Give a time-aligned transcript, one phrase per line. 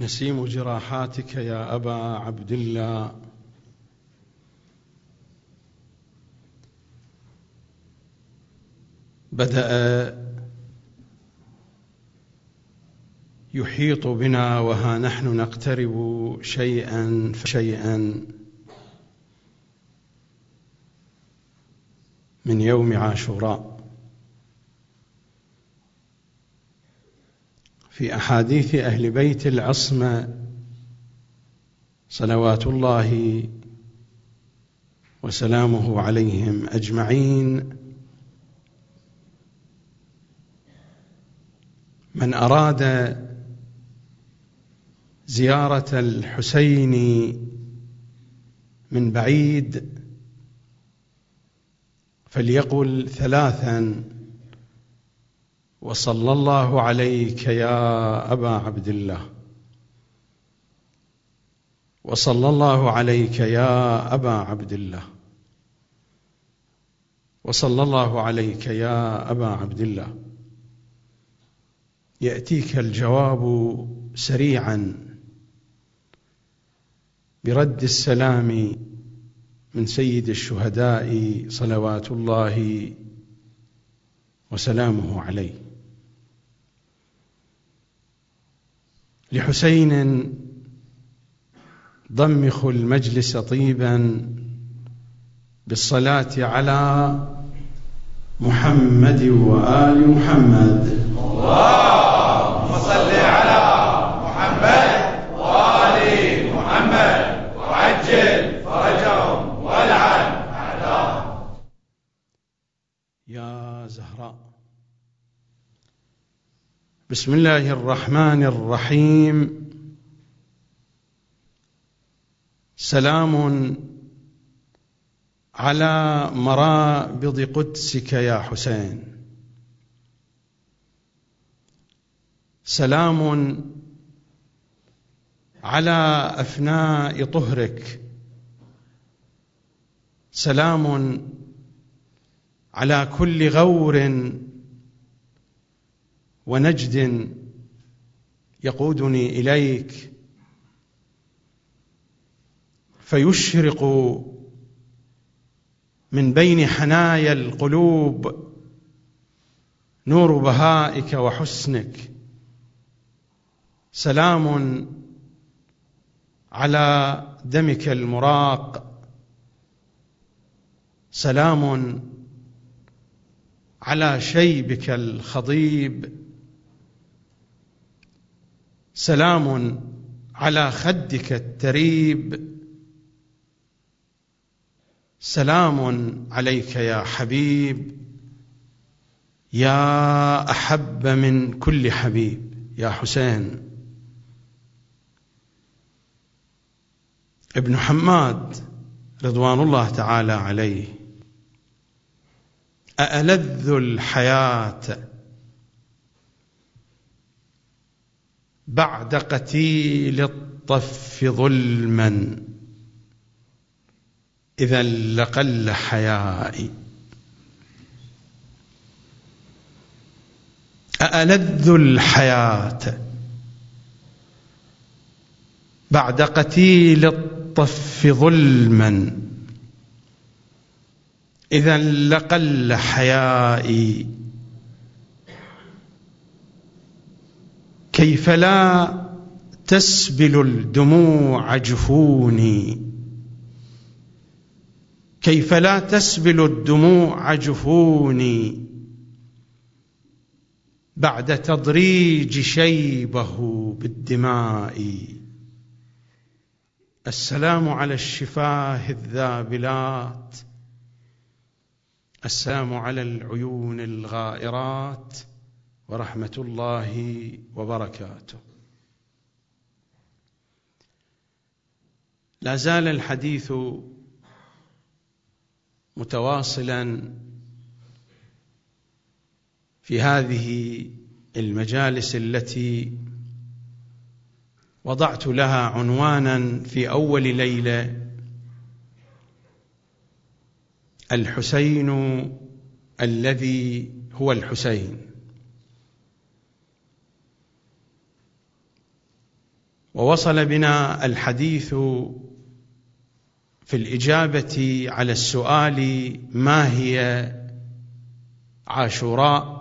[0.00, 3.20] نسيم جراحاتك يا أبا عبد الله.
[9.32, 10.30] بدأ
[13.54, 18.26] يحيط بنا وها نحن نقترب شيئا فشيئا.
[22.44, 23.69] من يوم عاشوراء.
[28.00, 30.34] في أحاديث أهل بيت العصمة
[32.08, 33.42] صلوات الله
[35.22, 37.70] وسلامه عليهم أجمعين.
[42.14, 43.16] من أراد
[45.26, 46.94] زيارة الحسين
[48.90, 49.98] من بعيد
[52.30, 54.04] فليقل ثلاثا
[55.82, 59.30] وصلى الله عليك يا أبا عبد الله.
[62.04, 65.02] وصلى الله عليك يا أبا عبد الله.
[67.44, 70.16] وصلى الله عليك يا أبا عبد الله.
[72.20, 73.42] يأتيك الجواب
[74.14, 74.94] سريعا
[77.44, 78.76] برد السلام
[79.74, 81.08] من سيد الشهداء
[81.48, 82.90] صلوات الله
[84.50, 85.69] وسلامه عليه.
[89.32, 90.34] لحسين
[92.12, 94.26] ضمخ المجلس طيبا
[95.66, 96.80] بالصلاة على
[98.40, 100.84] محمد وآل محمد.
[101.18, 103.60] اللهم صل على
[104.24, 104.90] محمد
[105.38, 105.98] وال
[106.54, 107.20] محمد
[107.56, 111.56] وعجل فرجهم والعن اعداءهم
[113.28, 114.50] يا زهراء
[117.10, 119.70] بسم الله الرحمن الرحيم.
[122.76, 123.76] سلام
[125.54, 129.02] على مرابض قدسك يا حسين.
[132.64, 133.20] سلام
[135.64, 138.00] على أفناء طهرك.
[140.32, 141.18] سلام
[142.74, 143.96] على كل غور
[146.50, 147.28] ونجد
[148.64, 150.12] يقودني إليك
[153.00, 153.84] فيشرق
[156.12, 158.50] من بين حنايا القلوب
[160.06, 162.10] نور بهائك وحسنك.
[163.92, 164.86] سلام
[166.52, 169.00] على دمك المراق.
[171.10, 172.02] سلام
[173.82, 176.29] على شيبك الخضيب.
[178.94, 179.80] سلام
[180.34, 182.50] على خدك التريب.
[185.20, 185.80] سلام
[186.30, 187.96] عليك يا حبيب
[189.52, 193.70] يا أحب من كل حبيب يا حسين.
[197.56, 198.56] ابن حماد
[199.24, 200.88] رضوان الله تعالى عليه
[203.00, 205.09] أألذ الحياة
[208.72, 212.36] بعد قتيل الطف ظلما.
[214.60, 216.70] إذا لقل حيائي.
[221.02, 222.98] أألذ الحياة
[225.90, 229.16] بعد قتيل الطف ظلما.
[231.52, 231.78] إذا
[232.08, 234.19] لقل حيائي.
[238.00, 238.94] كيف لا
[239.66, 242.92] تسبل الدموع جفوني؟
[245.20, 248.66] كيف لا تسبل الدموع جفوني؟
[250.96, 255.06] بعد تضريج شيبه بالدماء.
[257.06, 260.36] السلام على الشفاه الذابلات.
[262.24, 265.18] السلام على العيون الغائرات.
[265.90, 268.38] ورحمة الله وبركاته.
[272.42, 273.52] لا زال الحديث
[275.96, 277.12] متواصلا
[279.82, 280.86] في هذه
[281.36, 282.98] المجالس التي
[284.84, 288.10] وضعت لها عنوانا في أول ليلة.
[291.12, 291.90] الحسين
[293.00, 295.09] الذي هو الحسين.
[299.94, 301.68] ووصل بنا الحديث
[303.64, 307.26] في الإجابة على السؤال ما هي
[308.66, 309.60] عاشوراء؟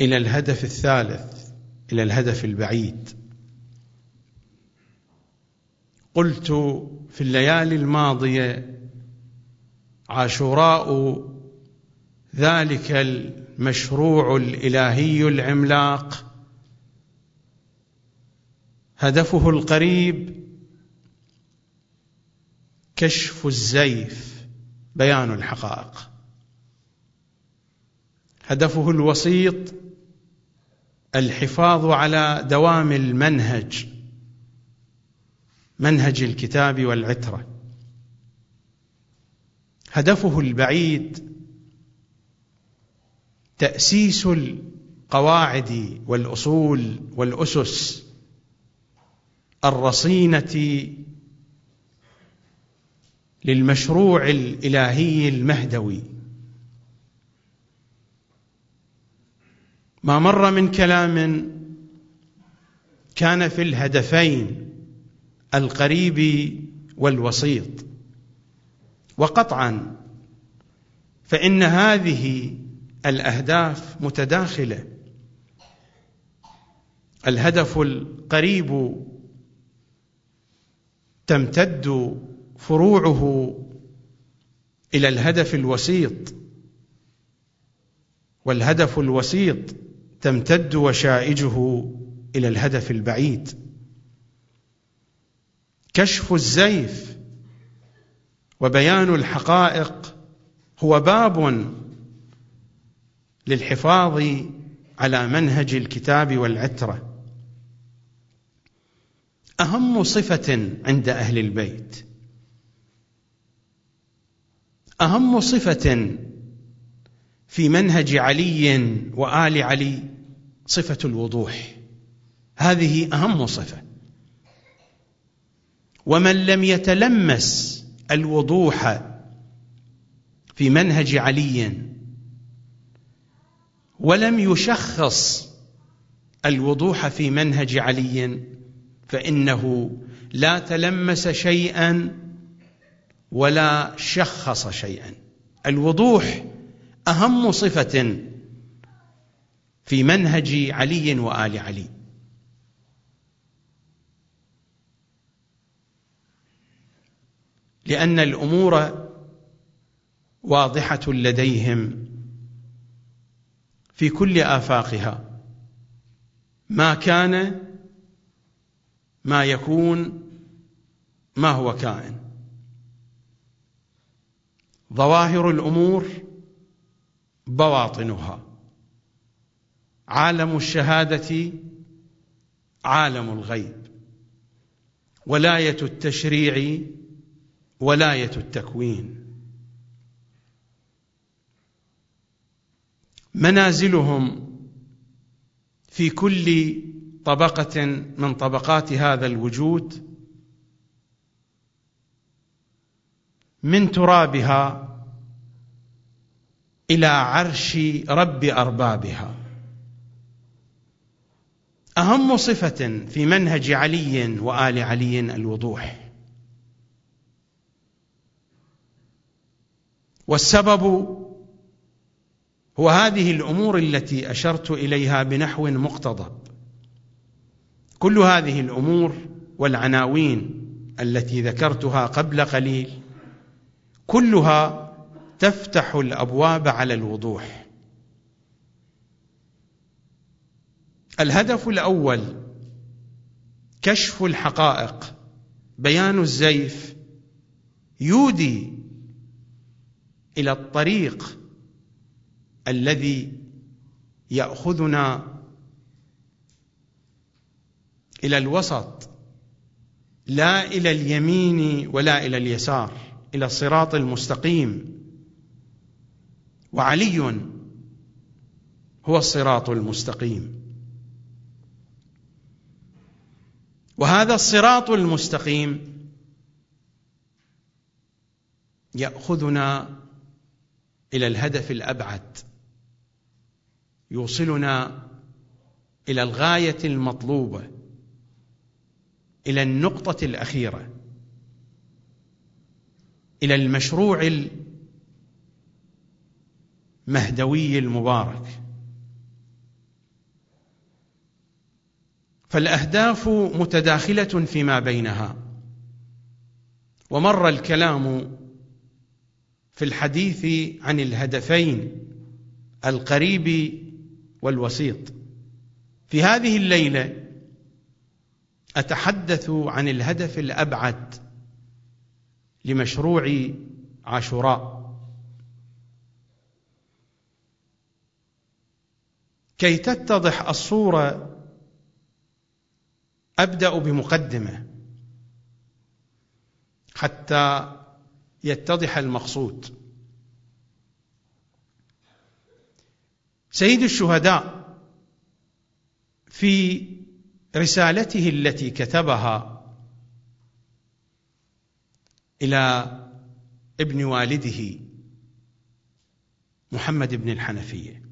[0.00, 1.48] إلى الهدف الثالث
[1.92, 3.08] إلى الهدف البعيد.
[6.14, 6.46] قلت
[7.10, 8.78] في الليالي الماضية
[10.08, 11.18] عاشوراء
[12.36, 12.90] ذلك
[13.58, 16.32] المشروع الإلهي العملاق.
[18.98, 20.46] هدفه القريب
[22.96, 24.46] كشف الزيف
[24.96, 26.10] بيان الحقائق.
[28.46, 29.74] هدفه الوسيط
[31.14, 33.86] الحفاظ على دوام المنهج
[35.78, 37.46] منهج الكتاب والعترة.
[39.92, 41.31] هدفه البعيد
[43.58, 48.06] تأسيس القواعد والأصول والأسس
[49.64, 50.86] الرصينة
[53.44, 56.02] للمشروع الإلهي المهدوي.
[60.02, 61.46] ما مر من كلام
[63.14, 64.68] كان في الهدفين
[65.54, 66.18] القريب
[66.96, 67.84] والوسيط.
[69.16, 69.96] وقطعا
[71.24, 72.56] فإن هذه
[73.06, 74.84] الأهداف متداخلة.
[77.26, 78.96] الهدف القريب
[81.26, 82.16] تمتد
[82.58, 83.54] فروعه
[84.94, 86.34] إلى الهدف الوسيط.
[88.44, 89.74] والهدف الوسيط
[90.20, 91.84] تمتد وشائجه
[92.36, 93.48] إلى الهدف البعيد.
[95.94, 97.16] كشف الزيف
[98.60, 100.16] وبيان الحقائق
[100.78, 101.64] هو باب
[103.46, 104.22] للحفاظ
[104.98, 107.08] على منهج الكتاب والعترة.
[109.60, 112.04] أهم صفة عند أهل البيت.
[115.00, 116.16] أهم صفة
[117.48, 118.78] في منهج علي
[119.14, 120.02] وآل علي
[120.66, 121.76] صفة الوضوح.
[122.56, 123.82] هذه أهم صفة.
[126.06, 129.02] ومن لم يتلمس الوضوح
[130.54, 131.91] في منهج علي
[134.02, 135.48] ولم يشخص
[136.46, 138.42] الوضوح في منهج علي
[139.08, 139.90] فإنه
[140.32, 142.18] لا تلمس شيئا
[143.32, 145.14] ولا شخص شيئا.
[145.66, 146.44] الوضوح
[147.08, 148.16] أهم صفة
[149.84, 151.86] في منهج علي وآل علي.
[157.86, 159.02] لأن الأمور
[160.42, 162.01] واضحة لديهم.
[164.02, 165.40] في كل آفاقها.
[166.68, 167.62] ما كان
[169.24, 170.22] ما يكون
[171.36, 172.20] ما هو كائن.
[174.94, 176.06] ظواهر الأمور
[177.46, 178.42] بواطنها.
[180.08, 181.52] عالم الشهادة
[182.84, 183.86] عالم الغيب.
[185.26, 186.80] ولاية التشريع
[187.80, 189.21] ولاية التكوين.
[193.34, 194.52] منازلهم
[195.88, 196.76] في كل
[197.24, 197.84] طبقة
[198.18, 200.12] من طبقات هذا الوجود
[203.62, 204.88] من ترابها
[206.90, 207.76] إلى عرش
[208.08, 209.34] رب أربابها.
[211.98, 216.10] أهم صفة في منهج علي وآل علي الوضوح.
[220.26, 220.82] والسبب
[222.80, 226.32] هو هذه الأمور التي أشرت إليها بنحو مقتضب
[227.98, 229.16] كل هذه الأمور
[229.58, 230.62] والعناوين
[231.00, 233.00] التي ذكرتها قبل قليل
[234.06, 234.92] كلها
[235.38, 237.66] تفتح الأبواب على الوضوح.
[241.20, 242.20] الهدف الأول
[243.82, 245.14] كشف الحقائق
[245.78, 246.96] بيان الزيف
[248.00, 248.72] يودي
[250.38, 251.38] إلى الطريق
[252.68, 253.32] الذي
[254.30, 255.32] يأخذنا
[258.24, 259.10] إلى الوسط
[260.26, 262.92] لا إلى اليمين ولا إلى اليسار
[263.34, 264.98] إلى الصراط المستقيم.
[266.72, 267.18] وعلي
[269.04, 270.62] هو الصراط المستقيم.
[273.98, 275.92] وهذا الصراط المستقيم
[278.94, 279.98] يأخذنا
[281.14, 282.38] إلى الهدف الأبعد.
[284.12, 285.02] يوصلنا
[286.08, 287.70] إلى الغاية المطلوبة
[289.46, 290.88] إلى النقطة الأخيرة
[293.42, 294.30] إلى المشروع
[297.08, 298.46] المهدوي المبارك.
[302.48, 305.36] فالأهداف متداخلة فيما بينها.
[307.10, 308.36] ومر الكلام
[309.72, 310.46] في الحديث
[310.82, 311.98] عن الهدفين
[312.84, 313.48] القريب
[314.42, 315.12] والوسيط.
[316.06, 317.24] في هذه الليلة
[318.76, 321.14] أتحدث عن الهدف الأبعد
[322.64, 323.50] لمشروع
[324.04, 324.82] عاشوراء.
[329.58, 331.36] كي تتضح الصورة
[333.38, 334.66] أبدأ بمقدمة
[336.94, 337.76] حتى
[338.44, 339.81] يتضح المقصود.
[343.52, 344.62] سيد الشهداء
[346.26, 346.86] في
[347.56, 349.64] رسالته التي كتبها
[352.42, 352.84] إلى
[353.80, 354.78] ابن والده
[356.72, 358.02] محمد بن الحنفية.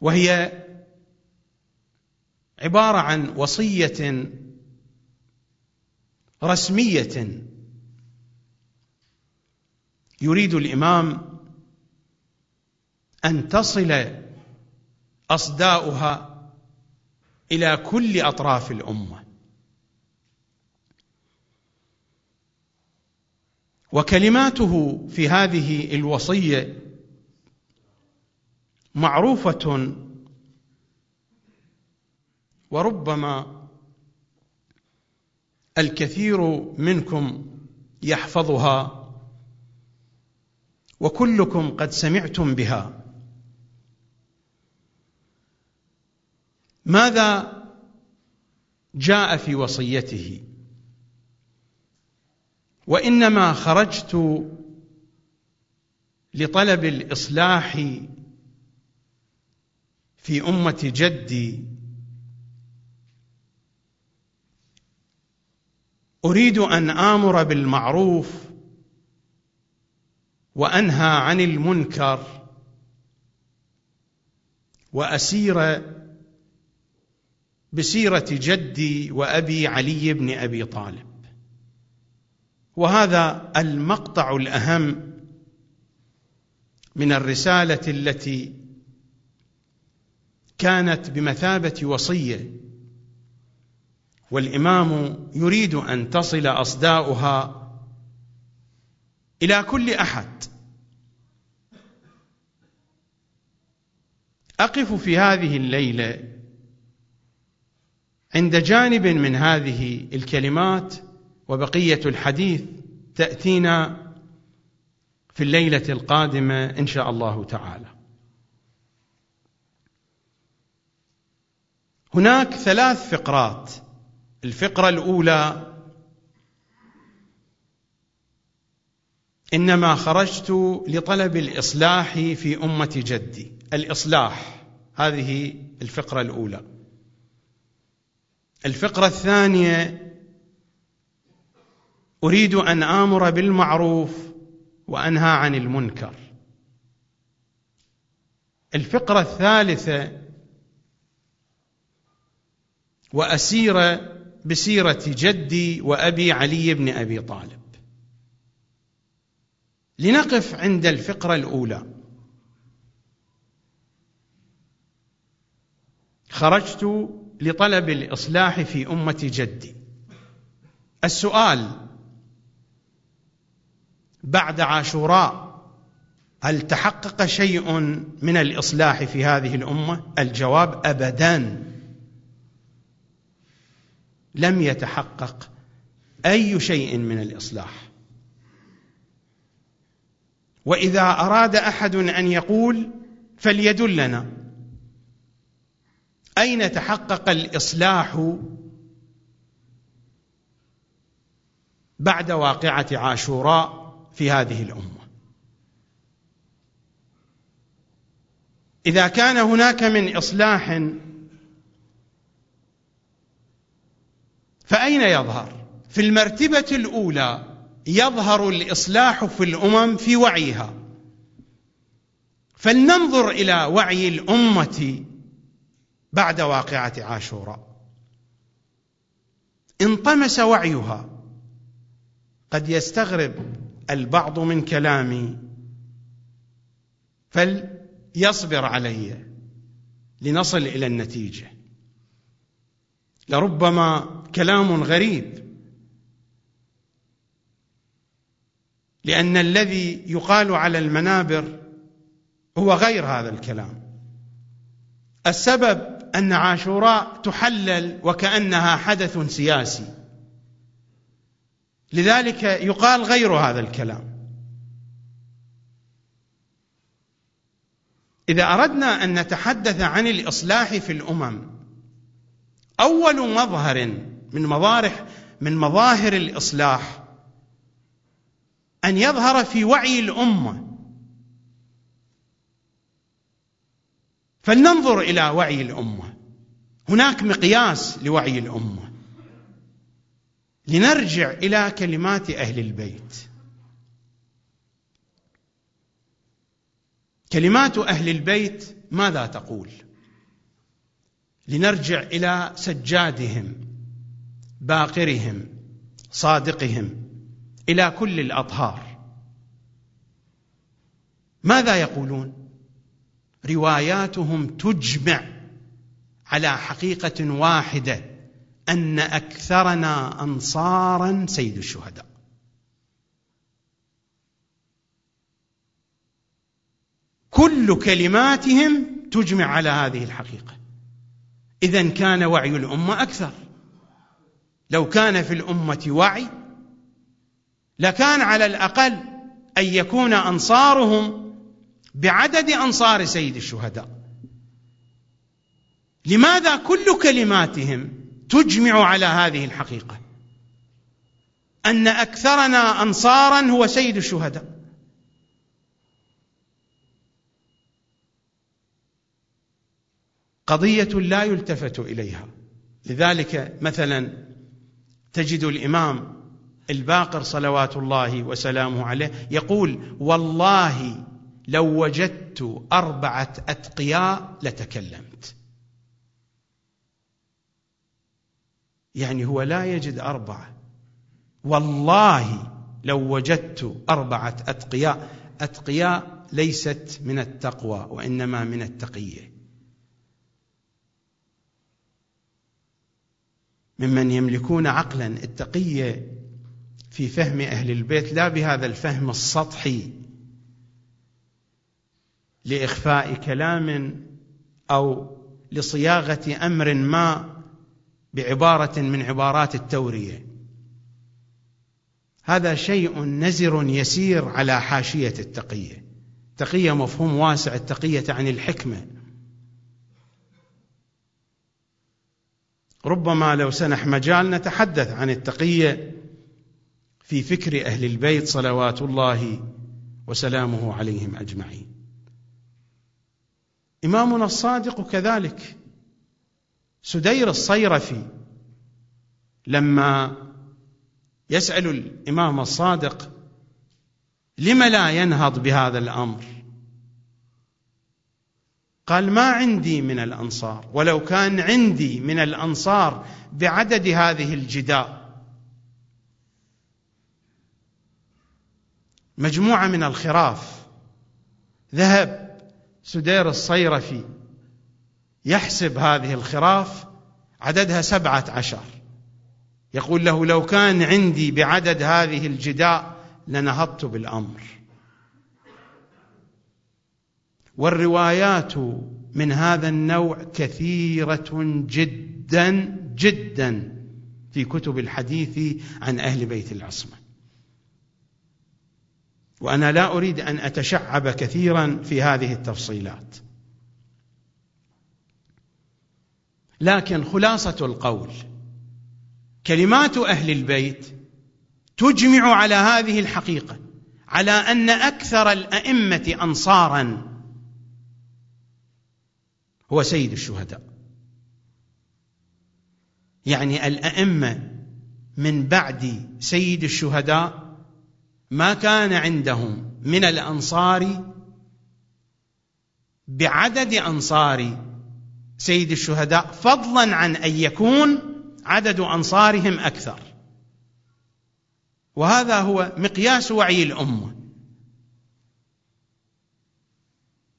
[0.00, 0.52] وهي
[2.58, 4.30] عبارة عن وصية
[6.44, 7.42] رسمية
[10.22, 11.29] يريد الإمام
[13.24, 14.06] أن تصل
[15.30, 16.30] أصداؤها
[17.52, 19.24] إلى كل أطراف الأمة.
[23.92, 26.76] وكلماته في هذه الوصية
[28.94, 29.94] معروفة
[32.70, 33.60] وربما
[35.78, 36.40] الكثير
[36.78, 37.46] منكم
[38.02, 39.10] يحفظها
[41.00, 42.99] وكلكم قد سمعتم بها.
[46.84, 47.60] ماذا
[48.94, 50.44] جاء في وصيته؟
[52.86, 54.44] وإنما خرجت
[56.34, 57.72] لطلب الإصلاح
[60.16, 61.64] في أمة جدي.
[66.24, 68.50] أريد أن آمر بالمعروف
[70.54, 72.46] وأنهى عن المنكر
[74.92, 75.82] وأسير
[77.72, 81.10] بسيرة جدي وأبي علي بن أبي طالب.
[82.76, 85.10] وهذا المقطع الأهم
[86.96, 88.54] من الرسالة التي
[90.58, 92.50] كانت بمثابة وصية
[94.30, 97.56] والإمام يريد أن تصل أصداؤها
[99.42, 100.44] إلى كل أحد.
[104.60, 106.39] أقف في هذه الليلة
[108.34, 110.94] عند جانب من هذه الكلمات
[111.48, 112.62] وبقية الحديث
[113.14, 113.96] تأتينا
[115.34, 117.86] في الليلة القادمة إن شاء الله تعالى.
[122.14, 123.72] هناك ثلاث فقرات.
[124.44, 125.66] الفقرة الأولى
[129.54, 130.50] إنما خرجت
[130.88, 133.52] لطلب الإصلاح في أمة جدي.
[133.72, 136.69] الإصلاح هذه الفقرة الأولى.
[138.66, 140.06] الفقرة الثانية
[142.24, 144.30] أريد أن آمر بالمعروف
[144.86, 146.14] وأنهى عن المنكر.
[148.74, 150.20] الفقرة الثالثة
[153.12, 153.74] وأسير
[154.44, 157.60] بسيرة جدي وأبي علي بن أبي طالب.
[159.98, 161.86] لنقف عند الفقرة الأولى.
[166.30, 169.74] خرجت لطلب الإصلاح في أمة جدي.
[171.04, 171.70] السؤال
[174.24, 175.50] بعد عاشوراء
[176.42, 177.80] هل تحقق شيء
[178.22, 181.64] من الإصلاح في هذه الأمة؟ الجواب ابدا.
[184.34, 185.50] لم يتحقق
[186.26, 187.90] أي شيء من الإصلاح.
[190.64, 192.90] وإذا أراد أحد أن يقول
[193.38, 194.39] فليدلنا.
[196.40, 198.36] أين تحقق الإصلاح
[201.98, 205.00] بعد واقعة عاشوراء في هذه الأمة؟
[208.86, 210.82] إذا كان هناك من إصلاح
[214.64, 217.44] فأين يظهر؟ في المرتبة الأولى
[217.86, 220.74] يظهر الإصلاح في الأمم في وعيها.
[222.56, 225.04] فلننظر إلى وعي الأمة
[226.12, 227.70] بعد واقعة عاشوراء.
[229.80, 231.08] انطمس وعيها.
[232.50, 233.34] قد يستغرب
[233.90, 235.38] البعض من كلامي.
[237.30, 239.26] فليصبر علي
[240.20, 241.52] لنصل إلى النتيجة.
[243.28, 245.50] لربما كلام غريب.
[249.04, 251.58] لأن الذي يقال على المنابر
[252.58, 253.82] هو غير هذا الكلام.
[255.26, 259.94] السبب أن عاشوراء تحلل وكأنها حدث سياسي.
[261.92, 264.10] لذلك يقال غير هذا الكلام.
[268.28, 271.40] إذا أردنا أن نتحدث عن الإصلاح في الأمم
[272.80, 273.86] أول مظهر
[274.32, 274.92] من مظاهر
[275.40, 277.02] من مظاهر الإصلاح
[278.84, 280.69] أن يظهر في وعي الأمة
[284.42, 286.14] فلننظر إلى وعي الأمة.
[286.88, 288.92] هناك مقياس لوعي الأمة.
[290.68, 293.16] لنرجع إلى كلمات أهل البيت.
[297.32, 299.68] كلمات أهل البيت ماذا تقول؟
[301.48, 303.54] لنرجع إلى سجادهم
[304.60, 305.48] باقرهم
[306.10, 307.10] صادقهم
[307.68, 308.98] إلى كل الأطهار.
[311.44, 312.39] ماذا يقولون؟
[313.46, 315.22] رواياتهم تجمع
[316.26, 318.04] على حقيقة واحدة
[318.68, 322.06] أن أكثرنا انصارا سيد الشهداء.
[327.30, 330.56] كل كلماتهم تجمع على هذه الحقيقة.
[331.62, 333.32] اذا كان وعي الأمة أكثر.
[334.70, 336.26] لو كان في الأمة وعي
[337.78, 338.92] لكان على الأقل
[339.58, 341.29] أن يكون أنصارهم
[341.94, 343.88] بعدد أنصار سيد الشهداء.
[346.06, 347.90] لماذا كل كلماتهم
[348.28, 350.00] تجمع على هذه الحقيقة؟
[351.66, 354.60] أن أكثرنا انصارا هو سيد الشهداء.
[360.46, 362.28] قضية لا يلتفت إليها.
[362.86, 364.26] لذلك مثلا
[365.12, 366.20] تجد الإمام
[366.70, 371.04] الباقر صلوات الله وسلامه عليه يقول والله
[371.50, 375.34] لو وجدت أربعة أتقياء لتكلمت.
[378.94, 380.54] يعني هو لا يجد أربعة.
[381.44, 382.52] والله
[382.84, 389.32] لو وجدت أربعة أتقياء أتقياء ليست من التقوى وإنما من التقية.
[393.78, 396.12] ممن يملكون عقلا التقية
[396.90, 399.99] في فهم أهل البيت لا بهذا الفهم السطحي.
[402.44, 403.96] لإخفاء كلام
[404.70, 405.16] أو
[405.52, 407.36] لصياغة أمر ما
[408.14, 410.26] بعبارة من عبارات التورية.
[412.24, 415.84] هذا شيء نزر يسير على حاشية التقية.
[416.30, 418.86] التقيه مفهوم واسع التقية عن الحكمة.
[422.86, 425.96] ربما لو سنح مجال نتحدث عن التقية
[427.04, 429.44] في فكر أهل البيت صلوات الله
[430.06, 431.79] وسلامه عليهم أجمعين.
[433.84, 435.56] إمامنا الصادق كذلك.
[436.82, 438.02] سدير الصيرفي
[439.46, 440.16] لما
[441.30, 443.10] يسأل الإمام الصادق
[444.38, 446.24] لم لا ينهض بهذا الأمر؟
[448.90, 455.00] قال ما عندي من الأنصار ولو كان عندي من الأنصار بعدد هذه الجداء
[459.18, 460.64] مجموعة من الخراف
[461.74, 462.29] ذهب
[462.92, 464.04] سدير الصيرفي
[465.24, 466.84] يحسب هذه الخراف
[467.40, 468.64] عددها سبعة عشر.
[469.74, 472.96] يقول له لو كان عندي بعدد هذه الجداء
[473.28, 474.40] لنهضت بالأمر.
[477.56, 478.56] والروايات
[479.14, 481.28] من هذا النوع كثيرة
[481.66, 482.50] جدا
[482.94, 483.82] جدا
[484.32, 486.99] في كتب الحديث عن أهل بيت العصمة.
[489.40, 493.16] وأنا لا أريد أن أتشعب كثيرا في هذه التفصيلات.
[496.60, 498.10] لكن خلاصة القول
[499.46, 500.86] كلمات أهل البيت
[501.76, 503.58] تجمع على هذه الحقيقة
[504.08, 507.10] على أن أكثر الأئمة انصارا
[509.72, 510.62] هو سيد الشهداء.
[513.26, 514.50] يعني الأئمة
[515.16, 517.49] من بعد سيد الشهداء
[518.30, 521.12] ما كان عندهم من الأنصار
[523.08, 524.58] بعدد أنصار
[525.38, 527.98] سيد الشهداء فضلا عن أن يكون
[528.44, 530.00] عدد أنصارهم أكثر.
[531.96, 534.16] وهذا هو مقياس وعي الأمة.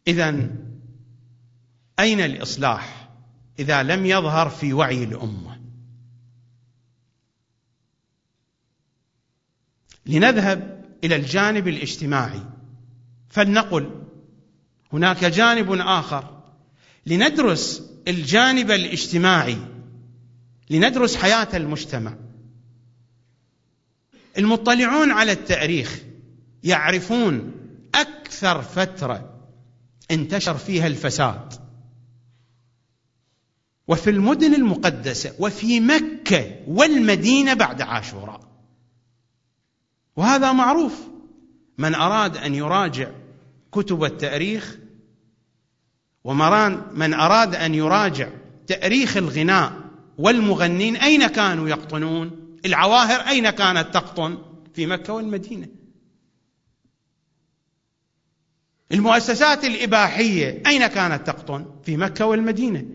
[0.08, 0.50] اذا
[2.00, 3.10] أين الإصلاح
[3.60, 5.62] إذا لم يظهر في وعي الأمة؟
[10.06, 12.42] لنذهب إلى الجانب الاجتماعي.
[13.30, 14.02] فلنقل
[14.94, 16.42] هناك جانب آخر.
[17.06, 19.58] لندرس الجانب الاجتماعي.
[20.70, 22.14] لندرس حياة المجتمع.
[24.38, 26.00] المطلعون على التاريخ
[26.64, 27.52] يعرفون
[27.96, 29.42] أكثر فترة
[30.12, 31.54] انتشر فيها الفساد.
[33.88, 38.51] وفي المدن المقدسة وفي مكة والمدينة بعد عاشوراء.
[40.16, 41.12] وهذا معروف.
[41.78, 43.12] من أراد أن يراجع
[43.72, 44.78] كتب التاريخ
[46.24, 48.30] ومران من أراد أن يراجع
[48.68, 49.74] تاريخ الغناء
[50.18, 54.38] والمغنين أين كانوا يقطنون؟ العواهر أين كانت تقطن؟
[54.74, 55.68] في مكة والمدينة.
[58.92, 62.86] المؤسسات الإباحية أين كانت تقطن؟ في مكة والمدينة.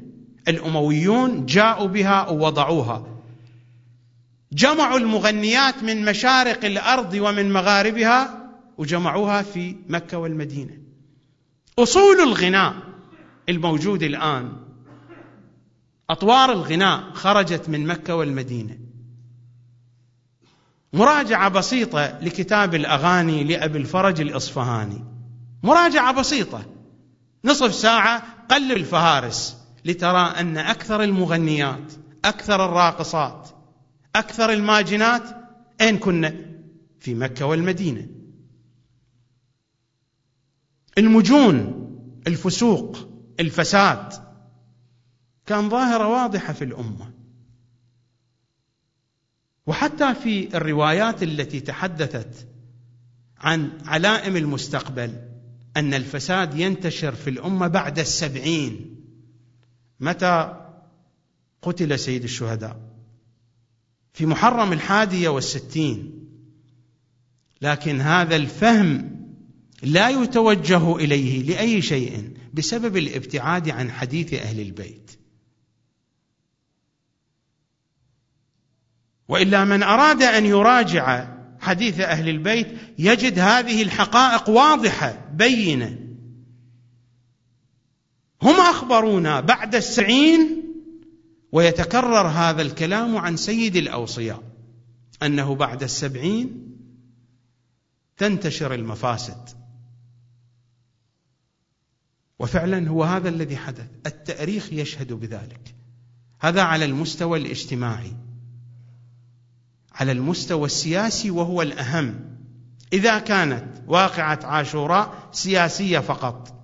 [0.48, 3.15] الأمويون جاءوا بها ووضعوها.
[4.52, 10.78] جمعوا المغنيات من مشارق الأرض ومن مغاربها وجمعوها في مكة والمدينة.
[11.78, 12.74] أصول الغناء
[13.48, 14.52] الموجود الآن
[16.10, 18.78] أطوار الغناء خرجت من مكة والمدينة.
[20.92, 25.04] مراجعة بسيطة لكتاب الأغاني لأبي الفرج الإصفهاني.
[25.62, 26.64] مراجعة بسيطة
[27.44, 31.92] نصف ساعة قلب الفهارس لترى أن أكثر المغنيات
[32.24, 33.55] أكثر الراقصات
[34.18, 35.22] أكثر الماجنات
[35.80, 36.34] أين كنا
[37.00, 38.08] في مكة والمدينة.
[40.98, 41.86] المجون
[42.26, 42.96] الفسوق
[43.40, 44.12] الفساد
[45.46, 47.12] كان ظاهرة واضحة في الأمة.
[49.66, 52.48] وحتى في الروايات التي تحدثت
[53.38, 55.14] عن علائم المستقبل
[55.76, 58.96] أن الفساد ينتشر في الأمة بعد السبعين.
[60.00, 60.66] متى
[61.62, 62.85] قتل سيد الشهداء؟
[64.16, 66.28] في محرم الحادية والستين.
[67.62, 69.16] لكن هذا الفهم
[69.82, 75.10] لا يتوجه إليه لأي شيء بسبب الابتعاد عن حديث أهل البيت.
[79.28, 81.28] وإلا من أراد أن يراجع
[81.60, 82.66] حديث أهل البيت
[82.98, 85.98] يجد هذه الحقائق واضحة بينة.
[88.42, 90.65] هم أخبرونا بعد السعين
[91.56, 94.42] ويتكرر هذا الكلام عن سيد الأوصياء
[95.22, 96.76] أنه بعد السبعين
[98.16, 99.48] تنتشر المفاسد.
[102.38, 103.86] وفعلا هو هذا الذي حدث.
[104.06, 105.74] التأريخ يشهد بذلك.
[106.40, 108.12] هذا على المستوى الاجتماعي.
[109.92, 112.38] على المستوى السياسي وهو الأهم.
[112.92, 116.55] إذا كانت واقعة عاشوراء سياسية فقط.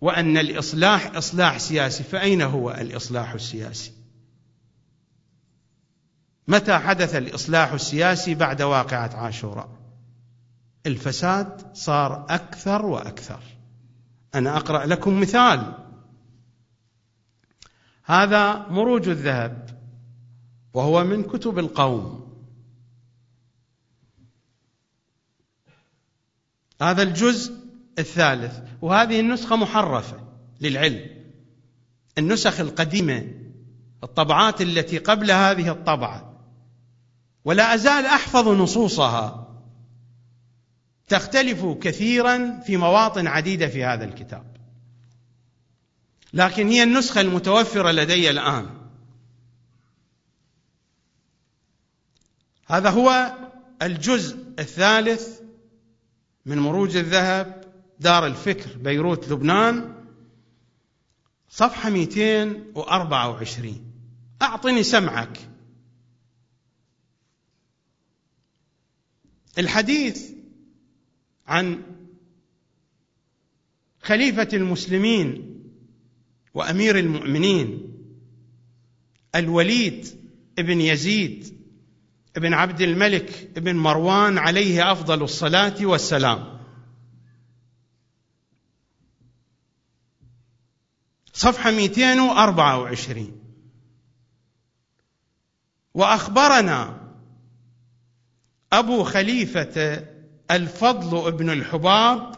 [0.00, 2.02] وأن الإصلاح إصلاح سياسي.
[2.04, 3.92] فأين هو الإصلاح السياسي؟
[6.48, 9.68] متى حدث الإصلاح السياسي بعد واقعة عاشوراء؟
[10.86, 13.40] الفساد صار أكثر وأكثر.
[14.34, 15.74] أنا أقرأ لكم مثال.
[18.04, 19.78] هذا مروج الذهب
[20.74, 22.28] وهو من كتب القوم.
[26.82, 27.67] هذا الجزء
[27.98, 30.20] الثالث وهذه النسخة محرفة
[30.60, 31.18] للعلم.
[32.18, 33.24] النسخ القديمة
[34.04, 36.28] الطبعات التي قبل هذه الطبعة.
[37.44, 39.48] ولا أزال أحفظ نصوصها.
[41.08, 44.56] تختلف كثيرا في مواطن عديدة في هذا الكتاب.
[46.32, 48.66] لكن هي النسخة المتوفرة لدي الآن.
[52.66, 53.32] هذا هو
[53.82, 55.40] الجزء الثالث
[56.46, 57.67] من مروج الذهب.
[58.00, 59.94] دار الفكر بيروت لبنان
[61.48, 63.84] صفحة 224
[64.42, 65.38] أعطني سمعك.
[69.58, 70.30] الحديث
[71.46, 71.82] عن
[74.02, 75.54] خليفة المسلمين
[76.54, 77.94] وأمير المؤمنين
[79.34, 80.06] الوليد
[80.58, 81.58] ابن يزيد
[82.36, 86.57] ابن عبد الملك ابن مروان عليه أفضل الصلاة والسلام.
[91.38, 93.32] صفحة 224
[95.94, 97.00] وأخبرنا
[98.72, 100.06] أبو خليفة
[100.50, 102.34] الفضل ابن الحباب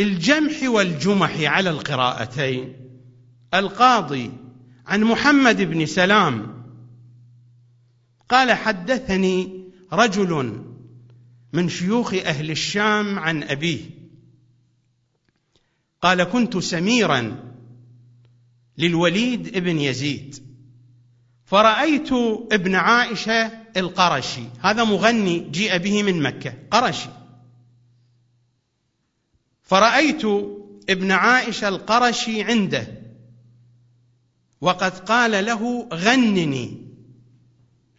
[0.00, 2.76] الجمح والجمح على القراءتين.
[3.54, 4.32] القاضي
[4.86, 6.64] عن محمد بن سلام
[8.28, 10.62] قال حدثني رجل
[11.52, 13.97] من شيوخ أهل الشام عن أبيه.
[16.02, 17.48] قال كنت سميرا
[18.78, 20.48] للوليد ابن يزيد
[21.44, 22.12] فرأيت
[22.52, 27.08] ابن عائشة القرشي هذا مغني جيء به من مكة قرشي.
[29.62, 30.24] فرأيت
[30.90, 32.86] ابن عائشة القرشي عنده
[34.60, 36.88] وقد قال له غنني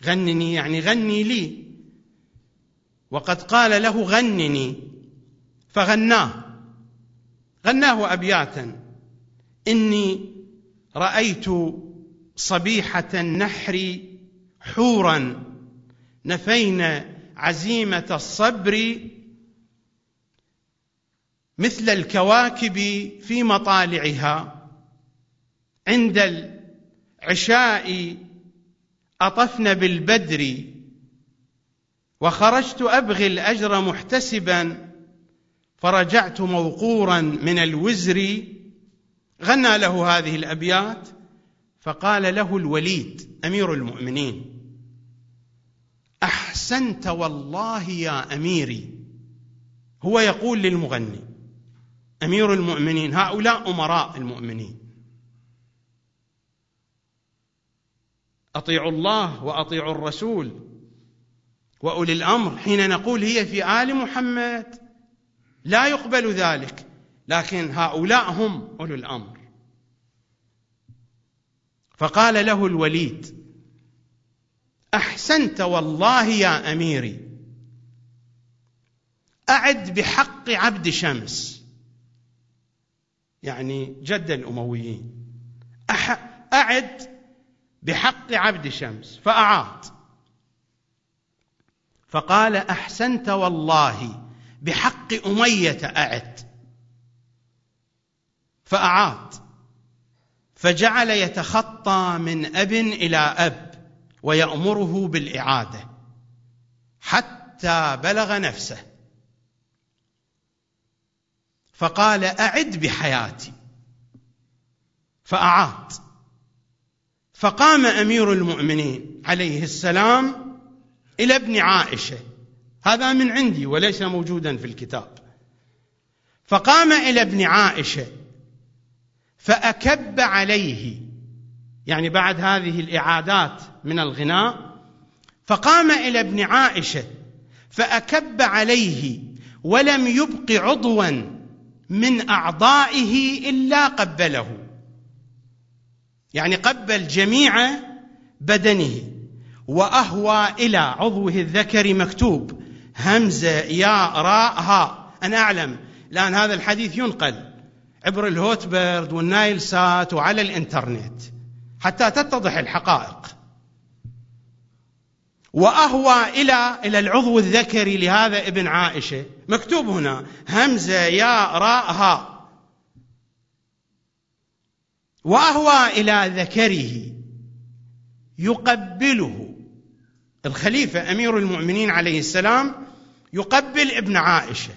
[0.04, 1.66] غنني يعني غني لي
[3.12, 4.76] وقد قال له غنني
[5.70, 6.49] فغناه.
[7.68, 8.80] غناه أبياتا.
[9.68, 10.36] إني
[10.96, 11.46] رأيت
[12.36, 14.00] صبيحة النحر
[14.60, 15.44] حورا.
[16.26, 19.00] نفينا عزيمة الصبر
[21.58, 22.76] مثل الكواكب
[23.22, 24.70] في مطالعها.
[25.88, 26.48] عند
[27.24, 28.16] العشاء
[29.22, 30.64] أطفن بالبدر
[32.22, 34.89] وخرجت أبغي الأجر محتسبا.
[35.80, 38.44] فرجعت موقورا من الوزر
[39.44, 41.10] غنى له هذه الأبيات
[41.80, 44.60] فقال له الوليد أمير المؤمنين
[46.24, 49.00] أحسنت والله يا أميري.
[50.04, 51.20] هو يقول للمغني
[52.24, 54.80] أمير المؤمنين هؤلاء أمراء المؤمنين
[58.56, 60.52] أطيعوا الله وأطيعوا الرسول
[61.82, 64.89] وأولي الأمر حين نقول هي في آل محمد.
[65.64, 66.86] لا يقبل ذلك
[67.28, 69.40] لكن هؤلاء هم أولو الأمر.
[71.98, 73.46] فقال له الوليد
[74.94, 77.30] أحسنت والله يا أميري
[79.50, 81.64] أعد بحق عبد شمس.
[83.44, 85.26] يعني جد الأمويين
[86.54, 87.20] أعد
[87.84, 89.86] بحق عبد شمس فأعاد.
[92.08, 94.19] فقال أحسنت والله
[94.62, 96.40] بحق أمية أعد.
[98.66, 99.34] فأعاد.
[100.56, 103.90] فجعل يتخطى من أب إلى أب
[104.24, 105.90] ويأمره بالإعادة
[107.02, 108.86] حتى بلغ نفسه.
[111.74, 113.54] فقال أعد بحياتي.
[115.24, 115.94] فأعاد.
[117.34, 120.50] فقام أمير المؤمنين عليه السلام
[121.20, 122.18] إلى ابن عائشة
[122.84, 125.08] هذا من عندي وليس موجودا في الكتاب.
[126.46, 128.06] فقام إلى ابن عائشة
[129.38, 130.96] فأكب عليه
[131.88, 134.76] يعني بعد هذه الإعادات من الغناء
[135.46, 137.04] فقام إلى ابن عائشة
[137.70, 139.20] فأكب عليه
[139.64, 141.24] ولم يبق عضوا
[141.90, 144.58] من أعضائه إلا قبله.
[146.34, 147.70] يعني قبل جميع
[148.42, 149.12] بدنه
[149.68, 152.59] وأهوى إلى عضوه الذكر مكتوب.
[153.00, 155.80] همزة يا راء ها أنا أعلم.
[156.12, 157.54] الآن هذا الحديث ينقل
[158.06, 161.22] عبر الهوتبرد والنايل سات وعلى الإنترنت
[161.80, 163.36] حتى تتضح الحقائق.
[165.54, 169.26] وأهوى إلى إلى العضو الذكري لهذا ابن عائشة.
[169.48, 172.46] مكتوب هنا همزة يا راء ها
[175.24, 177.12] وأهوى إلى ذكره
[178.40, 179.56] يقبله.
[180.46, 182.89] الخليفة أمير المؤمنين عليه السلام
[183.34, 184.74] يقبل ابن عائشة.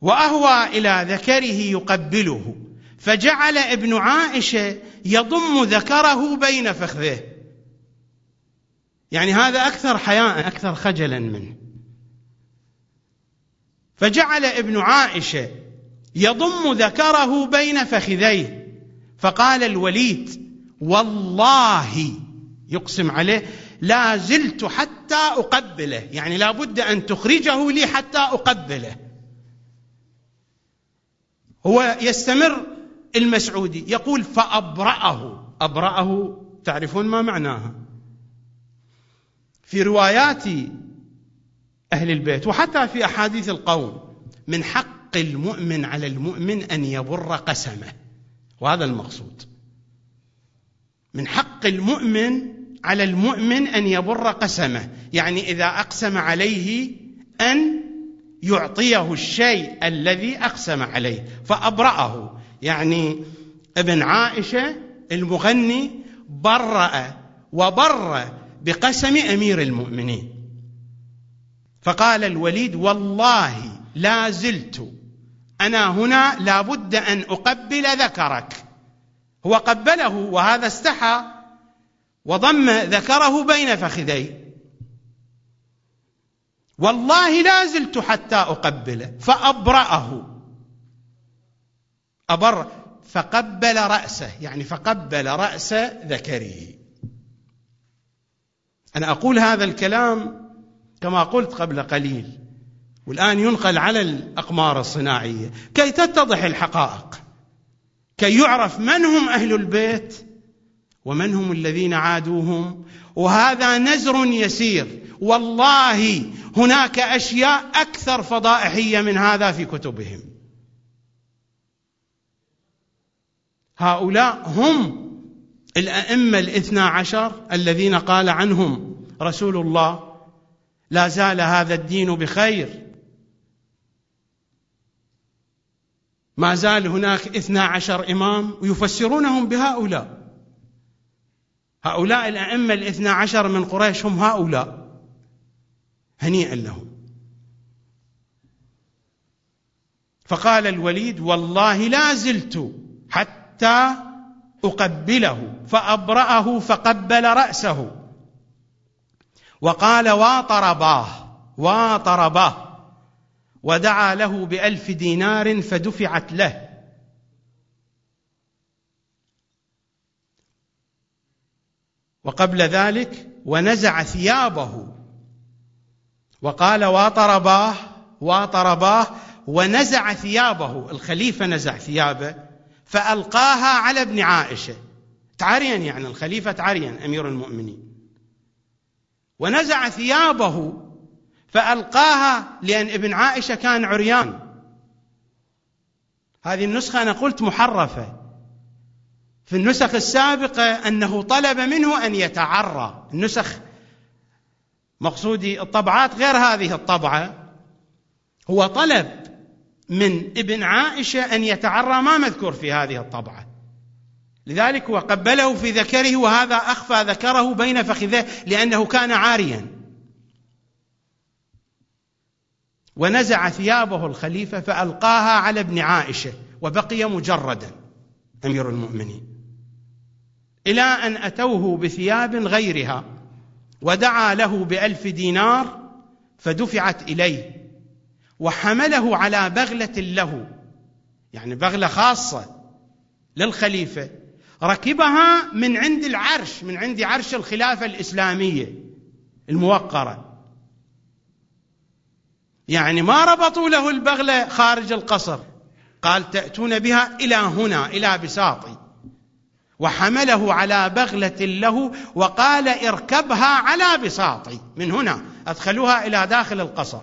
[0.00, 2.56] وأهوى إلى ذكره يقبله.
[2.98, 7.36] فجعل ابن عائشة يضم ذكره بين فخذيه
[9.12, 11.56] يعني هذا أكثر حياء أكثر خجلا منه.
[13.96, 15.50] فجعل ابن عائشة
[16.14, 18.66] يضم ذكره بين فخذيه.
[19.18, 20.46] فقال الوليد
[20.80, 22.12] والله
[22.68, 23.46] يقسم عليه
[23.80, 26.08] لا زلت حتى أقبله.
[26.12, 28.96] يعني لا بد أن تخرجه لي حتى أقبله.
[31.66, 32.66] هو يستمر
[33.16, 33.84] المسعودي.
[33.92, 35.52] يقول فأبرأه.
[35.60, 37.74] أبرأه تعرفون ما معناها؟
[39.62, 40.44] في روايات
[41.92, 47.92] أهل البيت وحتى في أحاديث القوم من حق المؤمن على المؤمن أن يبر قسمه.
[48.60, 49.42] وهذا المقصود.
[51.14, 52.55] من حق المؤمن
[52.86, 54.88] على المؤمن أن يبر قسمه.
[55.12, 56.90] يعني إذا أقسم عليه
[57.40, 57.80] أن
[58.42, 62.40] يعطيه الشيء الذي أقسم عليه فأبرأه.
[62.62, 63.24] يعني
[63.76, 64.76] ابن عائشة
[65.12, 65.90] المغني
[66.28, 67.14] برأ
[67.52, 68.24] وبر
[68.62, 70.32] بقسم أمير المؤمنين.
[71.82, 73.54] فقال الوليد والله
[73.94, 74.92] لا زلت.
[75.60, 78.52] أنا هنا لابد أن أقبل ذكرك.
[79.46, 81.35] هو قبله وهذا استحى.
[82.26, 84.46] وضم ذكره بين فخذيه.
[86.78, 90.36] والله لا زلت حتى أقبله فأبرأه.
[92.30, 92.72] أبر
[93.08, 95.72] فقبل رأسه يعني فقبل رأس
[96.06, 96.54] ذكره.
[98.96, 100.46] أنا أقول هذا الكلام
[101.00, 102.38] كما قلت قبل قليل
[103.06, 105.50] والآن ينقل على الأقمار الصناعية.
[105.74, 107.20] كي تتضح الحقائق
[108.18, 110.26] كي يعرف من هم أهل البيت
[111.06, 112.84] ومن هم الذين عادوهم؟
[113.16, 115.02] وهذا نزر يسير.
[115.20, 120.20] والله هناك أشياء أكثر فضائحية من هذا في كتبهم.
[123.78, 125.06] هؤلاء هم
[125.76, 130.16] الأئمة الاثنا عشر الذين قال عنهم رسول الله
[130.90, 132.82] لا زال هذا الدين بخير.
[136.36, 140.15] ما زال هناك اثنا عشر إمام ويفسرونهم بهؤلاء.
[141.86, 144.86] هؤلاء الأئمة الاثنا عشر من قريش هم هؤلاء.
[146.20, 146.86] هنيئا لهم.
[150.24, 152.72] فقال الوليد والله لا زلت
[153.10, 153.90] حتى
[154.64, 157.90] أقبله فأبرأه فقبل رأسه.
[159.60, 161.06] وقال واطرباه
[161.58, 162.78] واطرباه
[163.62, 166.65] ودعا له بألف دينار فدفعت له.
[172.26, 174.88] وقبل ذلك ونزع ثيابه.
[176.42, 177.74] وقال واطرباه
[178.20, 179.06] واطرباه
[179.46, 180.90] ونزع ثيابه.
[180.90, 182.34] الخليفة نزع ثيابه
[182.84, 184.76] فألقاها على ابن عائشة.
[185.38, 187.92] تعريا يعني الخليفة تعريا أمير المؤمنين.
[189.38, 190.72] ونزع ثيابه
[191.48, 194.38] فألقاها لأن ابن عائشة كان عريان.
[196.42, 198.15] هذه النسخة أنا قلت محرفة.
[199.46, 203.08] في النسخ السابقة أنه طلب منه أن يتعرى.
[203.12, 203.58] النسخ
[205.00, 207.52] مقصودي الطبعات غير هذه الطبعة.
[208.50, 209.06] هو طلب
[209.88, 213.46] من ابن عائشة أن يتعرى ما مذكور في هذه الطبعة.
[214.46, 219.66] لذلك هو قبله في ذكره وهذا أخفى ذكره بين فخذيه لأنه كان عاريا.
[222.96, 226.32] ونزع ثيابه الخليفة فألقاها على ابن عائشة
[226.62, 227.70] وبقي مجردا
[228.44, 229.35] أمير المؤمنين.
[230.66, 233.04] إلى أن أتوه بثياب غيرها
[233.82, 235.90] ودعا له بألف دينار
[236.38, 237.66] فدفعت إليه
[238.40, 240.46] وحمله على بغلة له
[241.32, 242.56] يعني بغلة خاصة
[243.36, 244.10] للخليفة
[244.62, 248.74] ركبها من عند العرش من عند عرش الخلافة الإسلامية
[249.48, 250.42] الموقرة.
[252.68, 255.38] يعني ما ربطوا له البغلة خارج القصر
[256.02, 258.85] قال تأتون بها إلى هنا إلى بساطي.
[259.78, 267.00] وحمله على بغلة له وقال اركبها على بساطي من هنا أدخلوها إلى داخل القصر.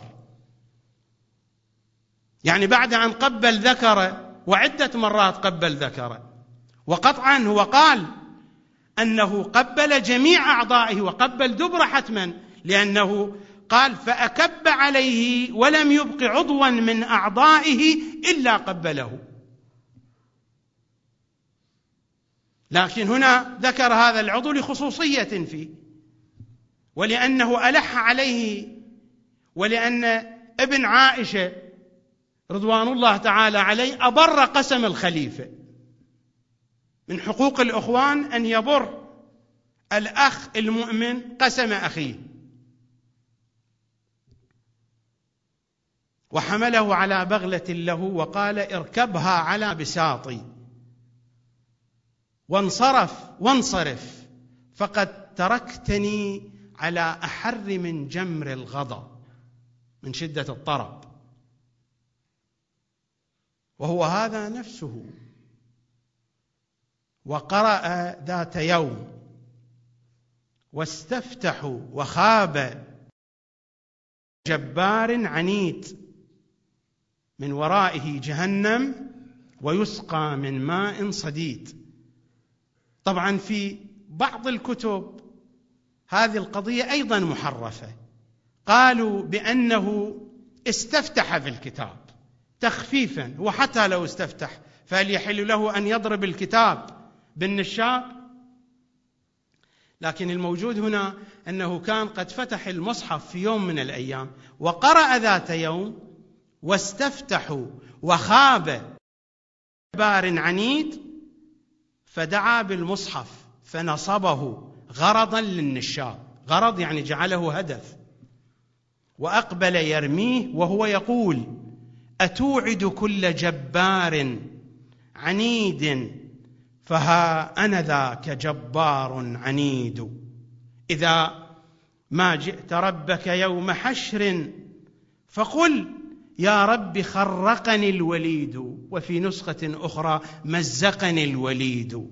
[2.44, 6.22] يعني بعد أن قبل ذكره وعدة مرات قبل ذكره
[6.88, 8.06] وقطعا هو قال
[9.00, 12.34] أنه قبل جميع أعضائه وقبل دبر حتما
[12.66, 13.36] لأنه
[13.70, 19.20] قال فأكب عليه ولم يبق عضوا من أعضائه إلا قبله.
[22.74, 25.70] لكن هنا ذكر هذا العضو لخصوصية فيه
[26.96, 28.68] ولأنه ألح عليه
[29.56, 30.04] ولأن
[30.60, 31.52] ابن عائشة
[32.52, 35.50] رضوان الله تعالى عليه أبر قسم الخليفة.
[37.08, 39.08] من حقوق الإخوان أن يبر
[39.94, 42.16] الأخ المؤمن قسم أخيه.
[46.32, 50.53] وحمله على بغلة له وقال اركبها على بساطي.
[52.54, 54.28] وانصرف وانصرف.
[54.76, 59.08] فقد تركتني على أحر من جمر الغضب
[60.04, 61.04] من شدة الطرب.
[63.80, 65.06] وهو هذا نفسه.
[67.26, 69.08] وقرأ ذات يوم.
[70.74, 72.84] واستفتحوا وخاب
[74.48, 75.98] جبار عنيد.
[77.40, 79.12] من ورائه جهنم
[79.62, 81.83] ويسقى من ماء صديد.
[83.04, 83.78] طبعا في
[84.10, 85.20] بعض الكتب
[86.10, 87.88] هذه القضية أيضا محرفة.
[88.66, 90.16] قالوا بأنه
[90.68, 91.98] استفتح في الكتاب
[92.60, 96.86] تخفيفا وحتى لو استفتح فهل يحل له أن يضرب الكتاب
[97.36, 98.04] بالنشاب
[100.02, 101.14] لكن الموجود هنا
[101.48, 106.00] أنه كان قد فتح المصحف في يوم من الأيام وقرأ ذات يوم
[106.64, 107.66] واستفتحوا
[108.02, 108.96] وخاب
[109.96, 111.02] جبار عنيد
[112.14, 113.32] فدعا بالمصحف
[113.64, 117.96] فنصبه غرضا للنشاب غرض يعني جعله هدف.
[119.20, 121.44] وأقبل يرميه وهو يقول
[122.22, 124.38] أتوعد كل جبار
[125.16, 126.12] عنيد
[126.84, 130.10] فها أنا ذاك جبار عنيد.
[130.90, 131.44] إذا
[132.12, 134.48] ما جئت ربك يوم حشر
[135.28, 135.88] فقل
[136.40, 138.56] يا رب خرقني الوليد
[138.92, 142.10] وفي نسخة أخرى مزقني الوليد.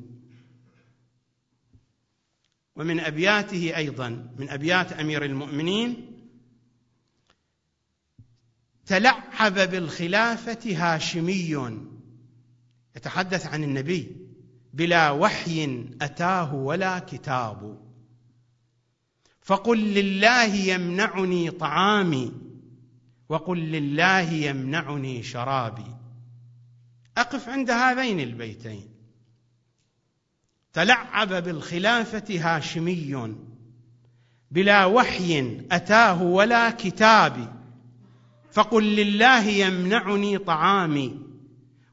[2.75, 6.07] ومن أبياته أيضا من أبيات أمير المؤمنين
[8.85, 11.77] تلعب بالخلافة هاشمي.
[12.95, 14.15] يتحدث عن النبي
[14.73, 17.91] بلا وحي أتاه ولا كتاب.
[19.41, 22.50] فقل لله يمنعني طعامي
[23.31, 25.95] وقل لله يمنعني شرابي.
[27.17, 28.89] أقف عند هذين البيتين.
[30.73, 33.35] تلعب بالخلافة هاشمي.
[34.51, 37.63] بلا وحي أتاه ولا كتاب.
[38.51, 41.19] فقل لله يمنعني طعامي.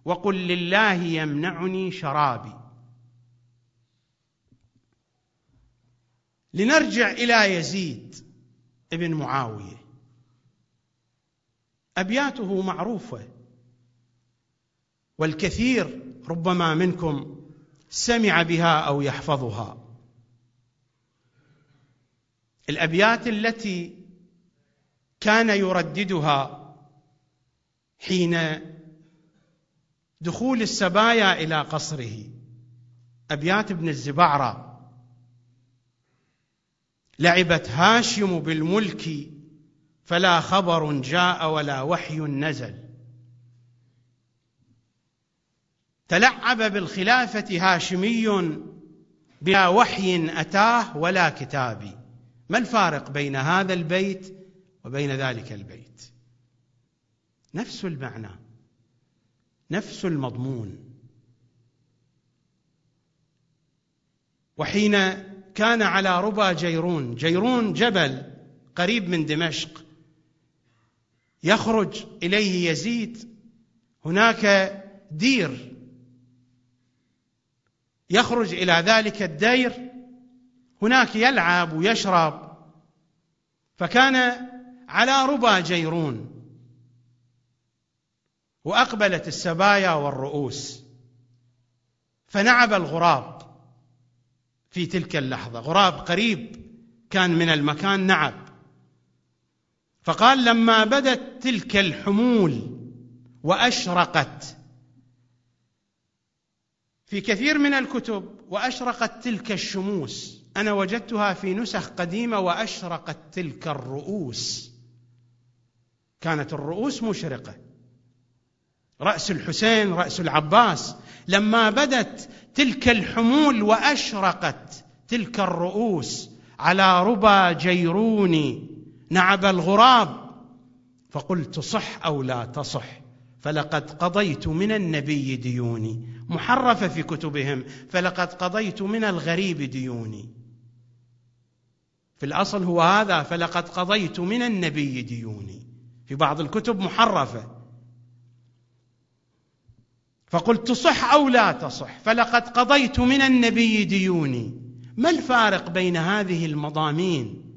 [0.05, 2.55] وقل لله يمنعني شرابي.
[6.55, 8.17] لنرجع إلى يزيد
[8.93, 9.88] ابن معاوية.
[12.01, 13.29] أبياته معروفة.
[15.19, 17.41] والكثير ربما منكم
[17.91, 19.85] سمع بها أو يحفظها.
[22.69, 23.97] الأبيات التي
[25.21, 26.75] كان يرددها
[27.99, 28.39] حين
[30.21, 32.25] دخول السبايا إلى قصره.
[33.31, 34.81] أبيات ابن الزبعرة.
[37.19, 39.09] لعبت هاشم بالملك
[40.09, 42.75] فلا خبر جاء ولا وحي نزل.
[46.09, 48.59] تلعب بالخلافة هاشمي
[49.43, 52.05] بلا وحي أتاه ولا كتاب.
[52.49, 54.37] ما الفارق بين هذا البيت
[54.85, 56.03] وبين ذلك البيت؟
[57.55, 58.31] نفس المعنى
[59.71, 60.79] نفس المضمون.
[64.57, 64.93] وحين
[65.55, 68.23] كان على ربى جيرون جيرون جبل
[68.77, 69.88] قريب من دمشق
[71.43, 73.39] يخرج إليه يزيد.
[74.05, 74.75] هناك
[75.11, 75.75] دير.
[78.11, 79.93] يخرج إلى ذلك الدير.
[80.83, 82.59] هناك يلعب ويشرب.
[83.77, 84.47] فكان
[84.89, 86.35] على ربى جيرون.
[88.65, 90.83] وأقبلت السبايا والرؤوس.
[92.27, 93.39] فنعب الغراب
[94.71, 95.61] في تلك اللحظة.
[95.61, 96.69] غراب قريب
[97.11, 98.48] كان من المكان نعب.
[100.09, 102.79] فقال لما بدت تلك الحمول
[103.43, 104.57] وأشرقت
[107.07, 114.71] في كثير من الكتب وأشرقت تلك الشموس أنا وجدتها في نسخ قديمة وأشرقت تلك الرؤوس.
[116.21, 117.55] كانت الرؤوس مشرقة.
[119.01, 120.97] رأس الحسين رأس العباس
[121.29, 128.78] لما بدت تلك الحمول وأشرقت تلك الرؤوس على ربى جيروني
[129.11, 130.29] نعب الغراب.
[131.11, 133.01] فقلت صح أو لا تصح؟
[133.41, 136.07] فلقد قضيت من النبي ديوني.
[136.29, 137.65] محرفة في كتبهم.
[137.91, 140.29] فلقد قضيت من الغريب ديوني.
[142.17, 143.23] في الأصل هو هذا.
[143.23, 145.67] فلقد قضيت من النبي ديوني.
[146.07, 147.59] في بعض الكتب محرفة.
[150.27, 154.61] فقلت تصح أو لا تصح؟ فلقد قضيت من النبي ديوني.
[154.97, 157.48] ما الفارق بين هذه المضامين؟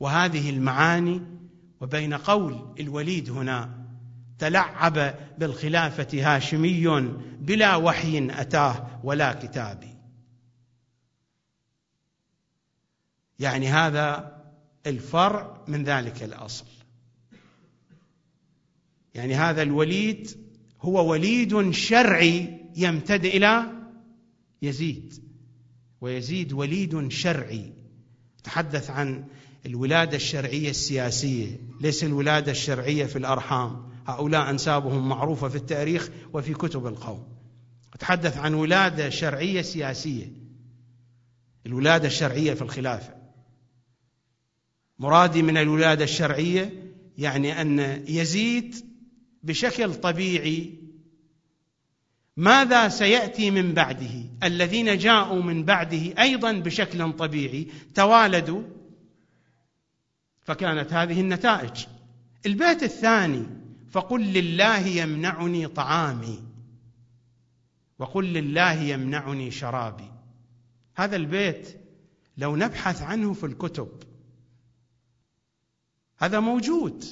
[0.00, 1.22] وهذه المعاني
[1.80, 3.86] وبين قول الوليد هنا
[4.38, 6.86] تلعب بالخلافة هاشمي
[7.40, 9.90] بلا وحي أتاه ولا كتاب
[13.40, 14.36] يعني هذا
[14.86, 16.66] الفرع من ذلك الأصل.
[19.14, 20.30] يعني هذا الوليد
[20.80, 23.66] هو وليد شرعي يمتد إلى
[24.62, 25.14] يزيد
[26.00, 27.72] ويزيد وليد شرعي.
[28.44, 29.24] تحدث عن
[29.66, 33.90] الولادة الشرعية السياسية ليس الولادة الشرعية في الأرحام.
[34.06, 37.28] هؤلاء أنسابهم معروفة في التاريخ وفي كتب القوم.
[37.94, 40.32] أتحدث عن ولادة شرعية سياسية.
[41.66, 43.14] الولادة الشرعية في الخلافة.
[44.98, 46.72] مرادي من الولادة الشرعية
[47.18, 48.74] يعني أن يزيد
[49.42, 50.74] بشكل طبيعي
[52.36, 54.24] ماذا سيأتي من بعده.
[54.42, 58.62] الذين جاءوا من بعده أيضا بشكل طبيعي توالدوا
[60.50, 61.86] فكانت هذه النتائج.
[62.46, 63.46] البيت الثاني
[63.90, 66.42] فقل لله يمنعني طعامي.
[67.98, 70.10] وقل لله يمنعني شرابي.
[70.96, 71.80] هذا البيت
[72.36, 73.88] لو نبحث عنه في الكتب
[76.18, 77.04] هذا موجود.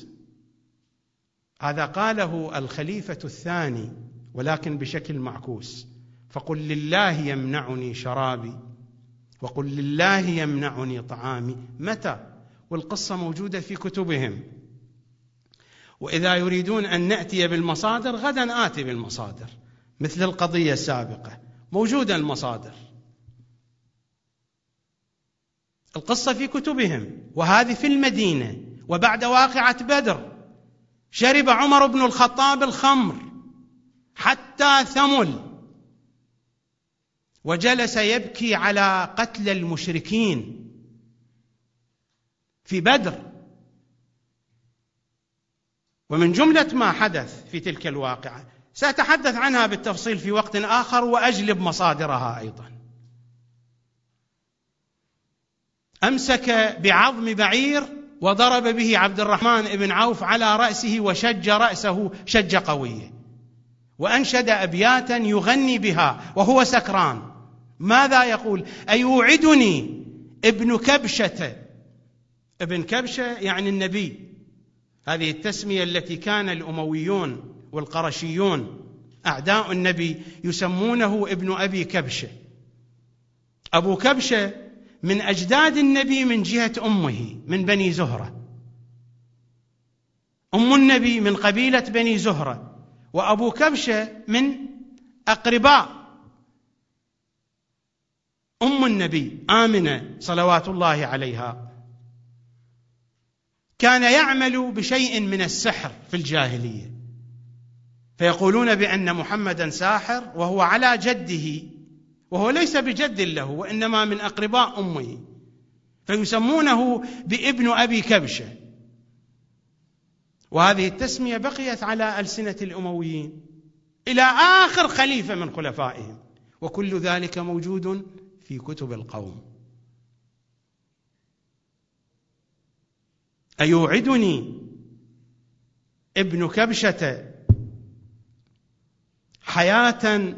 [1.60, 3.92] هذا قاله الخليفة الثاني
[4.34, 5.86] ولكن بشكل معكوس.
[6.30, 8.54] فقل لله يمنعني شرابي
[9.40, 11.56] وقل لله يمنعني طعامي.
[11.78, 12.27] متى؟
[12.70, 14.42] والقصة موجودة في كتبهم.
[16.00, 19.46] وإذا يريدون أن نأتي بالمصادر غدا آتي بالمصادر.
[20.00, 21.40] مثل القضية السابقة
[21.72, 22.74] موجودة المصادر.
[25.96, 28.56] القصة في كتبهم وهذه في المدينة
[28.88, 30.32] وبعد واقعة بدر
[31.10, 33.14] شرب عمر بن الخطاب الخمر
[34.14, 35.48] حتى ثمل
[37.44, 40.67] وجلس يبكي على قتل المشركين.
[42.68, 43.18] في بدر.
[46.10, 48.44] ومن جملة ما حدث في تلك الواقعة
[48.74, 52.72] سأتحدث عنها بالتفصيل في وقت آخر وأجلب مصادرها أيضا.
[56.04, 57.82] أمسك بعظم بعير
[58.20, 63.12] وضرب به عبد الرحمن بن عوف على رأسه وشج رأسه شجه قويه.
[63.98, 67.22] وأنشد أبياتا يغني بها وهو سكران.
[67.78, 70.04] ماذا يقول؟ أيوعدني
[70.44, 71.67] ابن كبشة
[72.60, 74.28] ابن كبشة يعني النبي.
[75.06, 78.80] هذه التسمية التي كان الأمويون والقرشيون
[79.26, 82.28] أعداء النبي يسمونه ابن أبي كبشة.
[83.74, 84.52] أبو كبشة
[85.02, 88.34] من أجداد النبي من جهة أمه من بني زهرة.
[90.54, 92.78] أم النبي من قبيلة بني زهرة
[93.12, 94.56] وأبو كبشة من
[95.28, 95.88] أقرباء.
[98.62, 101.67] أم النبي آمنة صلوات الله عليها.
[103.78, 106.90] كان يعمل بشيء من السحر في الجاهلية.
[108.18, 111.62] فيقولون بأن محمدا ساحر وهو على جده
[112.30, 115.18] وهو ليس بجد له وإنما من أقرباء أمه.
[116.04, 118.54] فيسمونه بابن أبي كبشة.
[120.50, 123.40] وهذه التسمية بقيت على ألسنة الأمويين
[124.08, 124.22] إلى
[124.66, 126.18] آخر خليفة من خلفائهم
[126.60, 128.06] وكل ذلك موجود
[128.44, 129.57] في كتب القوم.
[133.60, 134.54] أيوعدني
[136.16, 137.24] ابن كبشة
[139.42, 140.34] حياة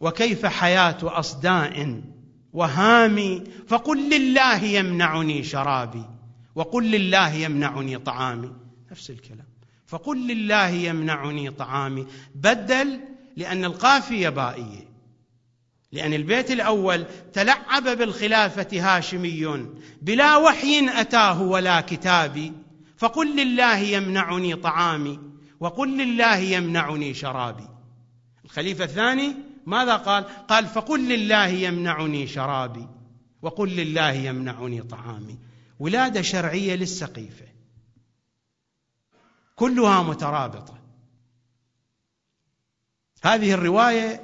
[0.00, 2.02] وكيف حياة أصداء
[2.52, 6.04] وهامي فقل لله يمنعني شرابي
[6.54, 8.52] وقل لله يمنعني طعامي.
[8.90, 9.46] نفس الكلام.
[9.86, 12.06] فقل لله يمنعني طعامي.
[12.34, 13.00] بدل
[13.36, 14.90] لأن القافيه بائيه
[15.92, 19.66] لأن البيت الأول تلعب بالخلافة هاشمي
[20.02, 22.52] بلا وحي أتاه ولا كتاب
[23.00, 25.20] فقل لله يمنعني طعامي
[25.60, 27.68] وقل لله يمنعني شرابي.
[28.44, 29.34] الخليفة الثاني
[29.66, 32.88] ماذا قال؟ قال فقل لله يمنعني شرابي
[33.42, 35.38] وقل لله يمنعني طعامي.
[35.78, 37.46] ولادة شرعية للسقيفة.
[39.56, 40.78] كلها مترابطة.
[43.22, 44.22] هذه الرواية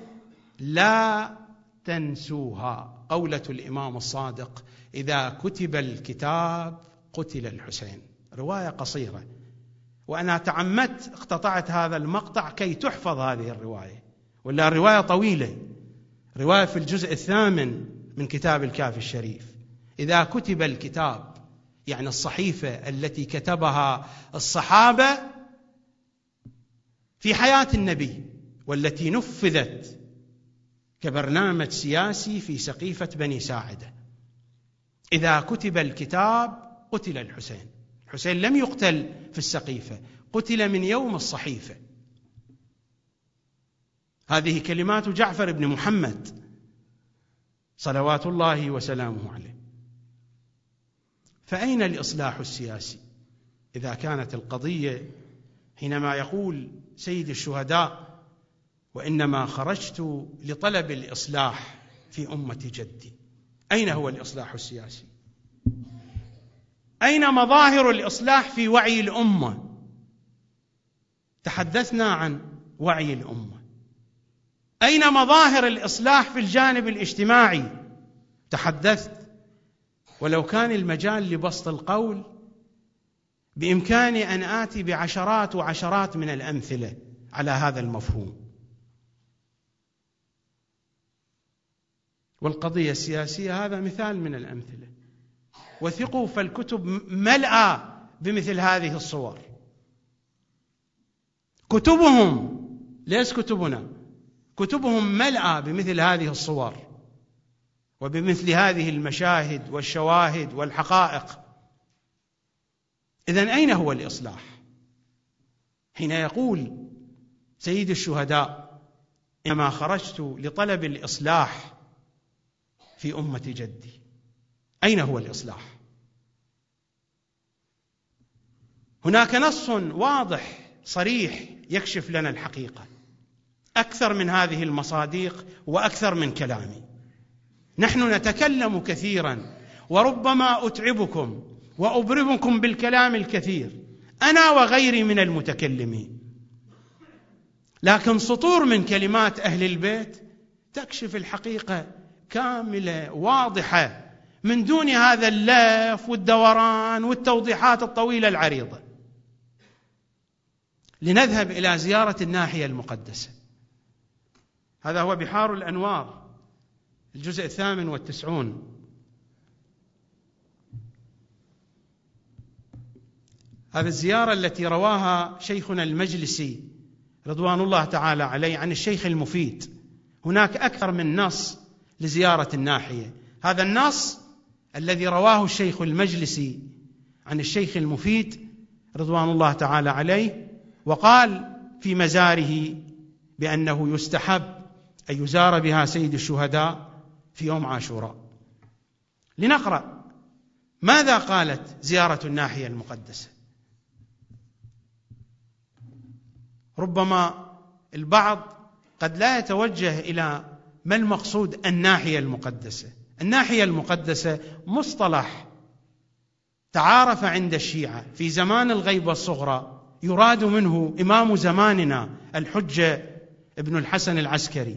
[0.58, 1.30] لا
[1.84, 3.06] تنسوها.
[3.08, 4.64] قولة الإمام الصادق
[4.94, 6.80] إذا كتب الكتاب
[7.12, 8.15] قتل الحسين.
[8.38, 9.24] رواية قصيرة.
[10.08, 14.02] وأنا تعمدت اقتطعت هذا المقطع كي تحفظ هذه الرواية.
[14.44, 15.56] ولا الرواية طويلة.
[16.36, 17.84] رواية في الجزء الثامن
[18.16, 19.54] من كتاب الكافي الشريف.
[19.98, 21.34] إذا كتب الكتاب
[21.86, 25.18] يعني الصحيفة التي كتبها الصحابة
[27.18, 28.24] في حياة النبي
[28.66, 30.00] والتي نفذت
[31.00, 33.94] كبرنامج سياسي في سقيفة بني ساعدة.
[35.12, 36.50] إذا كتب الكتاب
[36.92, 37.75] قتل الحسين.
[38.06, 40.00] الحسين لم يقتل في السقيفة
[40.32, 41.76] قتل من يوم الصحيفة.
[44.28, 46.46] هذه كلمات جعفر بن محمد
[47.76, 49.56] صلوات الله وسلامه عليه.
[51.44, 52.98] فأين الإصلاح السياسي؟
[53.76, 55.10] إذا كانت القضية
[55.76, 58.20] حينما يقول سيد الشهداء
[58.94, 63.12] وإنما خرجت لطلب الإصلاح في أمة جدي
[63.72, 65.04] أين هو الإصلاح السياسي؟
[67.06, 69.78] أين مظاهر الإصلاح في وعي الأمة؟
[71.42, 72.40] تحدثنا عن
[72.78, 73.62] وعي الأمة.
[74.82, 77.70] أين مظاهر الإصلاح في الجانب الاجتماعي؟
[78.50, 79.10] تحدثت.
[80.20, 82.24] ولو كان المجال لبسط القول
[83.56, 86.96] بامكاني أن آتي بعشرات وعشرات من الأمثلة
[87.32, 88.46] على هذا المفهوم.
[92.40, 94.95] والقضية السياسية هذا مثال من الأمثلة.
[95.80, 97.80] وثقوا فالكتب ملأى
[98.20, 99.40] بمثل هذه الصور.
[101.70, 102.56] كتبهم
[103.06, 103.86] ليس كتبنا
[104.56, 106.74] كتبهم ملأى بمثل هذه الصور
[108.00, 111.38] وبمثل هذه المشاهد والشواهد والحقائق.
[113.28, 114.44] اذا أين هو الإصلاح؟
[115.94, 116.88] حين يقول
[117.58, 118.80] سيد الشهداء
[119.46, 121.74] إنما خرجت لطلب الإصلاح
[122.98, 124.05] في أمة جدي.
[124.84, 125.76] أين هو الإصلاح؟
[129.04, 132.86] هناك نص واضح صريح يكشف لنا الحقيقة.
[133.76, 136.82] أكثر من هذه المصادق وأكثر من كلامي.
[137.78, 139.56] نحن نتكلم كثيرا
[139.90, 141.42] وربما أتعبكم
[141.78, 143.70] وأبرمكم بالكلام الكثير.
[144.22, 146.18] أنا وغيري من المتكلمين.
[147.82, 150.22] لكن سطور من كلمات أهل البيت
[150.72, 151.86] تكشف الحقيقة
[152.30, 154.05] كاملة واضحة.
[154.44, 158.80] من دون هذا اللف والدوران والتوضيحات الطويلة العريضة.
[161.02, 163.30] لنذهب إلى زيارة الناحية المقدسة.
[164.80, 166.26] هذا هو بحار الأنوار
[167.14, 168.72] الجزء الثامن والتسعون.
[173.72, 176.60] هذه الزيارة التي رواها شيخنا المجلسي
[177.26, 179.64] رضوان الله تعالى عليه عن الشيخ المفيد.
[180.24, 181.58] هناك أكثر من نص
[182.00, 183.14] لزيارة الناحية.
[183.42, 184.25] هذا النص
[184.76, 186.60] الذي رواه الشيخ المجلسي
[187.26, 188.50] عن الشيخ المفيد
[188.96, 190.50] رضوان الله تعالى عليه
[190.86, 192.74] وقال في مزاره
[193.38, 194.42] بأنه يستحب
[195.10, 196.90] أن يزار بها سيد الشهداء
[197.34, 198.16] في يوم عاشوراء.
[199.38, 200.04] لنقرأ
[200.82, 203.28] ماذا قالت زيارة الناحية المقدسة.
[206.78, 207.46] ربما
[207.94, 208.38] البعض
[209.00, 210.44] قد لا يتوجه إلى
[210.84, 212.95] ما المقصود الناحية المقدسة.
[213.20, 215.46] الناحية المقدسة مصطلح
[216.72, 223.16] تعارف عند الشيعة في زمان الغيبه الصغرى يراد منه إمام زماننا الحجة
[223.58, 224.76] ابن الحسن العسكري.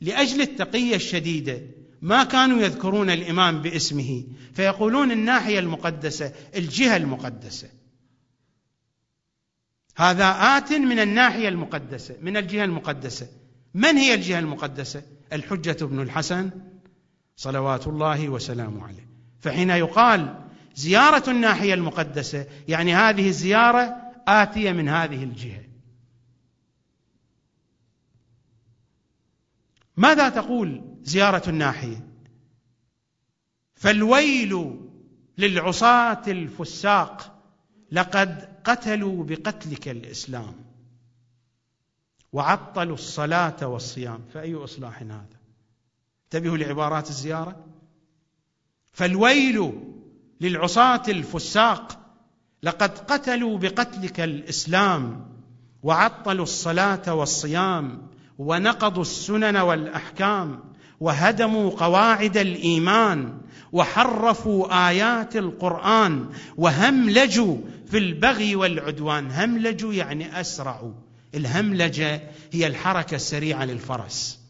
[0.00, 1.60] لأجل التقية الشديدة
[2.02, 4.24] ما كانوا يذكرون الإمام باسمه
[4.54, 7.68] فيقولون الناحية المقدسة الجهة المقدسة.
[9.96, 13.28] هذا آت من الناحية المقدسة من الجهة المقدسة.
[13.74, 15.02] من هي الجهة المقدسة؟
[15.32, 16.50] الحجة ابن الحسن
[17.36, 19.08] صلوات الله وسلامه عليه.
[19.40, 20.42] فحين يقال
[20.74, 23.96] زيارة الناحية المقدسة يعني هذه الزيارة
[24.28, 25.64] آتية من هذه الجهة.
[29.96, 32.08] ماذا تقول زيارة الناحية؟
[33.74, 34.80] فالويل
[35.38, 37.38] للعصاة الفساق
[37.92, 40.54] لقد قتلوا بقتلك الإسلام
[42.32, 44.24] وعطلوا الصلاة والصيام.
[44.34, 45.41] فأي إصلاح هذا؟
[46.34, 47.56] انتبهوا لعبارات الزيارة.
[48.92, 49.72] فالويل
[50.40, 51.98] للعصاة الفساق
[52.62, 55.26] لقد قتلوا بقتلك الإسلام
[55.82, 58.02] وعطلوا الصلاة والصيام
[58.38, 60.60] ونقضوا السنن والأحكام
[61.00, 63.40] وهدموا قواعد الإيمان
[63.72, 66.26] وحرفوا آيات القرآن
[66.56, 67.56] وهملجوا
[67.86, 69.30] في البغي والعدوان.
[69.30, 70.92] هملجوا يعني أسرعوا.
[71.34, 72.20] الهملجة
[72.52, 74.41] هي الحركة السريعة للفرس.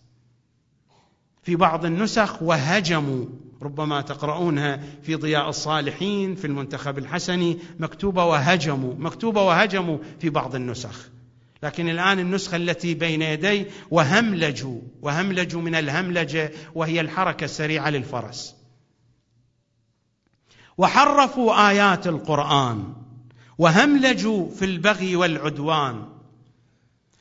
[1.43, 3.27] في بعض النسخ وهجموا
[3.63, 11.09] ربما تقرؤونها في ضياء الصالحين في المنتخب الحسني مكتوبة وهجموا مكتوبة وهجموا في بعض النسخ.
[11.63, 18.55] لكن الآن النسخة التي بين يدي وهملجوا وهملجوا من الهملجة وهي الحركة السريعة للفرس.
[20.79, 22.95] وحرفوا آيات القرآن
[23.59, 26.07] وهملجوا في البغي والعدوان.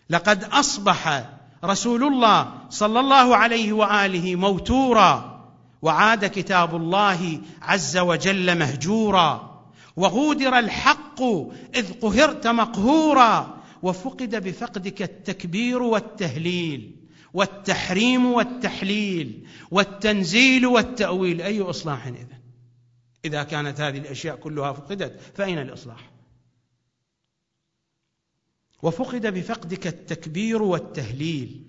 [0.09, 1.29] لقد أصبح
[1.65, 5.31] رسول الله صلى الله عليه وآله موتورا
[5.81, 9.51] وعاد كتاب الله عز وجل مهجورا
[9.95, 11.21] وغودر الحق
[11.75, 16.95] إذ قهرت مقهورا وفقد بفقدك التكبير والتهليل
[17.33, 21.41] والتحريم والتحليل والتنزيل والتأويل.
[21.41, 22.27] أي إصلاح إذن؟
[23.25, 26.10] إذا كانت هذه الأشياء كلها فقدت فأين الإصلاح؟
[28.81, 31.61] وفقد بفقدك التكبير والتهليل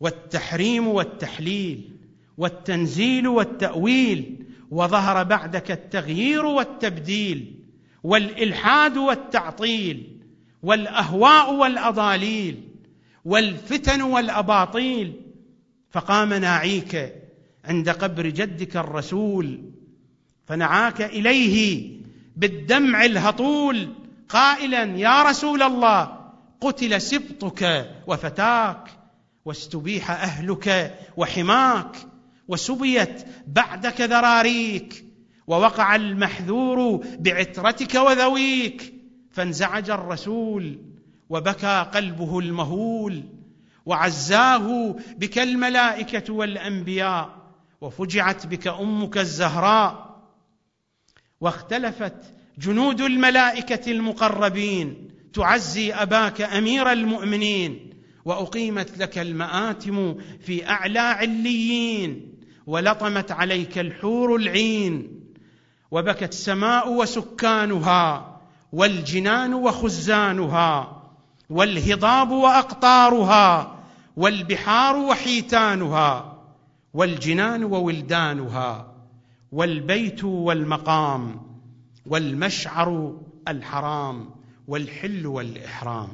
[0.00, 1.90] والتحريم والتحليل
[2.38, 7.54] والتنزيل والتأويل وظهر بعدك التغيير والتبديل
[8.02, 10.20] والإلحاد والتعطيل
[10.62, 12.68] والأهواء والأضاليل
[13.24, 15.12] والفتن والأباطيل
[15.90, 17.14] فقام ناعيك
[17.64, 19.60] عند قبر جدك الرسول
[20.46, 21.90] فنعاك إليه
[22.36, 23.88] بالدمع الهطول
[24.34, 26.18] قائلا يا رسول الله
[26.60, 28.90] قتل سبطك وفتاك
[29.44, 31.96] واستبيح أهلك وحماك
[32.48, 35.04] وسبيت بعدك ذراريك
[35.46, 38.94] ووقع المحذور بعترتك وذويك
[39.30, 40.78] فانزعج الرسول
[41.30, 43.22] وبكى قلبه المهول
[43.86, 47.36] وعزاه بك الملائكة والأنبياء
[47.80, 50.20] وفجعت بك أمك الزهراء
[51.40, 57.90] واختلفت جنود الملائكة المقربين تعزي أباك أمير المؤمنين
[58.24, 62.34] وأقيمت لك المآتم في أعلى عليين
[62.66, 65.20] ولطمت عليك الحور العين
[65.90, 68.40] وبكت السماء وسكانها
[68.72, 71.02] والجنان وخزانها
[71.50, 73.78] والهضاب وأقطارها
[74.16, 76.38] والبحار وحيتانها
[76.94, 78.94] والجنان وولدانها
[79.52, 81.53] والبيت والمقام.
[82.06, 84.30] والمشعر الحرام
[84.68, 86.08] والحل والإحرام.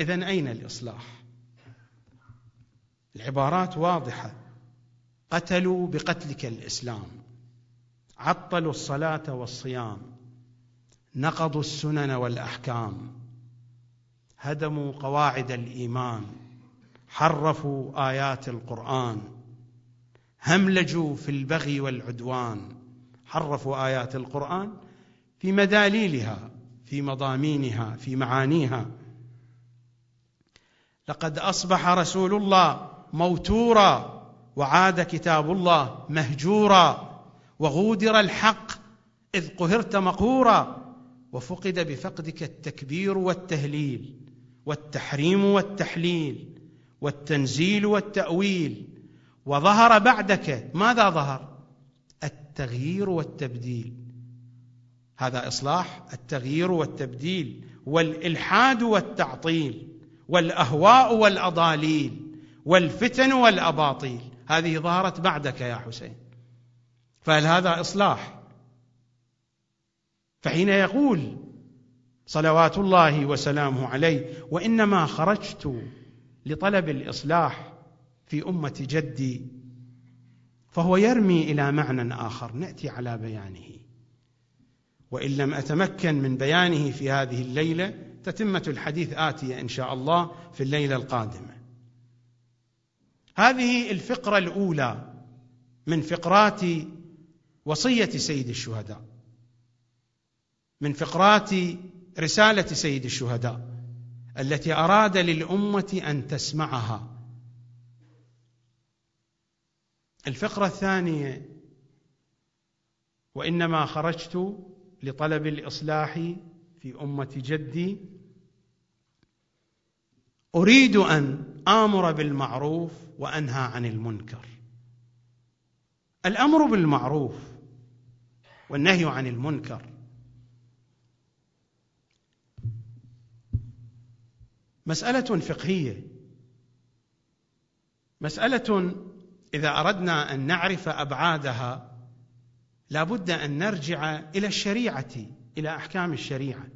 [0.00, 1.22] اذا أين الإصلاح؟
[3.16, 4.34] العبارات واضحة.
[5.30, 7.06] قتلوا بقتلك الإسلام.
[8.18, 9.98] عطلوا الصلاة والصيام.
[11.16, 13.12] نقضوا السنن والأحكام.
[14.38, 16.24] هدموا قواعد الإيمان.
[17.08, 19.20] حرفوا آيات القرآن.
[20.46, 22.73] هملجوا في البغي والعدوان.
[23.34, 24.72] حرفوا آيات القرآن
[25.38, 26.50] في مداليلها
[26.84, 28.86] في مضامينها في معانيها.
[31.08, 34.22] لقد أصبح رسول الله موتورا
[34.56, 37.20] وعاد كتاب الله مهجورا
[37.58, 38.72] وغودر الحق
[39.34, 40.84] إذ قهرت مقهورا
[41.32, 44.16] وفقد بفقدك التكبير والتهليل
[44.66, 46.58] والتحريم والتحليل
[47.00, 48.88] والتنزيل والتأويل
[49.46, 50.70] وظهر بعدك.
[50.74, 51.53] ماذا ظهر؟
[52.54, 53.92] التغيير والتبديل.
[55.16, 59.88] هذا إصلاح التغيير والتبديل والإلحاد والتعطيل
[60.28, 62.20] والأهواء والأضاليل
[62.64, 64.20] والفتن والأباطيل.
[64.46, 66.14] هذه ظهرت بعدك يا حسين.
[67.22, 68.40] فهل هذا إصلاح؟
[70.40, 71.36] فحين يقول
[72.26, 75.82] صلوات الله وسلامه عليه وإنما خرجت
[76.46, 77.72] لطلب الإصلاح
[78.26, 79.63] في أمة جدي
[80.74, 83.78] فهو يرمي إلى معنى آخر نأتي على بيانه.
[85.10, 87.94] وإن لم أتمكن من بيانه في هذه الليلة
[88.24, 91.56] تتمة الحديث اتيه إن شاء الله في الليلة القادمة.
[93.36, 95.14] هذه الفقرة الأولى
[95.86, 96.60] من فقرات
[97.64, 99.04] وصية سيد الشهداء.
[100.80, 101.50] من فقرات
[102.18, 103.60] رسالة سيد الشهداء
[104.38, 107.13] التي أراد للأمة أن تسمعها.
[110.26, 111.48] الفقرة الثانية
[113.34, 114.58] وإنما خرجت
[115.02, 116.14] لطلب الإصلاح
[116.80, 117.98] في أمة جدي.
[120.54, 124.48] أريد أن آمر بالمعروف وأنهى عن المنكر.
[126.26, 127.54] الأمر بالمعروف
[128.70, 129.86] والنهي عن المنكر
[134.86, 136.02] مسألة فقهية
[138.20, 138.94] مسألة
[139.54, 141.94] إذا أردنا أن نعرف أبعادها
[142.90, 145.14] لا بد أن نرجع إلى الشريعة
[145.58, 146.66] إلى أحكام الشريعة.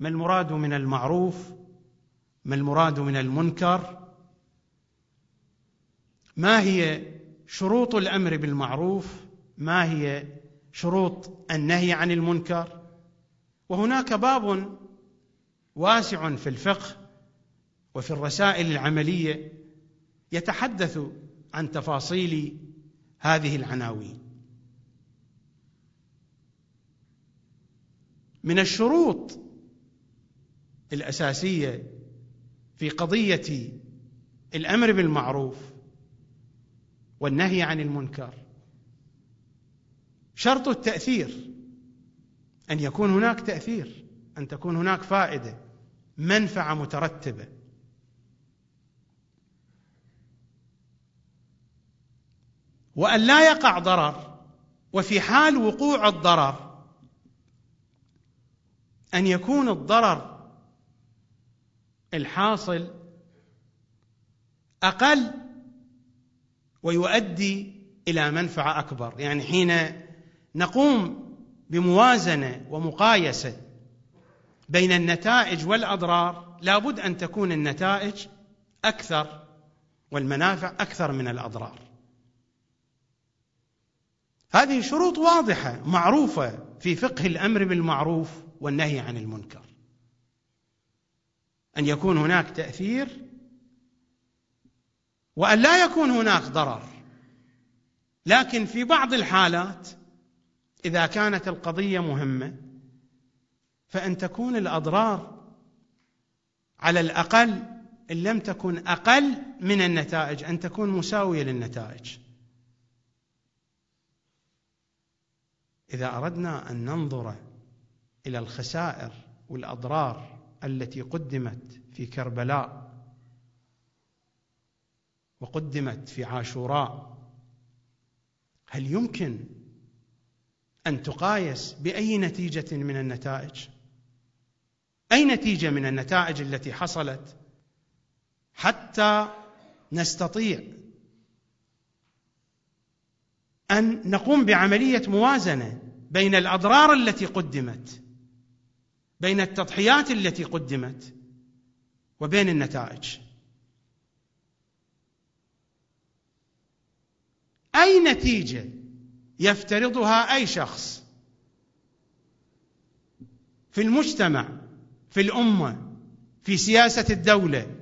[0.00, 1.52] ما المراد من المعروف؟
[2.44, 4.08] ما المراد من المنكر؟
[6.36, 7.02] ما هي
[7.46, 9.14] شروط الأمر بالمعروف؟
[9.58, 10.26] ما هي
[10.72, 12.80] شروط النهي عن المنكر؟
[13.68, 14.76] وهناك باب
[15.76, 16.96] واسع في الفقه
[17.94, 19.52] وفي الرسائل العملية
[20.32, 20.98] يتحدث
[21.56, 22.58] عن تفاصيل
[23.18, 24.18] هذه العناوين.
[28.44, 29.38] من الشروط
[30.92, 31.90] الأساسية
[32.76, 33.72] في قضية
[34.54, 35.56] الأمر بالمعروف
[37.20, 38.34] والنهي عن المنكر
[40.34, 41.50] شرط التأثير
[42.70, 44.04] أن يكون هناك تأثير
[44.38, 45.58] أن تكون هناك فائدة
[46.18, 47.55] منفعة مترتبة.
[52.96, 54.38] وأن لا يقع ضرر
[54.92, 56.66] وفي حال وقوع الضرر
[59.14, 60.48] أن يكون الضرر
[62.14, 62.90] الحاصل
[64.82, 65.32] أقل
[66.82, 67.72] ويؤدي
[68.08, 69.14] إلى منفعة أكبر.
[69.18, 69.72] يعني حين
[70.54, 71.26] نقوم
[71.70, 73.56] بموازنة ومقايسة
[74.68, 78.26] بين النتائج والأضرار لابد أن تكون النتائج
[78.84, 79.42] أكثر
[80.10, 81.85] والمنافع أكثر من الأضرار.
[84.50, 88.30] هذه شروط واضحة معروفة في فقه الأمر بالمعروف
[88.60, 89.62] والنهي عن المنكر.
[91.78, 93.08] أن يكون هناك تأثير
[95.36, 96.82] وأن لا يكون هناك ضرر.
[98.26, 99.88] لكن في بعض الحالات
[100.84, 102.56] إذا كانت القضية مهمة
[103.88, 105.36] فأن تكون الأضرار
[106.80, 107.62] على الأقل
[108.10, 112.16] إن لم تكن أقل من النتائج أن تكون مساوية للنتائج.
[115.94, 117.34] إذا أردنا أن ننظر
[118.26, 119.12] إلى الخسائر
[119.48, 122.86] والأضرار التي قدمت في كربلاء
[125.40, 127.16] وقدمت في عاشوراء
[128.68, 129.38] هل يمكن
[130.86, 133.68] أن تقايس بأي نتيجة من النتائج؟
[135.12, 137.36] أي نتيجة من النتائج التي حصلت
[138.54, 139.28] حتى
[139.92, 140.60] نستطيع
[143.70, 145.78] أن نقوم بعملية موازنة
[146.10, 148.02] بين الأضرار التي قدمت
[149.20, 151.14] بين التضحيات التي قدمت
[152.20, 153.18] وبين النتائج.
[157.74, 158.64] أي نتيجة
[159.40, 161.04] يفترضها أي شخص؟
[163.70, 164.48] في المجتمع
[165.10, 165.92] في الأمة
[166.42, 167.76] في سياسة الدولة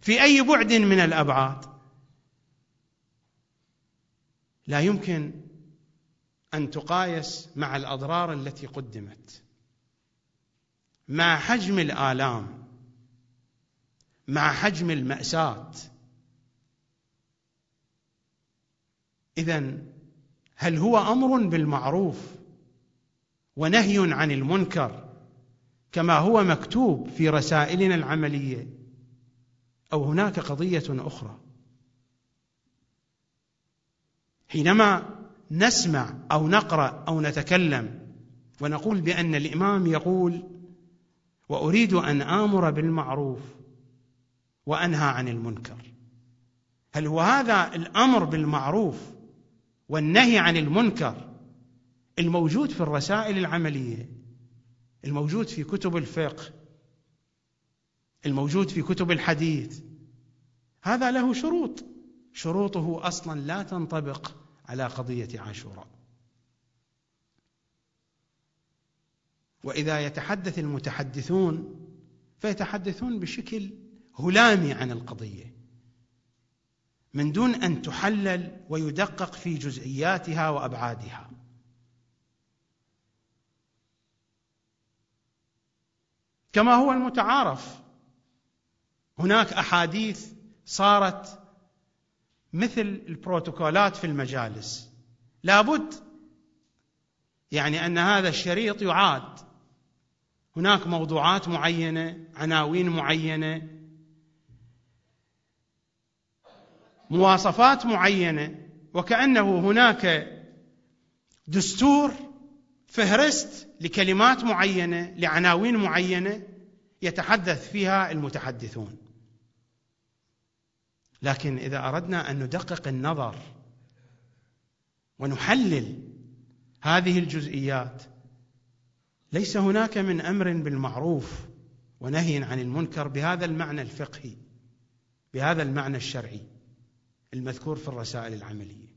[0.00, 1.77] في أي بعد من الأبعاد؟
[4.68, 5.32] لا يمكن
[6.54, 9.42] أن تقايس مع الأضرار التي قدمت.
[11.08, 12.64] مع حجم الآلام
[14.28, 15.72] مع حجم المأساة.
[19.38, 19.78] اذا
[20.56, 22.34] هل هو أمر بالمعروف
[23.56, 25.08] ونهي عن المنكر
[25.92, 28.66] كما هو مكتوب في رسائلنا العملية
[29.92, 31.47] أو هناك قضية أخرى؟
[34.48, 35.18] حينما
[35.50, 38.08] نسمع أو نقرأ أو نتكلم
[38.60, 40.42] ونقول بأن الإمام يقول
[41.48, 43.40] وأريد أن آمر بالمعروف
[44.66, 45.92] وأنهى عن المنكر.
[46.92, 48.96] هل هو هذا الأمر بالمعروف
[49.88, 51.28] والنهي عن المنكر
[52.18, 54.08] الموجود في الرسائل العملية
[55.04, 56.44] الموجود في كتب الفقه
[58.26, 59.80] الموجود في كتب الحديث؟
[60.82, 61.84] هذا له شروط.
[62.32, 65.86] شروطه أصلا لا تنطبق على قضية عاشوراء.
[69.64, 71.80] وإذا يتحدث المتحدثون
[72.38, 73.70] فيتحدثون بشكل
[74.18, 75.54] هلامي عن القضية
[77.14, 81.30] من دون أن تحلل ويدقق في جزئياتها وأبعادها.
[86.52, 87.78] كما هو المتعارف
[89.18, 90.32] هناك أحاديث
[90.64, 91.47] صارت
[92.52, 94.88] مثل البروتوكولات في المجالس.
[95.42, 95.94] لابد
[97.50, 99.38] يعني أن هذا الشريط يعاد.
[100.56, 103.68] هناك موضوعات معينة عناوين معينة
[107.10, 108.54] مواصفات معينة
[108.94, 110.32] وكأنه هناك
[111.46, 112.12] دستور
[112.86, 116.42] فهرست لكلمات معينة لعناوين معينة
[117.02, 119.07] يتحدث فيها المتحدثون.
[121.22, 123.36] لكن إذا أردنا أن ندقق النظر
[125.18, 126.08] ونحلل
[126.80, 128.02] هذه الجزئيات
[129.32, 131.46] ليس هناك من أمر بالمعروف
[132.00, 134.36] ونهي عن المنكر بهذا المعنى الفقهي
[135.34, 136.42] بهذا المعنى الشرعي
[137.34, 138.88] المذكور في الرسائل العملية.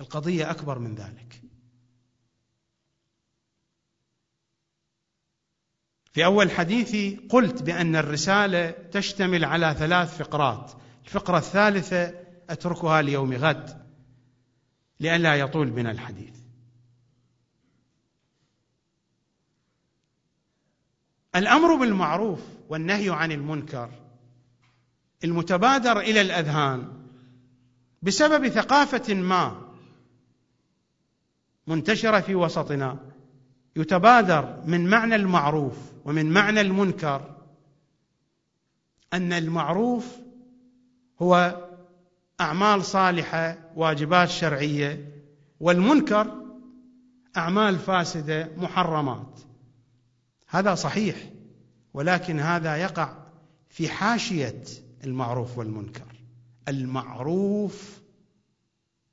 [0.00, 1.42] القضية أكبر من ذلك.
[6.12, 10.72] في أول حديثي قلت بأن الرسالة تشتمل على ثلاث فقرات.
[11.06, 12.14] الفقرة الثالثة
[12.50, 13.86] أتركها ليوم غد
[15.00, 16.36] لئلا يطول بنا الحديث.
[21.36, 23.90] الأمر بالمعروف والنهي عن المنكر
[25.24, 27.06] المتبادر إلى الأذهان
[28.02, 29.72] بسبب ثقافة ما
[31.66, 32.98] منتشرة في وسطنا
[33.76, 37.36] يتبادر من معنى المعروف ومن معنى المنكر
[39.12, 40.25] أن المعروف
[41.22, 41.56] هو
[42.40, 45.12] أعمال صالحة واجبات شرعية
[45.60, 46.34] والمنكر
[47.36, 49.40] أعمال فاسدة محرمات.
[50.48, 51.16] هذا صحيح
[51.94, 53.12] ولكن هذا يقع
[53.68, 54.62] في حاشية
[55.04, 56.06] المعروف والمنكر.
[56.68, 58.00] المعروف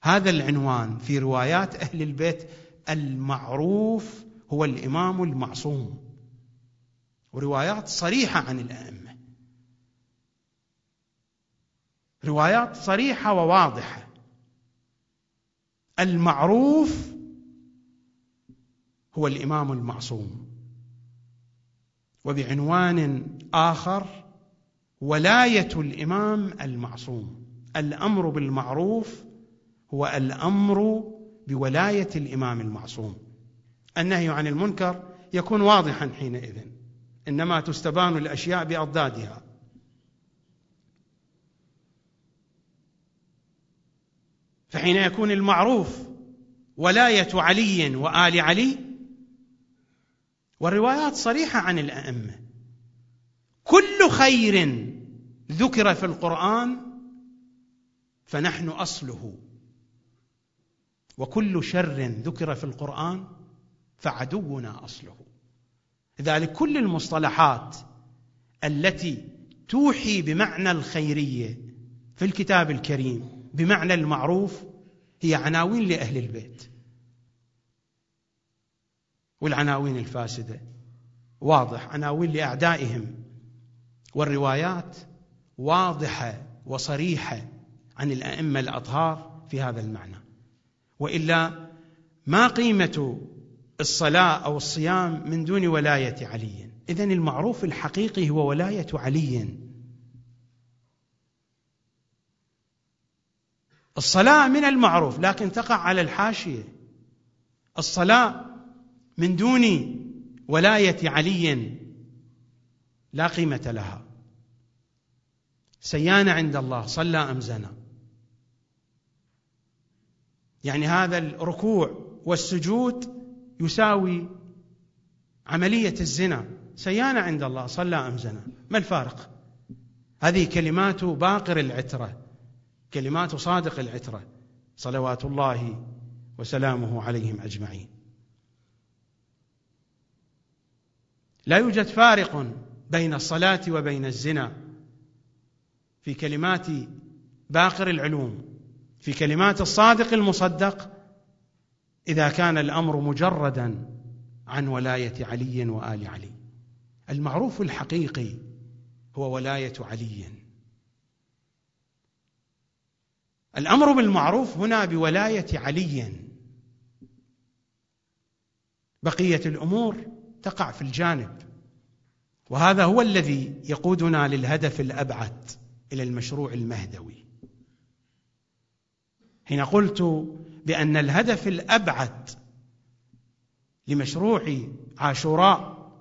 [0.02, 2.50] هذا العنوان في روايات أهل البيت
[2.90, 4.24] المعروف
[4.54, 5.98] هو الإمام المعصوم.
[7.34, 9.13] وروايات صريحة عن الأئمة.
[12.26, 14.08] روايات صريحة وواضحة.
[16.00, 17.14] المعروف
[19.16, 20.48] هو الإمام المعصوم.
[22.26, 24.08] وبعنوان آخر
[25.02, 27.46] ولاية الإمام المعصوم.
[27.76, 29.24] الأمر بالمعروف
[29.94, 31.04] هو الأمر
[31.48, 33.18] بولاية الإمام المعصوم.
[33.98, 35.04] النهي عن المنكر
[35.34, 36.58] يكون واضحا حينئذ
[37.28, 39.43] إنما تستبان الأشياء بأضدادها.
[44.74, 46.00] فحين يكون المعروف
[46.78, 48.78] ولاية علي وآل علي
[50.60, 52.40] والروايات صريحة عن الأئمة.
[53.64, 54.86] كل خير
[55.52, 56.80] ذكر في القرآن
[58.26, 59.38] فنحن أصله.
[61.18, 63.28] وكل شر ذكر في القرآن
[63.98, 65.16] فعدونا أصله.
[66.20, 67.78] لذلك كل المصطلحات
[68.64, 69.24] التي
[69.68, 71.58] توحي بمعنى الخيرية
[72.16, 74.64] في الكتاب الكريم بمعنى المعروف
[75.22, 76.64] هي عناوين لأهل البيت.
[79.42, 80.62] والعناوين الفاسدة.
[81.42, 81.88] واضح.
[81.88, 83.16] عناوين لأعدائهم.
[84.16, 84.98] والروايات
[85.58, 87.42] واضحة وصريحة
[87.98, 90.18] عن الأئمة الأطهار في هذا المعنى.
[91.00, 91.70] وإلا
[92.28, 93.22] ما قيمة
[93.80, 96.70] الصلاة أو الصيام من دون ولاية علي.
[96.90, 99.58] اذا المعروف الحقيقي هو ولاية علي.
[103.98, 106.64] الصلاة من المعروف لكن تقع على الحاشية.
[107.78, 108.46] الصلاة
[109.18, 109.64] من دون
[110.48, 111.78] ولاية علي
[113.14, 114.06] لا قيمة لها.
[115.80, 117.68] سيان عند الله صلى أم زنى.
[120.64, 123.24] يعني هذا الركوع والسجود
[123.60, 124.30] يساوي
[125.48, 126.46] عملية الزنا.
[126.76, 128.42] سيانة عند الله صلى أم زنى.
[128.70, 129.30] ما الفارق؟
[130.22, 132.23] هذه كلمات باقر العترة.
[132.94, 134.24] كلمات صادق العترة
[134.76, 135.86] صلوات الله
[136.38, 137.88] وسلامه عليهم أجمعين.
[141.46, 142.54] لا يوجد فارق
[142.90, 144.52] بين الصلاة وبين الزنا
[146.02, 146.68] في كلمات
[147.50, 148.46] باقر العلوم
[149.00, 150.90] في كلمات الصادق المصدق
[152.08, 153.90] إذا كان الأمر مجردا
[154.48, 156.32] عن ولاية علي وآل علي.
[157.10, 158.36] المعروف الحقيقي
[159.16, 160.43] هو ولاية علي.
[163.58, 166.14] الأمر بالمعروف هنا بولاية علي.
[169.04, 170.06] بقية الأمور
[170.44, 171.38] تقع في الجانب.
[172.50, 175.52] وهذا هو الذي يقودنا للهدف الأبعد
[175.94, 177.26] إلى المشروع المهدوي.
[179.46, 180.02] حين قلت
[180.66, 182.30] بأن الهدف الأبعد
[183.88, 184.58] لمشروع
[184.98, 185.92] عاشوراء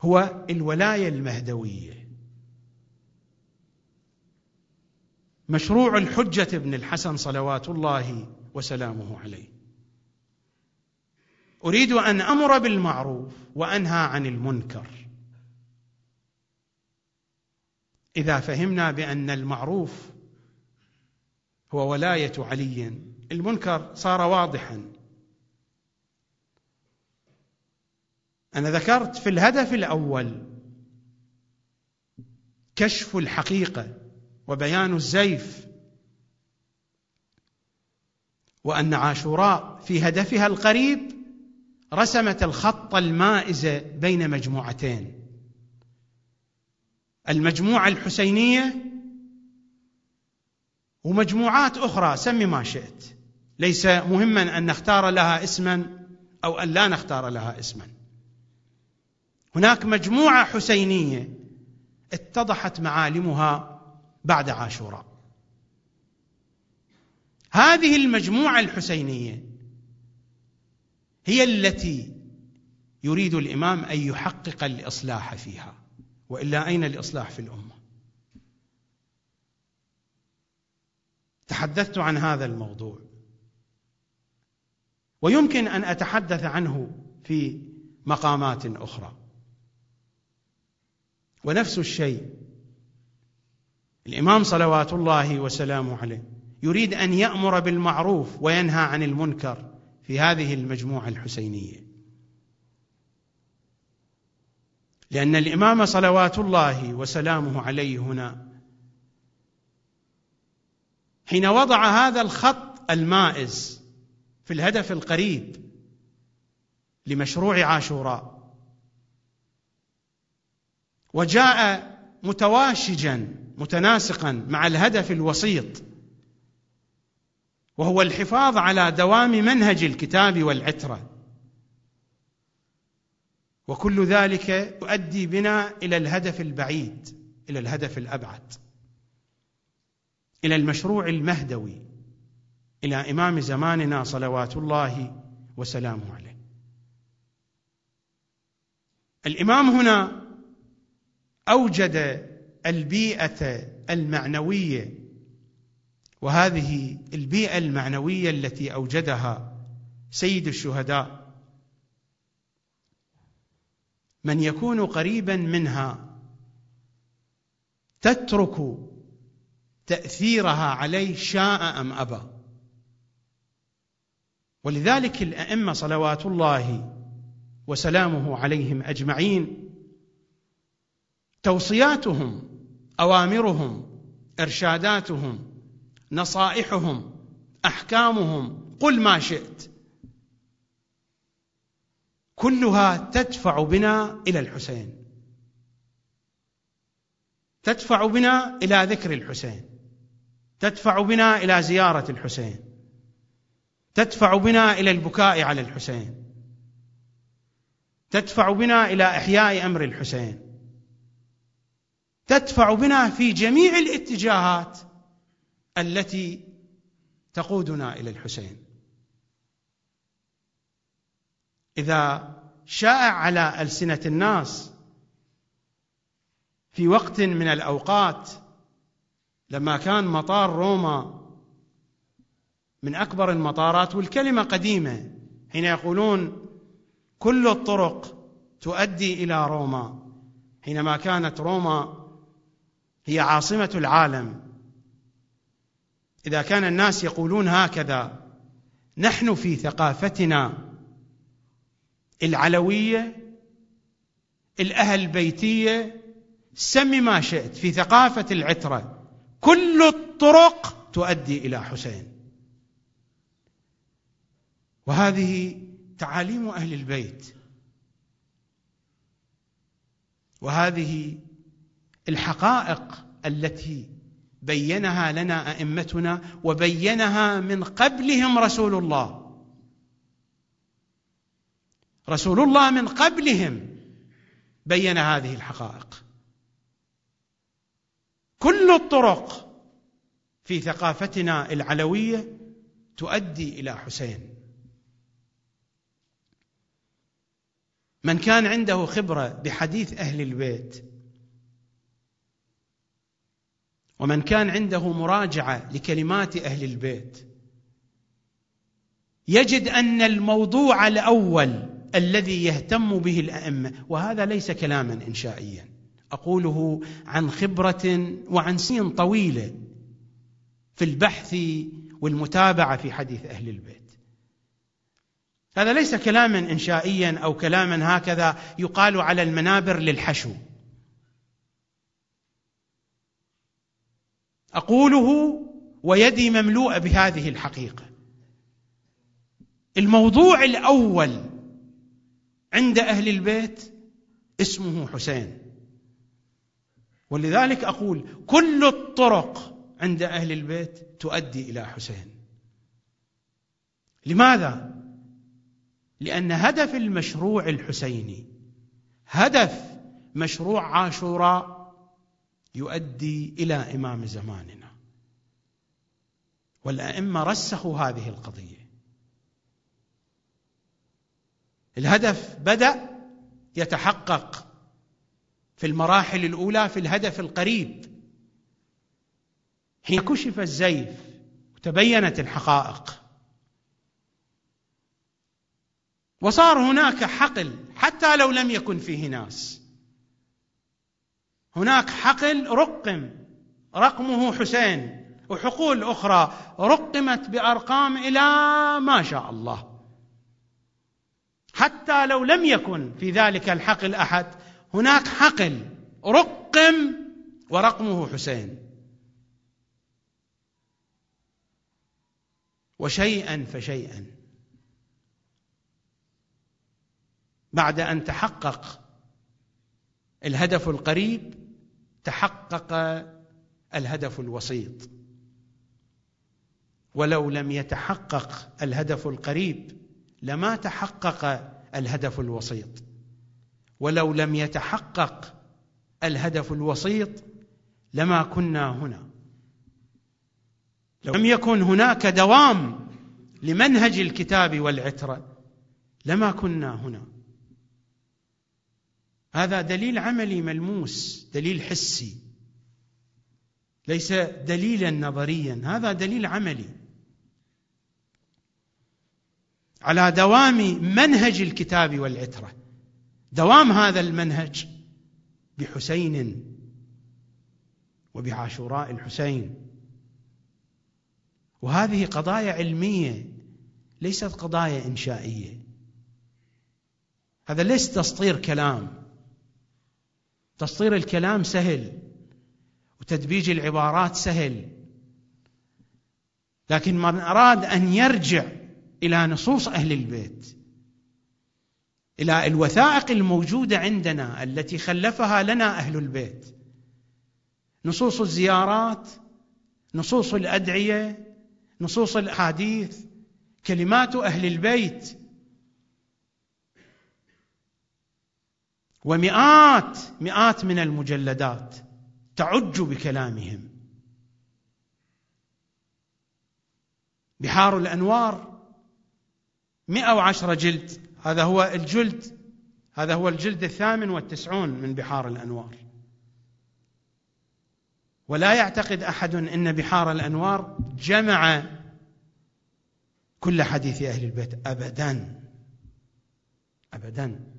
[0.00, 1.93] هو الولاية المهدوية.
[5.48, 9.48] مشروع الحجة بن الحسن صلوات الله وسلامه عليه.
[11.64, 14.86] أريد أن أمر بالمعروف وأنهى عن المنكر.
[18.16, 20.10] إذا فهمنا بأن المعروف
[21.74, 22.98] هو ولاية علي
[23.32, 24.92] المنكر صار واضحا.
[28.54, 30.42] أنا ذكرت في الهدف الأول
[32.76, 34.03] كشف الحقيقة.
[34.46, 35.66] وبيان الزيف
[38.64, 41.12] وأن عاشوراء في هدفها القريب
[41.94, 45.12] رسمت الخط المائز بين مجموعتين.
[47.28, 48.74] المجموعة الحسينية
[51.04, 53.04] ومجموعات أخرى سم ما شئت.
[53.58, 56.06] ليس مهما أن نختار لها اسما
[56.44, 57.86] أو أن لا نختار لها اسما.
[59.56, 61.28] هناك مجموعة حسينية
[62.12, 63.73] اتضحت معالمها
[64.24, 65.06] بعد عاشوراء.
[67.50, 69.44] هذه المجموعة الحسينية
[71.24, 72.16] هي التي
[73.04, 75.74] يريد الإمام أن يحقق الإصلاح فيها.
[76.28, 77.74] وإلا أين الإصلاح في الأمة؟
[81.46, 82.98] تحدثت عن هذا الموضوع.
[85.22, 87.62] ويمكن أن أتحدث عنه في
[88.06, 89.16] مقامات أخرى.
[91.44, 92.43] ونفس الشيء
[94.06, 96.22] الإمام صلوات الله وسلامه عليه
[96.62, 99.70] يريد أن يأمر بالمعروف وينهى عن المنكر
[100.02, 101.86] في هذه المجموعة الحسينية.
[105.10, 108.48] لأن الإمام صلوات الله وسلامه عليه هنا
[111.26, 113.82] حين وضع هذا الخط المائز
[114.44, 115.56] في الهدف القريب
[117.06, 118.52] لمشروع عاشوراء
[121.12, 125.82] وجاء متواشجا متناسقا مع الهدف الوسيط
[127.76, 131.10] وهو الحفاظ على دوام منهج الكتاب والعترة.
[133.68, 134.48] وكل ذلك
[134.82, 137.08] يؤدي بنا إلى الهدف البعيد
[137.50, 138.52] إلى الهدف الأبعد
[140.44, 141.82] إلى المشروع المهدوي
[142.84, 145.22] إلى إمام زماننا صلوات الله
[145.56, 146.38] وسلامه عليه.
[149.26, 150.24] الإمام هنا
[151.48, 151.96] أوجد
[152.66, 154.98] البيئة المعنوية
[156.22, 159.60] وهذه البيئة المعنوية التي أوجدها
[160.10, 161.34] سيد الشهداء.
[164.24, 166.18] من يكون قريبا منها
[168.00, 168.78] تترك
[169.86, 172.20] تأثيرها عليه شاء أم أبى.
[174.64, 176.94] ولذلك الأئمة صلوات الله
[177.66, 179.70] وسلامه عليهم أجمعين
[181.42, 182.53] توصياتهم
[183.00, 184.00] أوامرهم
[184.40, 185.54] إرشاداتهم
[186.12, 187.14] نصائحهم
[187.64, 189.70] أحكامهم قل ما شئت.
[192.34, 195.04] كلها تدفع بنا إلى الحسين.
[197.62, 199.62] تدفع بنا إلى ذكر الحسين.
[200.60, 202.58] تدفع بنا إلى زيارة الحسين.
[203.94, 206.24] تدفع بنا إلى البكاء على الحسين.
[208.10, 210.53] تدفع بنا إلى إحياء أمر الحسين.
[212.26, 214.78] تدفع بنا في جميع الاتجاهات
[215.78, 216.40] التي
[217.32, 218.64] تقودنا إلى الحسين.
[221.78, 222.34] إذا
[222.66, 224.72] شاع على ألسنة الناس
[226.72, 228.30] في وقت من الأوقات
[229.50, 231.20] لما كان مطار روما
[232.82, 235.10] من أكبر المطارات والكلمة قديمة
[235.50, 236.46] حين يقولون
[237.18, 238.28] كل الطرق
[238.60, 240.12] تؤدي إلى روما
[240.62, 242.03] حينما كانت روما
[243.04, 244.40] هي عاصمة العالم.
[246.26, 248.30] إذا كان الناس يقولون هكذا
[248.98, 250.58] نحن في ثقافتنا
[252.22, 253.16] العلوية
[254.60, 256.04] الاهل بيتيه
[256.54, 259.08] سمي ما شئت في ثقافة العترة
[259.40, 262.14] كل الطرق تؤدي إلى حسين.
[264.86, 265.60] وهذه
[265.98, 267.34] تعاليم أهل البيت.
[270.40, 271.18] وهذه
[272.08, 273.88] الحقائق التي
[274.42, 279.24] بينها لنا أئمتنا وبينها من قبلهم رسول الله.
[282.08, 283.76] رسول الله من قبلهم
[284.66, 286.04] بين هذه الحقائق.
[288.38, 289.50] كل الطرق
[290.44, 292.38] في ثقافتنا العلوية
[292.96, 294.34] تؤدي إلى حسين.
[298.04, 300.93] من كان عنده خبرة بحديث أهل البيت
[304.04, 307.26] ومن كان عنده مراجعة لكلمات أهل البيت
[309.28, 311.62] يجد أن الموضوع الأول
[311.94, 315.68] الذي يهتم به الأئمة وهذا ليس كلاما إنشائيا
[316.12, 319.54] أقوله عن خبرة وعن سنين طويلة
[320.76, 321.36] في البحث
[322.00, 323.90] والمتابعة في حديث أهل البيت.
[325.56, 330.30] هذا ليس كلاما إنشائيا أو كلاما هكذا يقال على المنابر للحشو.
[334.54, 335.40] أقوله
[335.82, 337.84] ويدي مملوءه بهذه الحقيقة.
[339.76, 341.20] الموضوع الأول
[342.52, 343.72] عند أهل البيت
[344.40, 345.38] اسمه حسين.
[347.10, 352.06] ولذلك أقول كل الطرق عند أهل البيت تؤدي إلى حسين.
[354.06, 354.74] لماذا؟
[356.00, 358.24] لأن هدف المشروع الحسيني
[359.06, 359.62] هدف
[360.14, 361.53] مشروع عاشوراء
[362.54, 364.70] يؤدي إلى إمام زماننا.
[366.64, 368.68] والأئمة رسخوا هذه القضية.
[371.78, 372.88] الهدف بدأ
[373.56, 374.46] يتحقق
[375.56, 378.00] في المراحل الأولى في الهدف القريب.
[379.82, 381.00] حين كشف الزيف
[381.56, 383.02] وتبينت الحقائق.
[386.20, 389.63] وصار هناك حقل حتى لو لم يكن فيه ناس.
[391.56, 393.10] هناك حقل رقم
[393.76, 395.04] رقمه حسين.
[395.28, 398.20] وحقول أخرى رقمت بأرقام إلى
[398.80, 399.80] ما شاء الله.
[401.54, 404.26] حتى لو لم يكن في ذلك الحقل أحد
[404.74, 405.70] هناك حقل
[406.06, 406.94] رقم
[407.50, 408.58] ورقمه حسين.
[412.78, 414.06] وشيئا فشيئا.
[417.52, 418.80] بعد أن تحقق
[420.24, 421.43] الهدف القريب
[422.04, 422.72] تحقق
[423.74, 424.90] الهدف الوسيط.
[426.94, 429.72] ولو لم يتحقق الهدف القريب
[430.22, 432.82] لما تحقق الهدف الوسيط.
[433.80, 435.34] ولو لم يتحقق
[436.02, 437.24] الهدف الوسيط
[437.94, 439.10] لما كنا هنا.
[441.04, 442.88] لو لم يكن هناك دوام
[443.42, 445.36] لمنهج الكتاب والعترة
[446.04, 447.13] لما كنا هنا.
[449.34, 452.16] هذا دليل عملي ملموس دليل حسي.
[453.88, 456.68] ليس دليلا نظريا هذا دليل عملي.
[459.82, 462.52] على دوام منهج الكتاب والعترة.
[463.32, 464.66] دوام هذا المنهج
[465.58, 466.44] بحسين
[468.14, 469.54] وبعاشوراء الحسين.
[471.62, 473.28] وهذه قضايا علمية
[474.00, 475.60] ليست قضايا إنشائية.
[477.46, 479.03] هذا ليس تسطير كلام.
[480.58, 481.92] تسطير الكلام سهل
[483.00, 484.68] وتدبيج العبارات سهل.
[486.70, 488.44] لكن من أراد أن يرجع
[489.02, 490.56] إلى نصوص أهل البيت
[492.20, 496.56] إلى الوثائق الموجودة عندنا التي خلفها لنا أهل البيت
[497.84, 499.08] نصوص الزيارات
[499.94, 501.34] نصوص الأدعية
[501.80, 502.98] نصوص الأحاديث
[503.66, 505.18] كلمات أهل البيت
[509.04, 511.76] ومئات مئات من المجلدات
[512.36, 513.68] تعج بكلامهم.
[517.40, 518.60] بحار الأنوار
[519.88, 521.00] 110 جلد.
[521.22, 522.38] هذا هو الجلد
[522.94, 525.76] هذا هو الجلد الثامن والتسعون من بحار الأنوار.
[528.28, 531.62] ولا يعتقد أحد إن بحار الأنوار جمع
[533.40, 535.40] كل حديث أهل البيت ابدا
[536.92, 537.53] ابدا.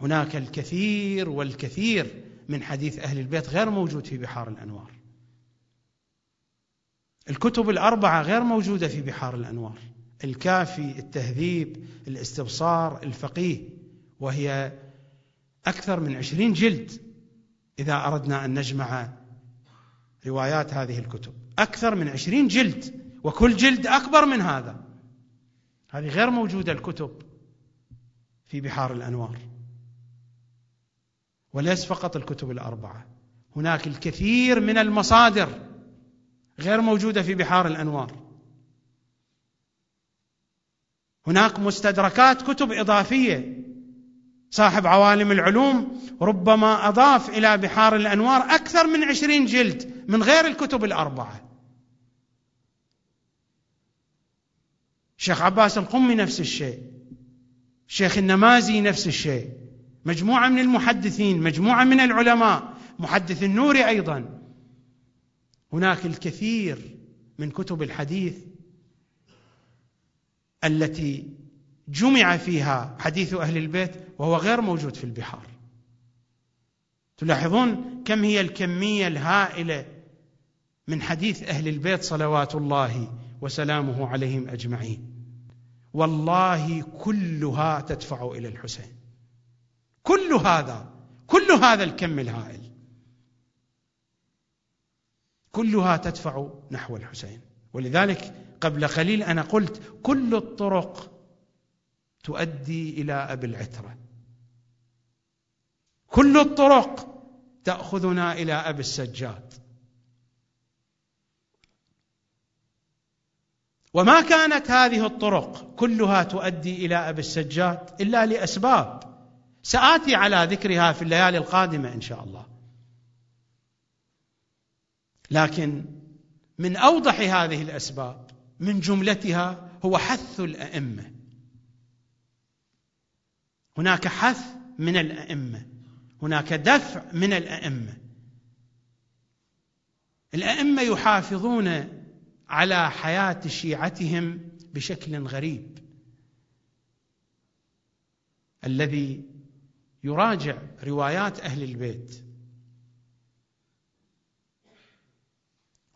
[0.00, 4.90] هناك الكثير والكثير من حديث أهل البيت غير موجود في بحار الأنوار.
[7.30, 9.78] الكتب الأربعة غير موجودة في بحار الأنوار.
[10.24, 13.68] الكافي التهذيب الاستبصار الفقيه.
[14.20, 14.72] وهي
[15.66, 16.90] أكثر من عشرين جلد
[17.78, 19.12] إذا أردنا أن نجمع
[20.26, 21.32] روايات هذه الكتب.
[21.58, 24.84] أكثر من عشرين جلد وكل جلد أكبر من هذا.
[25.90, 27.22] هذه غير موجودة الكتب
[28.46, 29.55] في بحار الأنوار.
[31.56, 33.06] وليس فقط الكتب الأربعة.
[33.56, 35.48] هناك الكثير من المصادر
[36.60, 38.16] غير موجودة في بحار الأنوار.
[41.26, 43.64] هناك مستدركات كتب إضافية.
[44.50, 50.84] صاحب عوالم العلوم ربما أضاف إلى بحار الأنوار أكثر من عشرين جلد من غير الكتب
[50.84, 51.40] الأربعة.
[55.18, 56.82] الشيخ عباس القمي نفس الشيء.
[57.88, 59.65] الشيخ النمازي نفس الشيء.
[60.06, 64.40] مجموعة من المحدثين مجموعة من العلماء محدث النوري أيضا.
[65.72, 66.96] هناك الكثير
[67.38, 68.34] من كتب الحديث
[70.64, 71.30] التي
[71.88, 75.46] جمع فيها حديث أهل البيت وهو غير موجود في البحار.
[77.16, 79.86] تلاحظون كم هي الكمية الهائلة
[80.88, 85.12] من حديث أهل البيت صلوات الله وسلامه عليهم أجمعين.
[85.92, 88.95] والله كلها تدفع إلى الحسين.
[90.06, 90.92] كل هذا
[91.26, 92.72] كل هذا الكم الهائل.
[95.52, 97.40] كلها تدفع نحو الحسين.
[97.72, 101.12] ولذلك قبل قليل أنا قلت كل الطرق
[102.24, 103.98] تؤدي إلى أبي العترة.
[106.06, 107.22] كل الطرق
[107.64, 109.54] تأخذنا إلى أبي السجاد.
[113.94, 119.15] وما كانت هذه الطرق كلها تؤدي إلى أبي السجاد إلا لأسباب.
[119.66, 122.46] سآتي على ذكرها في الليالي القادمة إن شاء الله.
[125.30, 125.84] لكن
[126.58, 128.30] من أوضح هذه الأسباب
[128.60, 131.12] من جملتها هو حث الأئمة.
[133.78, 134.40] هناك حث
[134.78, 135.66] من الأئمة
[136.22, 137.96] هناك دفع من الأئمة.
[140.34, 141.88] الأئمة يحافظون
[142.48, 145.78] على حياة شيعتهم بشكل غريب.
[148.64, 149.35] الذي
[150.06, 152.24] يراجع روايات أهل البيت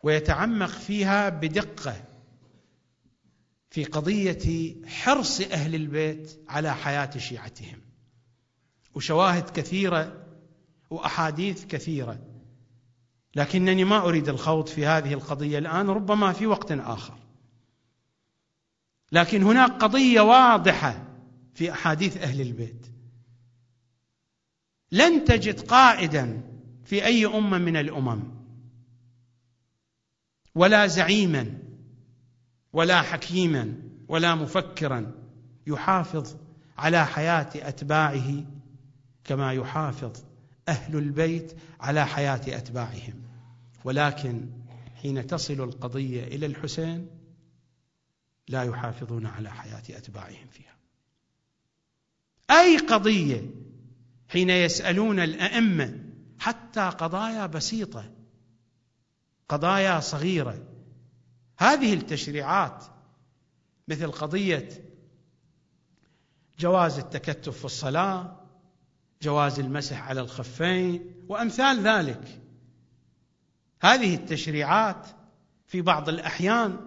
[0.03, 2.03] ويتعمق فيها بدقة
[3.69, 7.81] في قضية حرص أهل البيت على حياة شيعتهم
[8.95, 10.27] وشواهد كثيرة
[10.89, 12.19] وأحاديث كثيرة.
[13.35, 17.17] لكنني ما أريد الخوض في هذه القضية الآن ربما في وقت آخر.
[19.11, 21.07] لكن هناك قضية واضحة
[21.53, 22.90] في أحاديث أهل البيت.
[24.91, 26.41] لن تجد قائدا
[26.85, 28.23] في أي أمة من الأمم.
[30.55, 31.57] ولا زعيما
[32.73, 33.75] ولا حكيما
[34.07, 35.11] ولا مفكرا
[35.67, 36.35] يحافظ
[36.77, 38.45] على حياة أتباعه
[39.23, 40.11] كما يحافظ
[40.67, 43.21] أهل البيت على حياة أتباعهم.
[43.83, 44.49] ولكن
[45.01, 47.07] حين تصل القضية إلى الحسين
[48.47, 50.75] لا يحافظون على حياة أتباعهم فيها.
[52.51, 53.41] أي قضية
[54.31, 55.99] حين يسألون الأئمة
[56.39, 58.11] حتى قضايا بسيطة
[59.49, 60.59] قضايا صغيرة.
[61.57, 62.83] هذه التشريعات
[63.87, 64.69] مثل قضية
[66.59, 68.39] جواز التكتف في الصلاة
[69.21, 72.41] جواز المسح على الخفين وأمثال ذلك.
[73.81, 75.07] هذه التشريعات
[75.67, 76.77] في بعض الأحيان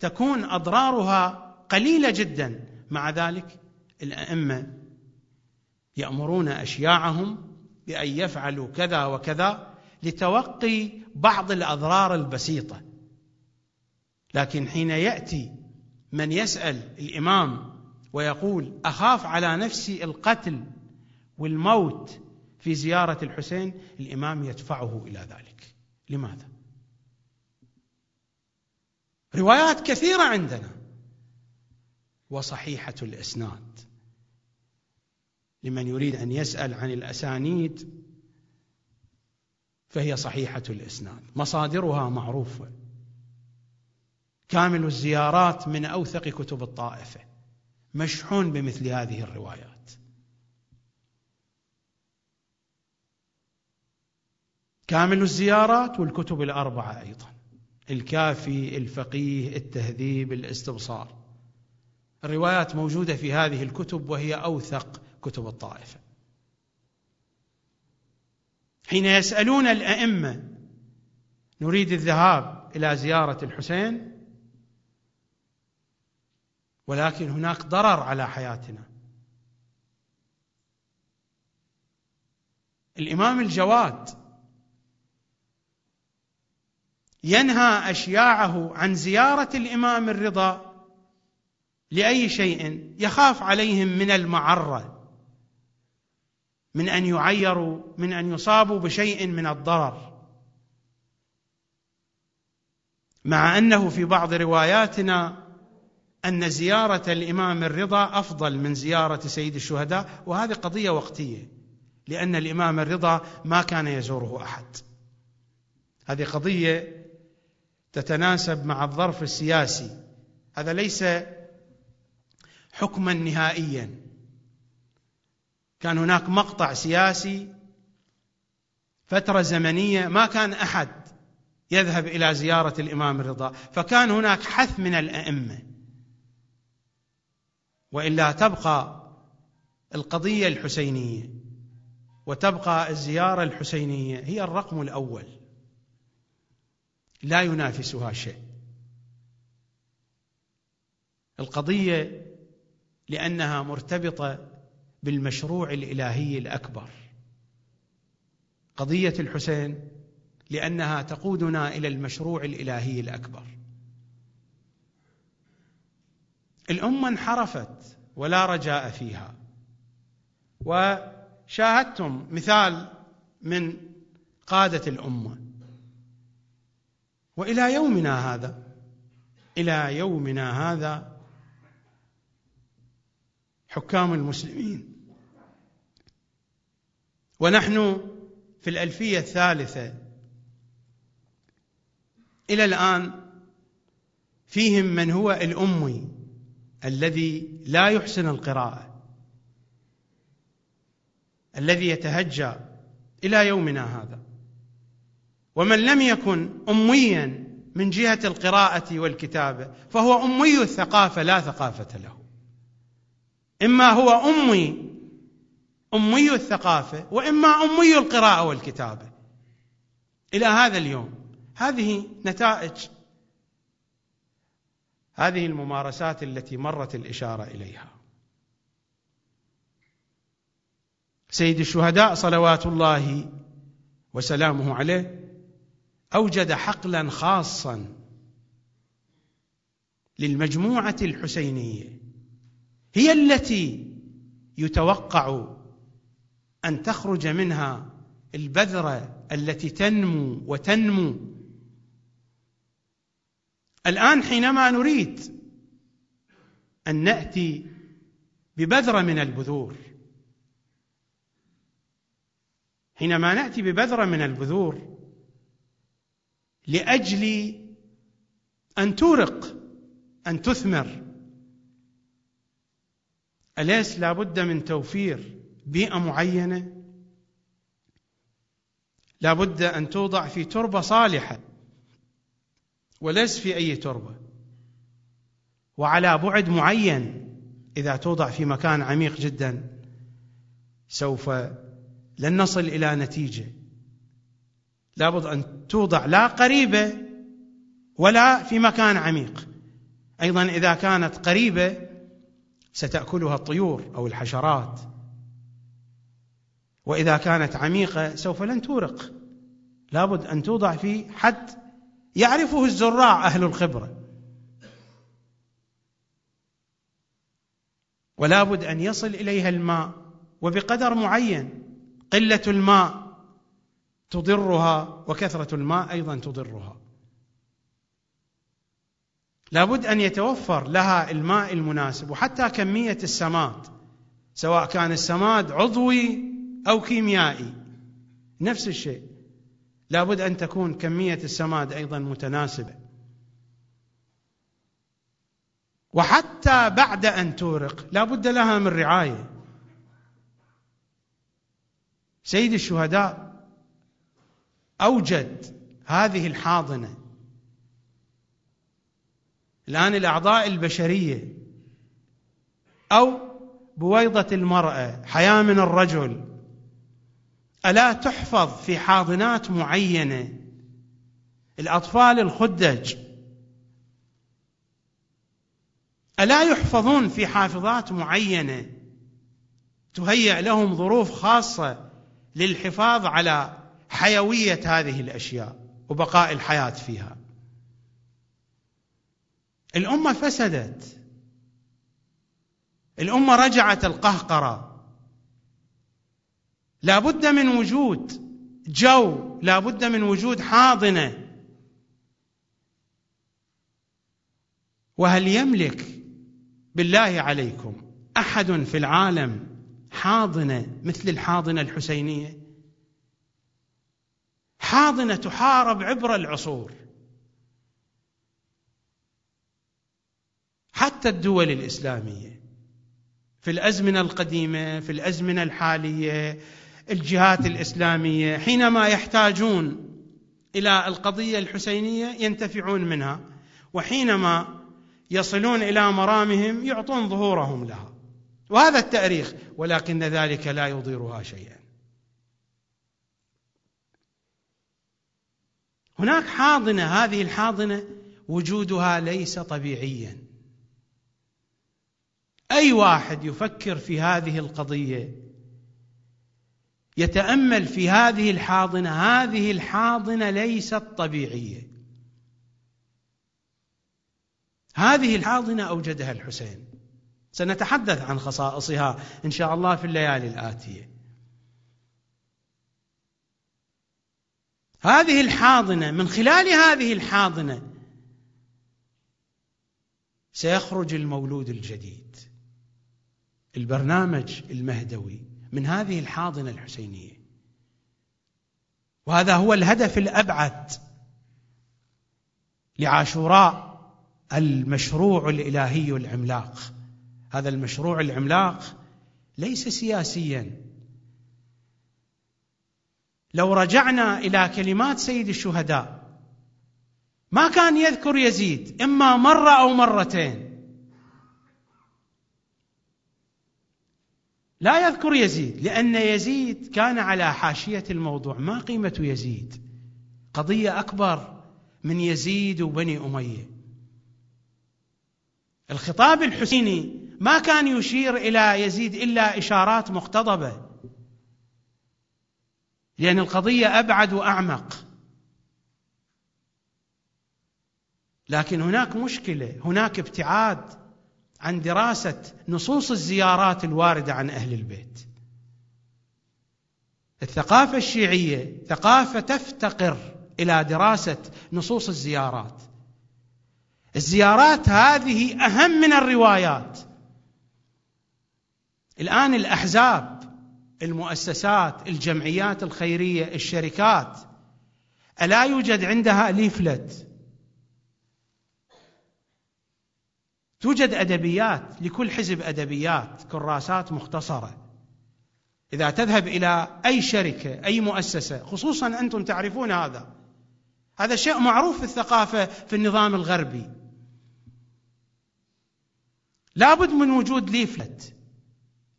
[0.00, 1.26] تكون أضرارها
[1.68, 2.64] قليلة جدا.
[2.90, 3.60] مع ذلك
[4.02, 4.83] الأئمة
[5.96, 7.56] يأمرون أشياعهم
[7.86, 12.82] بأن يفعلوا كذا وكذا لتوقي بعض الأضرار البسيطة.
[14.34, 15.52] لكن حين يأتي
[16.12, 17.74] من يسأل الإمام
[18.12, 20.64] ويقول أخاف على نفسي القتل
[21.38, 22.20] والموت
[22.58, 25.74] في زيارة الحسين الإمام يدفعه إلى ذلك.
[26.10, 26.48] لماذا؟
[29.34, 30.70] روايات كثيرة عندنا
[32.30, 33.80] وصحيحة الإسناد.
[35.64, 38.04] لمن يريد أن يسأل عن الأسانيد
[39.88, 41.22] فهي صحيحة الإسناد.
[41.36, 42.70] مصادرها معروفه
[44.48, 47.20] كامل الزيارات من أوثق كتب الطائفة.
[47.94, 49.90] مشحون بمثل هذه الروايات.
[54.86, 57.34] كامل الزيارات والكتب الأربعة أيضا.
[57.90, 61.14] الكافي الفقيه التهذيب الاستبصار
[62.24, 66.00] الروايات موجودة في هذه الكتب وهي أوثق كتب الطائفة.
[68.86, 70.50] حين يسألون الأئمة
[71.60, 74.14] نريد الذهاب إلى زيارة الحسين
[76.86, 78.84] ولكن هناك ضرر على حياتنا.
[82.98, 84.08] الإمام الجواد
[87.24, 90.74] ينهى أشياعه عن زيارة الإمام الرضا
[91.90, 94.93] لأي شيء يخاف عليهم من المعرة.
[96.74, 100.14] من أن يعيروا من أن يصابوا بشيء من الضرر.
[103.24, 105.44] مع أنه في بعض رواياتنا
[106.24, 111.48] أن زيارة الإمام الرضا أفضل من زيارة سيد الشهداء وهذه قضية وقتية
[112.08, 114.64] لأن الإمام الرضا ما كان يزوره أحد.
[116.06, 117.06] هذه قضية
[117.92, 120.04] تتناسب مع الظرف السياسي.
[120.54, 121.04] هذا ليس
[122.72, 124.03] حكما نهائيا.
[125.84, 127.54] كان هناك مقطع سياسي
[129.06, 130.88] فترة زمنية ما كان أحد
[131.70, 135.62] يذهب إلى زيارة الإمام الرضا فكان هناك حث من الأئمة.
[137.92, 139.10] وإلا تبقى
[139.94, 141.30] القضية الحسينية
[142.26, 145.26] وتبقى الزيارة الحسينية هي الرقم الأول.
[147.22, 148.42] لا ينافسها شيء.
[151.40, 152.26] القضية
[153.08, 154.53] لأنها مرتبطة
[155.04, 156.88] بالمشروع الإلهي الأكبر.
[158.76, 159.88] قضية الحسين
[160.50, 163.42] لأنها تقودنا إلى المشروع الإلهي الأكبر.
[166.70, 169.34] الأمة انحرفت ولا رجاء فيها.
[170.60, 172.88] وشاهدتم مثال
[173.42, 173.76] من
[174.46, 175.36] قادة الأمة.
[177.36, 178.62] وإلى يومنا هذا
[179.58, 181.16] إلى يومنا هذا
[183.68, 184.93] حكام المسلمين
[187.44, 188.00] ونحن
[188.60, 189.94] في الألفية الثالثة.
[192.50, 193.12] إلى الآن
[194.46, 196.08] فيهم من هو الامي
[196.84, 199.02] الذي لا يحسن القراءة
[201.56, 202.52] الذي يتهجى
[203.24, 204.22] إلى يومنا هذا.
[205.56, 207.44] ومن لم يكن اميا
[207.74, 212.18] من جهة القراءة والكتابة فهو أمي الثقافة لا ثقافة له.
[213.62, 214.93] إما هو أمي
[215.94, 219.10] أمي الثقافة وإما أمي القراءة والكتابة.
[220.34, 221.14] إلى هذا اليوم.
[221.54, 222.88] هذه نتائج.
[225.14, 227.90] هذه الممارسات التي مرت الإشارة إليها.
[231.30, 233.30] سيد الشهداء صلوات الله
[234.14, 235.30] وسلامه عليه
[236.14, 237.86] أوجد حقلا خاصا
[240.18, 241.98] للمجموعة الحسينية.
[242.94, 243.94] هي التي
[244.58, 245.54] يتوقع
[246.64, 247.92] أن تخرج منها
[248.34, 251.34] البذرة التي تنمو وتنمو.
[253.86, 255.20] الآن حينما نريد
[256.86, 257.66] أن نأتي
[258.56, 259.76] ببذرة من البذور
[262.94, 264.96] حينما نأتي ببذرة من البذور
[266.66, 267.54] لأجل
[268.78, 269.56] أن تورق
[270.26, 271.02] أن تثمر
[273.58, 276.72] أليس لابد من توفير؟ بيئة معينة.
[279.20, 281.38] لابد أن توضع في تربة صالحة
[283.00, 284.14] وليس في أي تربة
[285.76, 287.24] وعلى بعد معين
[287.76, 289.70] إذا توضع في مكان عميق جدا
[290.88, 291.30] سوف
[292.18, 293.44] لن نصل إلى نتيجة.
[294.96, 296.92] لابد أن توضع لا قريبة
[297.98, 299.48] ولا في مكان عميق.
[300.22, 301.76] أيضا إذا كانت قريبة
[302.72, 304.80] ستأكلها الطيور أو الحشرات.
[306.86, 309.12] وإذا كانت عميقة سوف لن تورق.
[309.92, 311.50] لابد أن توضع في حد
[312.16, 313.96] يعرفه الزراع أهل الخبرة.
[318.16, 319.90] ولا بد أن يصل إليها الماء
[320.40, 321.62] وبقدر معين
[322.12, 323.04] قلة الماء
[324.10, 326.76] تضرها وكثرة الماء أيضا تضرها.
[329.52, 333.66] لابد أن يتوفر لها الماء المناسب وحتى كمية السماد
[334.34, 336.33] سواء كان السماد عضوي
[336.68, 337.52] أو كيميائي.
[338.40, 339.02] نفس الشيء.
[339.90, 342.74] لابد أن تكون كمية السماد أيضا متناسبة.
[345.92, 349.30] وحتى بعد أن تورق لا بد لها من رعاية.
[352.24, 353.34] سيد الشهداء
[354.80, 356.96] أوجد هذه الحاضنة.
[359.68, 361.28] الآن الأعضاء البشرية
[362.92, 363.18] أو
[363.76, 366.33] بويضة المرأة حياة من الرجل
[367.66, 370.38] ألا تحفظ في حاضنات معينة؟
[371.58, 372.96] الأطفال الخدج.
[376.20, 378.66] ألا يحفظون في حافظات معينة؟
[379.94, 381.90] تهيأ لهم ظروف خاصة
[382.36, 383.58] للحفاظ على
[383.88, 385.56] حيوية هذه الأشياء
[385.88, 387.16] وبقاء الحياة فيها.
[389.76, 391.00] الأمة فسدت.
[392.98, 394.73] الأمة رجعت القهقرة.
[396.84, 398.12] لا بد من وجود
[398.66, 401.28] جو لا بد من وجود حاضنة.
[404.96, 405.84] وهل يملك
[406.74, 407.76] بالله عليكم
[408.16, 409.46] أحد في العالم
[409.90, 412.38] حاضنة مثل الحاضنة الحسينية؟
[414.58, 416.72] حاضنة تحارب عبر العصور.
[420.72, 422.40] حتى الدول الإسلامية
[423.40, 426.38] في الأزمنة القديمة في الأزمنة الحالية
[426.90, 429.90] الجهات الإسلامية حينما يحتاجون
[430.56, 433.20] إلى القضية الحسينية ينتفعون منها
[433.72, 434.62] وحينما
[435.10, 437.94] يصلون إلى مرامهم يعطون ظهورهم لها.
[438.50, 441.56] وهذا التأريخ ولكن ذلك لا يضيرها شيئا.
[445.98, 447.84] هناك حاضنة هذه الحاضنة
[448.28, 450.18] وجودها ليس طبيعيا.
[452.52, 455.23] أي واحد يفكر في هذه القضية
[456.96, 461.70] يتأمل في هذه الحاضنة هذه الحاضنة ليست طبيعية.
[464.74, 466.66] هذه الحاضنة أوجدها الحسين.
[467.32, 470.90] سنتحدث عن خصائصها إن شاء الله في الليالي الآتية.
[474.80, 477.62] هذه الحاضنة من خلال هذه الحاضنة
[480.32, 482.16] سيخرج المولود الجديد
[483.56, 485.33] البرنامج المهدوي.
[485.54, 487.24] من هذه الحاضنة الحسينية.
[489.06, 490.72] وهذا هو الهدف الأبعد
[492.78, 493.74] لعاشوراء
[494.32, 496.72] المشروع الإلهي العملاق.
[497.30, 498.76] هذا المشروع العملاق
[499.38, 500.60] ليس سياسيا.
[503.34, 506.04] لو رجعنا إلى كلمات سيد الشهداء
[507.32, 510.53] ما كان يذكر يزيد إما مرة أو مرتين.
[514.64, 519.62] لا يذكر يزيد لأن يزيد كان على حاشية الموضوع ما قيمة يزيد.
[520.34, 521.42] قضية أكبر
[521.84, 523.50] من يزيد وبني أمية.
[525.70, 530.66] الخطاب الحسيني ما كان يشير إلى يزيد إلا إشارات مقتضبة.
[532.98, 534.86] لأن القضية أبعد وأعمق.
[538.28, 540.83] لكن هناك مشكلة هناك ابتعاد.
[541.40, 545.06] عن دراسة نصوص الزيارات الواردة عن أهل البيت.
[547.22, 549.96] الثقافة الشيعية ثقافة تفتقر
[550.40, 551.18] إلى دراسة
[551.52, 552.62] نصوص الزيارات.
[553.96, 556.78] الزيارات هذه أهم من الروايات.
[559.00, 560.24] الآن الأحزاب
[560.82, 564.18] المؤسسات الجمعيات الخيرية الشركات
[565.22, 567.06] ألا يوجد عندها ليفلت؟
[570.64, 574.56] توجد أدبيات لكل حزب أدبيات كراسات مختصرة.
[575.72, 580.06] إذا تذهب إلى أي شركة أي مؤسسة خصوصا أنتم تعرفون هذا.
[580.98, 583.66] هذا شيء معروف في الثقافة في النظام الغربي.
[586.56, 588.14] لابد من وجود leaflet.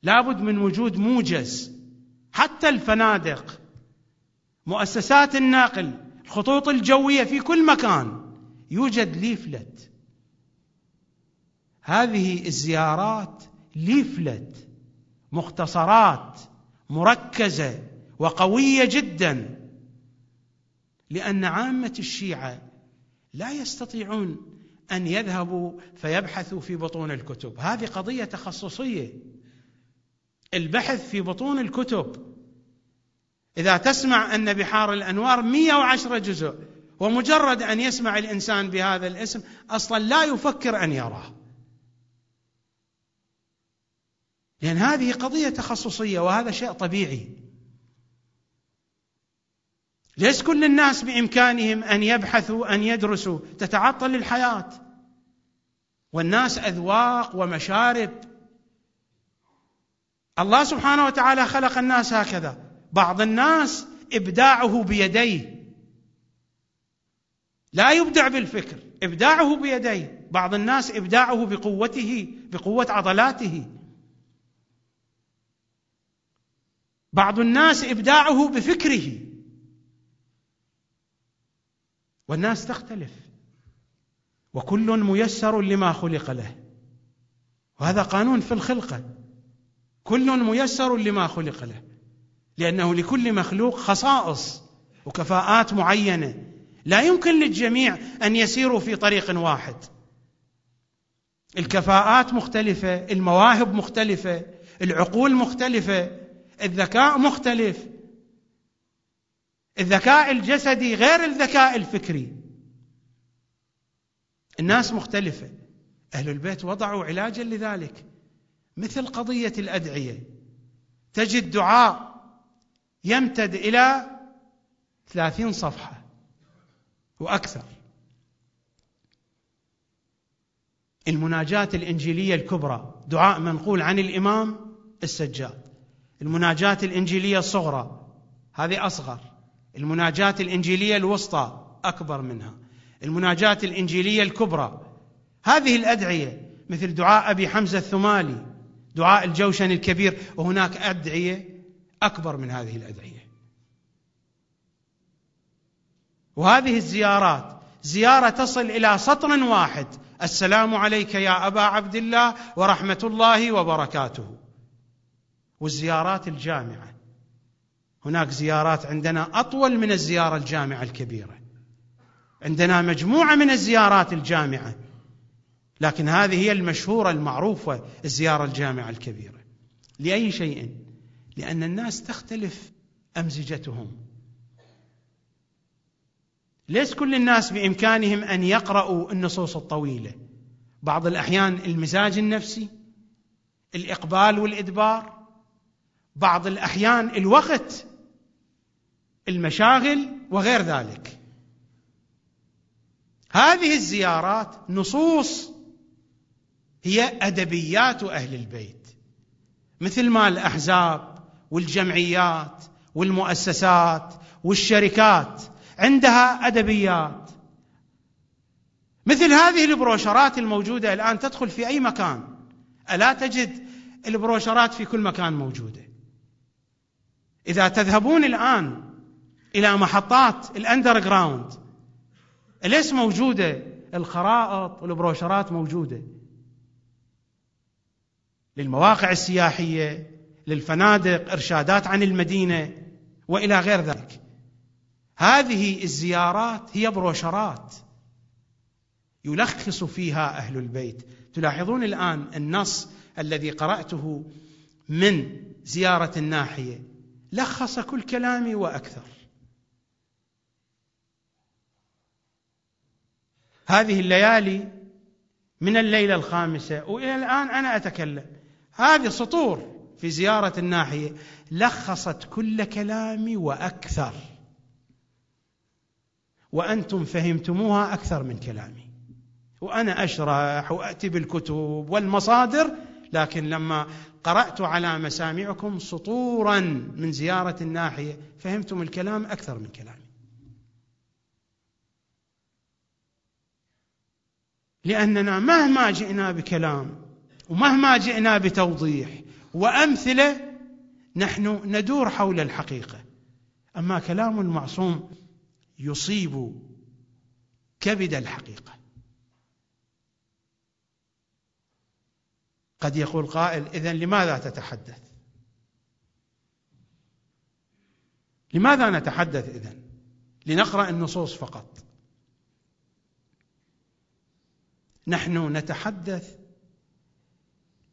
[0.04, 1.72] لابد من وجود موجز.
[2.32, 3.62] حتى الفنادق
[4.66, 5.94] مؤسسات الناقل
[6.26, 8.22] الخطوط الجوية في كل مكان
[8.72, 9.95] يوجد leaflet.
[11.86, 13.44] هذه الزيارات
[13.76, 14.68] leaflet
[15.32, 16.40] مختصرات
[16.90, 17.84] مركزة
[18.20, 19.60] وقوية جدا
[21.10, 22.62] لأن عامة الشيعة
[23.34, 24.38] لا يستطيعون
[24.92, 27.54] أن يذهبوا فيبحثوا في بطون الكتب.
[27.60, 29.14] هذه قضية تخصصية.
[30.54, 32.36] البحث في بطون الكتب.
[33.58, 36.56] إذا تسمع أن بحار الأنوار 110 جزء
[37.00, 41.45] ومجرد أن يسمع الإنسان بهذا الاسم أصلا لا يفكر أن يراه.
[44.62, 47.30] لأن هذه قضية تخصصية وهذا شيء طبيعي.
[50.18, 53.40] ليس كل الناس بإمكانهم أن يبحثوا أن يدرسوا.
[53.60, 54.70] تتعطل الحياة.
[56.14, 58.12] والناس أذواق ومشارب.
[60.40, 62.58] الله سبحانه وتعالى خلق الناس هكذا.
[62.94, 65.66] بعض الناس إبداعه بيديه.
[67.74, 68.80] لا يبدع بالفكر.
[69.04, 70.28] إبداعه بيديه.
[70.32, 73.66] بعض الناس إبداعه بقوته بقوة عضلاته.
[77.16, 79.20] بعض الناس إبداعه بفكره.
[82.28, 83.12] والناس تختلف.
[84.54, 86.56] وكل ميسر لما خلق له.
[87.80, 89.04] وهذا قانون في الخلقه
[90.04, 91.82] كل ميسر لما خلق له.
[92.58, 94.62] لأنه لكل مخلوق خصائص
[95.06, 96.52] وكفاءات معينة.
[96.86, 99.76] لا يمكن للجميع أن يسيروا في طريق واحد.
[101.58, 104.46] الكفاءات مختلفة المواهب مختلفة
[104.82, 106.25] العقول مختلفة.
[106.62, 107.88] الذكاء مختلف.
[109.80, 112.36] الذكاء الجسدي غير الذكاء الفكري.
[114.60, 115.50] الناس مختلفة.
[116.14, 118.06] أهل البيت وضعوا علاجا لذلك.
[118.78, 120.24] مثل قضية الأدعية.
[121.14, 122.16] تجد دعاء
[123.04, 124.10] يمتد إلى
[125.08, 126.06] ثلاثين صفحة
[127.20, 127.64] وأكثر.
[131.08, 133.04] المناجاة الإنجيلية الكبرى.
[133.08, 135.65] دعاء منقول عن الإمام السجاد.
[136.26, 138.08] المناجاة الإنجيلية الصغرى
[138.54, 139.20] هذه أصغر.
[139.78, 142.54] المناجاة الإنجيلية الوسطى أكبر منها.
[143.04, 144.82] المناجاة الإنجيلية الكبرى.
[145.44, 148.46] هذه الأدعية مثل دعاء أبي حمزة الثمالي
[148.96, 151.50] دعاء الجوشن الكبير وهناك أدعية
[152.04, 153.26] أكبر من هذه الأدعية.
[156.36, 159.88] وهذه الزيارات زيارة تصل إلى سطر واحد.
[160.24, 164.45] السلام عليك يا أبا عبد الله ورحمة الله وبركاته.
[165.60, 166.96] والزيارات الجامعة.
[168.06, 171.38] هناك زيارات عندنا أطول من الزيارة الجامعة الكبيرة.
[172.42, 174.76] عندنا مجموعة من الزيارات الجامعة.
[175.82, 179.40] لكن هذه هي المشهورة المعروفة الزيارة الجامعة الكبيرة.
[180.00, 180.76] لأي شيء؟
[181.38, 182.72] لأن الناس تختلف
[183.18, 183.92] أمزجتهم.
[186.70, 190.14] ليس كل الناس بإمكانهم أن يقرأوا النصوص الطويلة.
[190.84, 192.70] بعض الأحيان المزاج النفسي
[193.76, 195.15] الإقبال والإدبار
[196.16, 197.86] بعض الأحيان الوقت
[199.28, 201.20] المشاغل وغير ذلك.
[203.32, 205.52] هذه الزيارات نصوص
[206.84, 208.88] هي أدبيات أهل البيت.
[209.82, 211.16] مثل ما الأحزاب
[211.52, 212.64] والجمعيات
[212.96, 214.14] والمؤسسات
[214.44, 215.42] والشركات
[215.80, 217.30] عندها أدبيات.
[219.06, 222.24] مثل هذه البروشرات الموجودة الآن تدخل في أي مكان.
[222.92, 223.68] ألا تجد
[224.08, 225.85] البروشرات في كل مكان موجودة.
[227.48, 228.84] إذا تذهبون الآن
[229.56, 231.54] إلى محطات ال underground
[232.64, 233.62] ليش موجودة؟
[233.94, 236.02] الخرائط والبروشرات موجودة.
[238.58, 240.12] للمواقع السياحية
[240.48, 242.72] للفنادق إرشادات عن المدينة
[243.28, 244.22] وإلى غير ذلك.
[245.18, 247.76] هذه الزيارات هي بروشرات
[249.26, 251.08] يلخص فيها أهل البيت.
[251.34, 252.90] تلاحظون الآن النص
[253.20, 254.26] الذي قرأته
[254.90, 255.30] من
[255.64, 256.95] زيارة الناحية.
[257.32, 259.02] لخص كل كلامي وأكثر.
[263.68, 264.72] هذه الليالي
[265.62, 268.26] من الليلة الخامسة وإلى الآن أنا أتكلم.
[268.72, 271.12] هذه سطور في زيارة الناحية.
[271.52, 274.14] لخصت كل كلامي وأكثر.
[276.52, 278.90] وأنتم فهمتموها أكثر من كلامي.
[279.62, 281.56] وأنا أشرح واتي بالكتب
[281.90, 282.76] والمصادر
[283.14, 283.88] لكن لما
[284.24, 286.60] قرأت على مسامعكم سطورا
[286.96, 290.06] من زيارة الناحية فهمتم الكلام أكثر من كلامي.
[294.84, 297.02] لأننا مهما جئنا بكلام
[297.50, 299.22] ومهما جئنا بتوضيح
[299.54, 300.58] وأمثلة
[301.16, 303.04] نحن ندور حول الحقيقة.
[303.78, 305.10] أما كلام المعصوم
[305.80, 306.62] يصيب
[307.80, 308.85] كبد الحقيقة.
[312.86, 315.02] قد يقول قائل اذا لماذا تتحدث؟
[318.54, 319.82] لماذا نتحدث إذن؟
[320.46, 321.84] لنقرأ النصوص فقط.
[325.08, 326.40] نحن نتحدث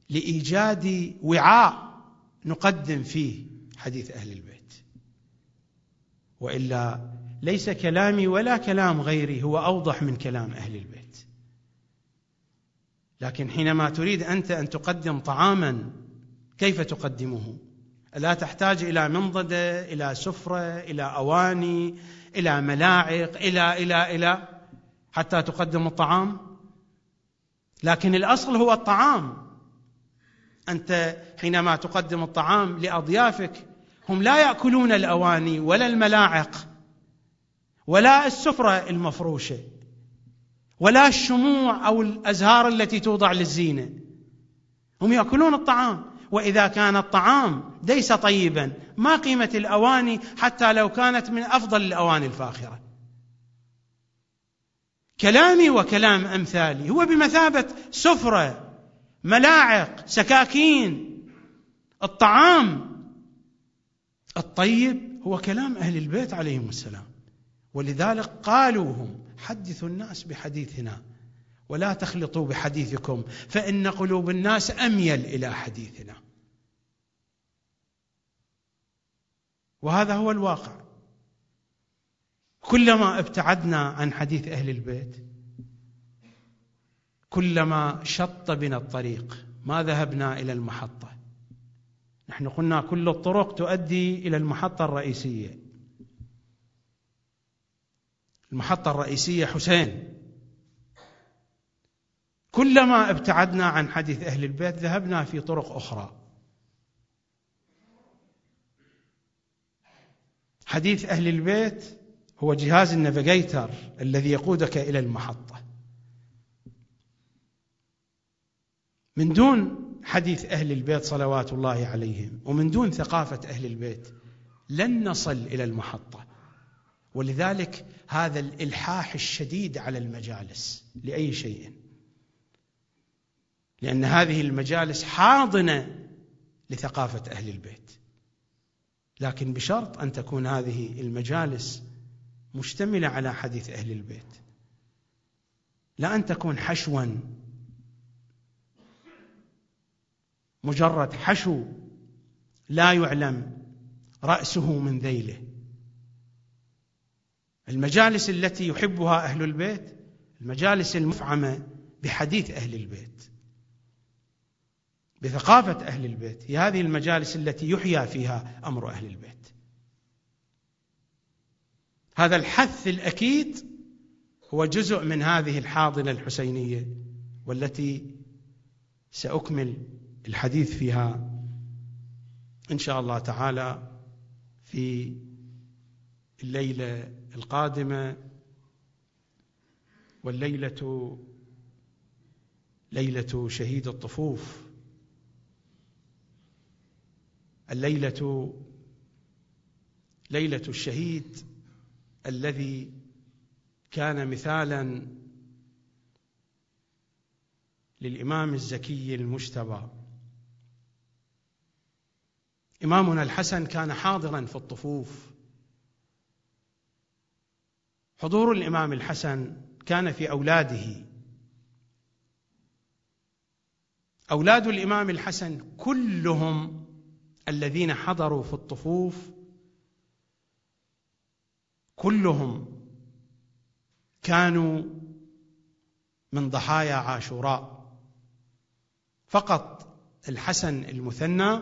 [0.08, 2.02] لإيجاد وعاء
[2.44, 3.46] نقدم فيه
[3.76, 4.74] حديث أهل البيت.
[6.40, 7.12] وإلا
[7.42, 11.26] ليس كلامي ولا كلام غيري هو أوضح من كلام أهل البيت.
[13.22, 15.90] لكن حينما تريد أنت أن تقدم طعاما
[16.58, 17.56] كيف تقدمه؟
[18.16, 21.98] لا تحتاج إلى منضدة إلى سفرة إلى أواني
[22.36, 24.48] إلى ملاعق إلى إلى إلى
[25.12, 26.38] حتى تقدم الطعام؟
[27.82, 29.36] لكن الأصل هو الطعام.
[30.68, 33.66] أنت حينما تقدم الطعام لأضيافك
[34.08, 36.68] هم لا يأكلون الأواني ولا الملاعق
[37.86, 39.58] ولا السفرة المفروشة.
[40.82, 43.90] ولا الشموع أو الأزهار التي توضع للزينة.
[45.02, 46.04] هم يأكلون الطعام.
[46.30, 52.80] وإذا كان الطعام ليس طيبا ما قيمة الأواني حتى لو كانت من أفضل الأواني الفاخرة.
[55.20, 58.74] كلامي وكلام أمثالي هو بمثابة سفرة
[59.24, 61.22] ملاعق سكاكين.
[62.02, 62.92] الطعام
[64.36, 67.06] الطيب هو كلام أهل البيت عليهم السلام.
[67.74, 71.02] ولذلك قالوا هم حدثوا الناس بحديثنا
[71.68, 76.14] ولا تخلطوا بحديثكم فإن قلوب الناس أميل إلى حديثنا.
[79.82, 80.80] وهذا هو الواقع.
[82.60, 85.16] كلما ابتعدنا عن حديث أهل البيت
[87.30, 91.16] كلما شط بنا الطريق ما ذهبنا إلى المحطة.
[92.28, 95.61] نحن قلنا كل الطرق تؤدي إلى المحطة الرئيسية.
[98.52, 100.18] المحطة الرئيسية حسين.
[102.50, 106.18] كلما ابتعدنا عن حديث أهل البيت ذهبنا في طرق أخرى.
[110.66, 111.98] حديث أهل البيت
[112.38, 113.70] هو جهاز النافيجيتر
[114.00, 115.64] الذي يقودك إلى المحطة.
[119.16, 124.08] من دون حديث أهل البيت صلوات الله عليهم ومن دون ثقافة أهل البيت
[124.68, 126.31] لن نصل إلى المحطة.
[127.14, 131.72] ولذلك هذا الإلحاح الشديد على المجالس لأي شيء.
[133.82, 136.08] لأن هذه المجالس حاضنة
[136.70, 137.90] لثقافة أهل البيت.
[139.20, 141.82] لكن بشرط أن تكون هذه المجالس
[142.54, 144.32] مشتملة على حديث أهل البيت.
[145.98, 147.06] لا أن تكون حشوا
[150.64, 151.64] مجرد حشو
[152.68, 153.58] لا يعلم
[154.24, 155.51] رأسه من ذيله.
[157.68, 159.96] المجالس التي يحبها أهل البيت
[160.40, 161.66] المجالس المفعمة
[162.02, 163.32] بحديث أهل البيت
[165.22, 166.50] بثقافة أهل البيت.
[166.50, 169.48] هي هذه المجالس التي يحيا فيها أمر أهل البيت.
[172.16, 173.56] هذا الحث الأكيد
[174.54, 176.86] هو جزء من هذه الحاضنة الحسينية
[177.46, 178.16] والتي
[179.10, 179.76] سأكمل
[180.28, 181.30] الحديث فيها
[182.70, 183.92] إن شاء الله تعالى
[184.64, 185.14] في
[186.42, 188.16] الليلة القادمة
[190.24, 191.18] والليلة
[192.92, 194.62] ليلة شهيد الطفوف.
[197.70, 198.52] الليلة
[200.30, 201.36] ليلة الشهيد
[202.26, 202.92] الذي
[203.90, 205.06] كان مثالا
[208.00, 209.82] للإمام الزكي المجتبى.
[212.84, 215.31] إمامنا الحسن كان حاضرا في الطفوف.
[218.22, 221.06] حضور الإمام الحسن كان في أولاده.
[224.30, 226.86] أولاد الإمام الحسن كلهم
[227.48, 229.30] الذين حضروا في الطفوف
[231.96, 232.82] كلهم
[234.22, 234.82] كانوا
[236.32, 237.92] من ضحايا عاشوراء.
[239.26, 239.96] فقط
[240.28, 241.60] الحسن المثنى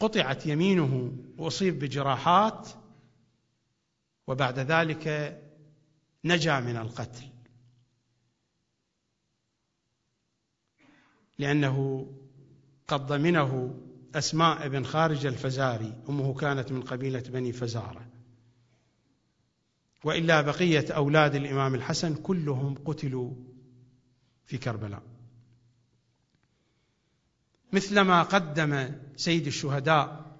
[0.00, 2.68] قطعت يمينه وأصيب بجراحات
[4.28, 5.38] وبعد ذلك
[6.24, 7.28] نجا من القتل.
[11.38, 12.06] لأنه
[12.88, 13.80] قد ضمنه
[14.14, 18.06] أسماء بن خارج الفزاري أمه كانت من قبيلة بني فزارة.
[20.04, 23.34] وإلا بقية أولاد الإمام الحسن كلهم قتلوا
[24.46, 25.02] في كربلاء.
[27.72, 30.36] مثلما قدم سيد الشهداء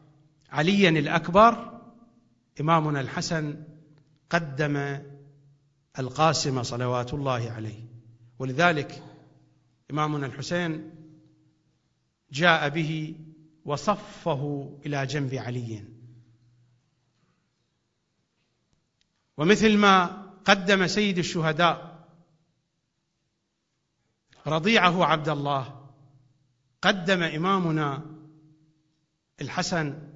[0.50, 1.80] عليا الأكبر
[2.60, 3.64] إمامنا الحسن
[4.30, 5.02] قدم
[5.98, 7.88] القاسم صلوات الله عليه.
[8.38, 9.02] ولذلك
[9.90, 10.94] إمامنا الحسين
[12.32, 13.16] جاء به
[13.64, 15.84] وصفه إلى جنب علي.
[19.36, 20.04] ومثل ما
[20.44, 22.08] قدم سيد الشهداء
[24.46, 25.90] رضيعه عبد الله
[26.82, 28.16] قدم إمامنا
[29.40, 30.08] الحسن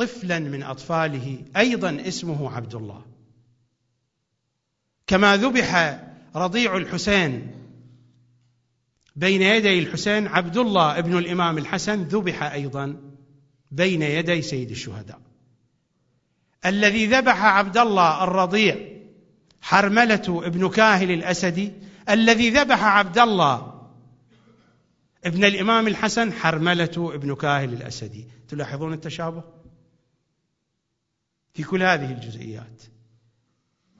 [0.00, 3.02] طفلا من أطفاله أيضا اسمه عبد الله
[5.06, 6.00] كما ذبح
[6.36, 7.50] رضيع الحسين
[9.16, 12.96] بين يدي الحسين عبد الله ابن الإمام الحسن ذبح أيضا
[13.70, 15.20] بين يدي سيد الشهداء.
[16.66, 18.76] الذي ذبح عبد الله الرضيع
[19.60, 21.72] حرملة ابن كاهل الأسدي
[22.08, 23.88] الذي ذبح عبد الله
[25.24, 28.28] ابن الإمام الحسن حرملة ابن كاهل الأسدي.
[28.48, 29.59] تلاحظون التشابه؟
[31.52, 32.82] في كل هذه الجزئيات.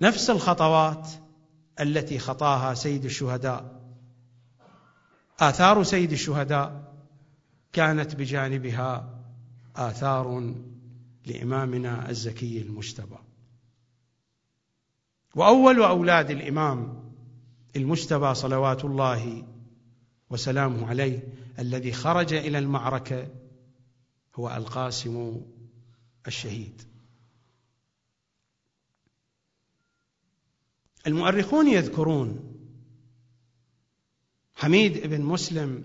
[0.03, 1.09] نفس الخطوات
[1.81, 3.81] التي خطاها سيد الشهداء.
[5.41, 6.95] آثار سيد الشهداء
[7.73, 9.21] كانت بجانبها
[9.77, 10.55] آثار
[11.27, 13.17] لإمامنا الزكي المجتبى.
[15.35, 17.11] وأول أولاد الإمام
[17.77, 19.47] المجتبى صلوات الله
[20.31, 21.23] وسلامه عليه
[21.59, 23.29] الذي خرج إلى المعركة
[24.35, 25.41] هو القاسم
[26.27, 26.90] الشهيد.
[31.07, 32.57] المؤرخون يذكرون
[34.55, 35.85] حميد بن مسلم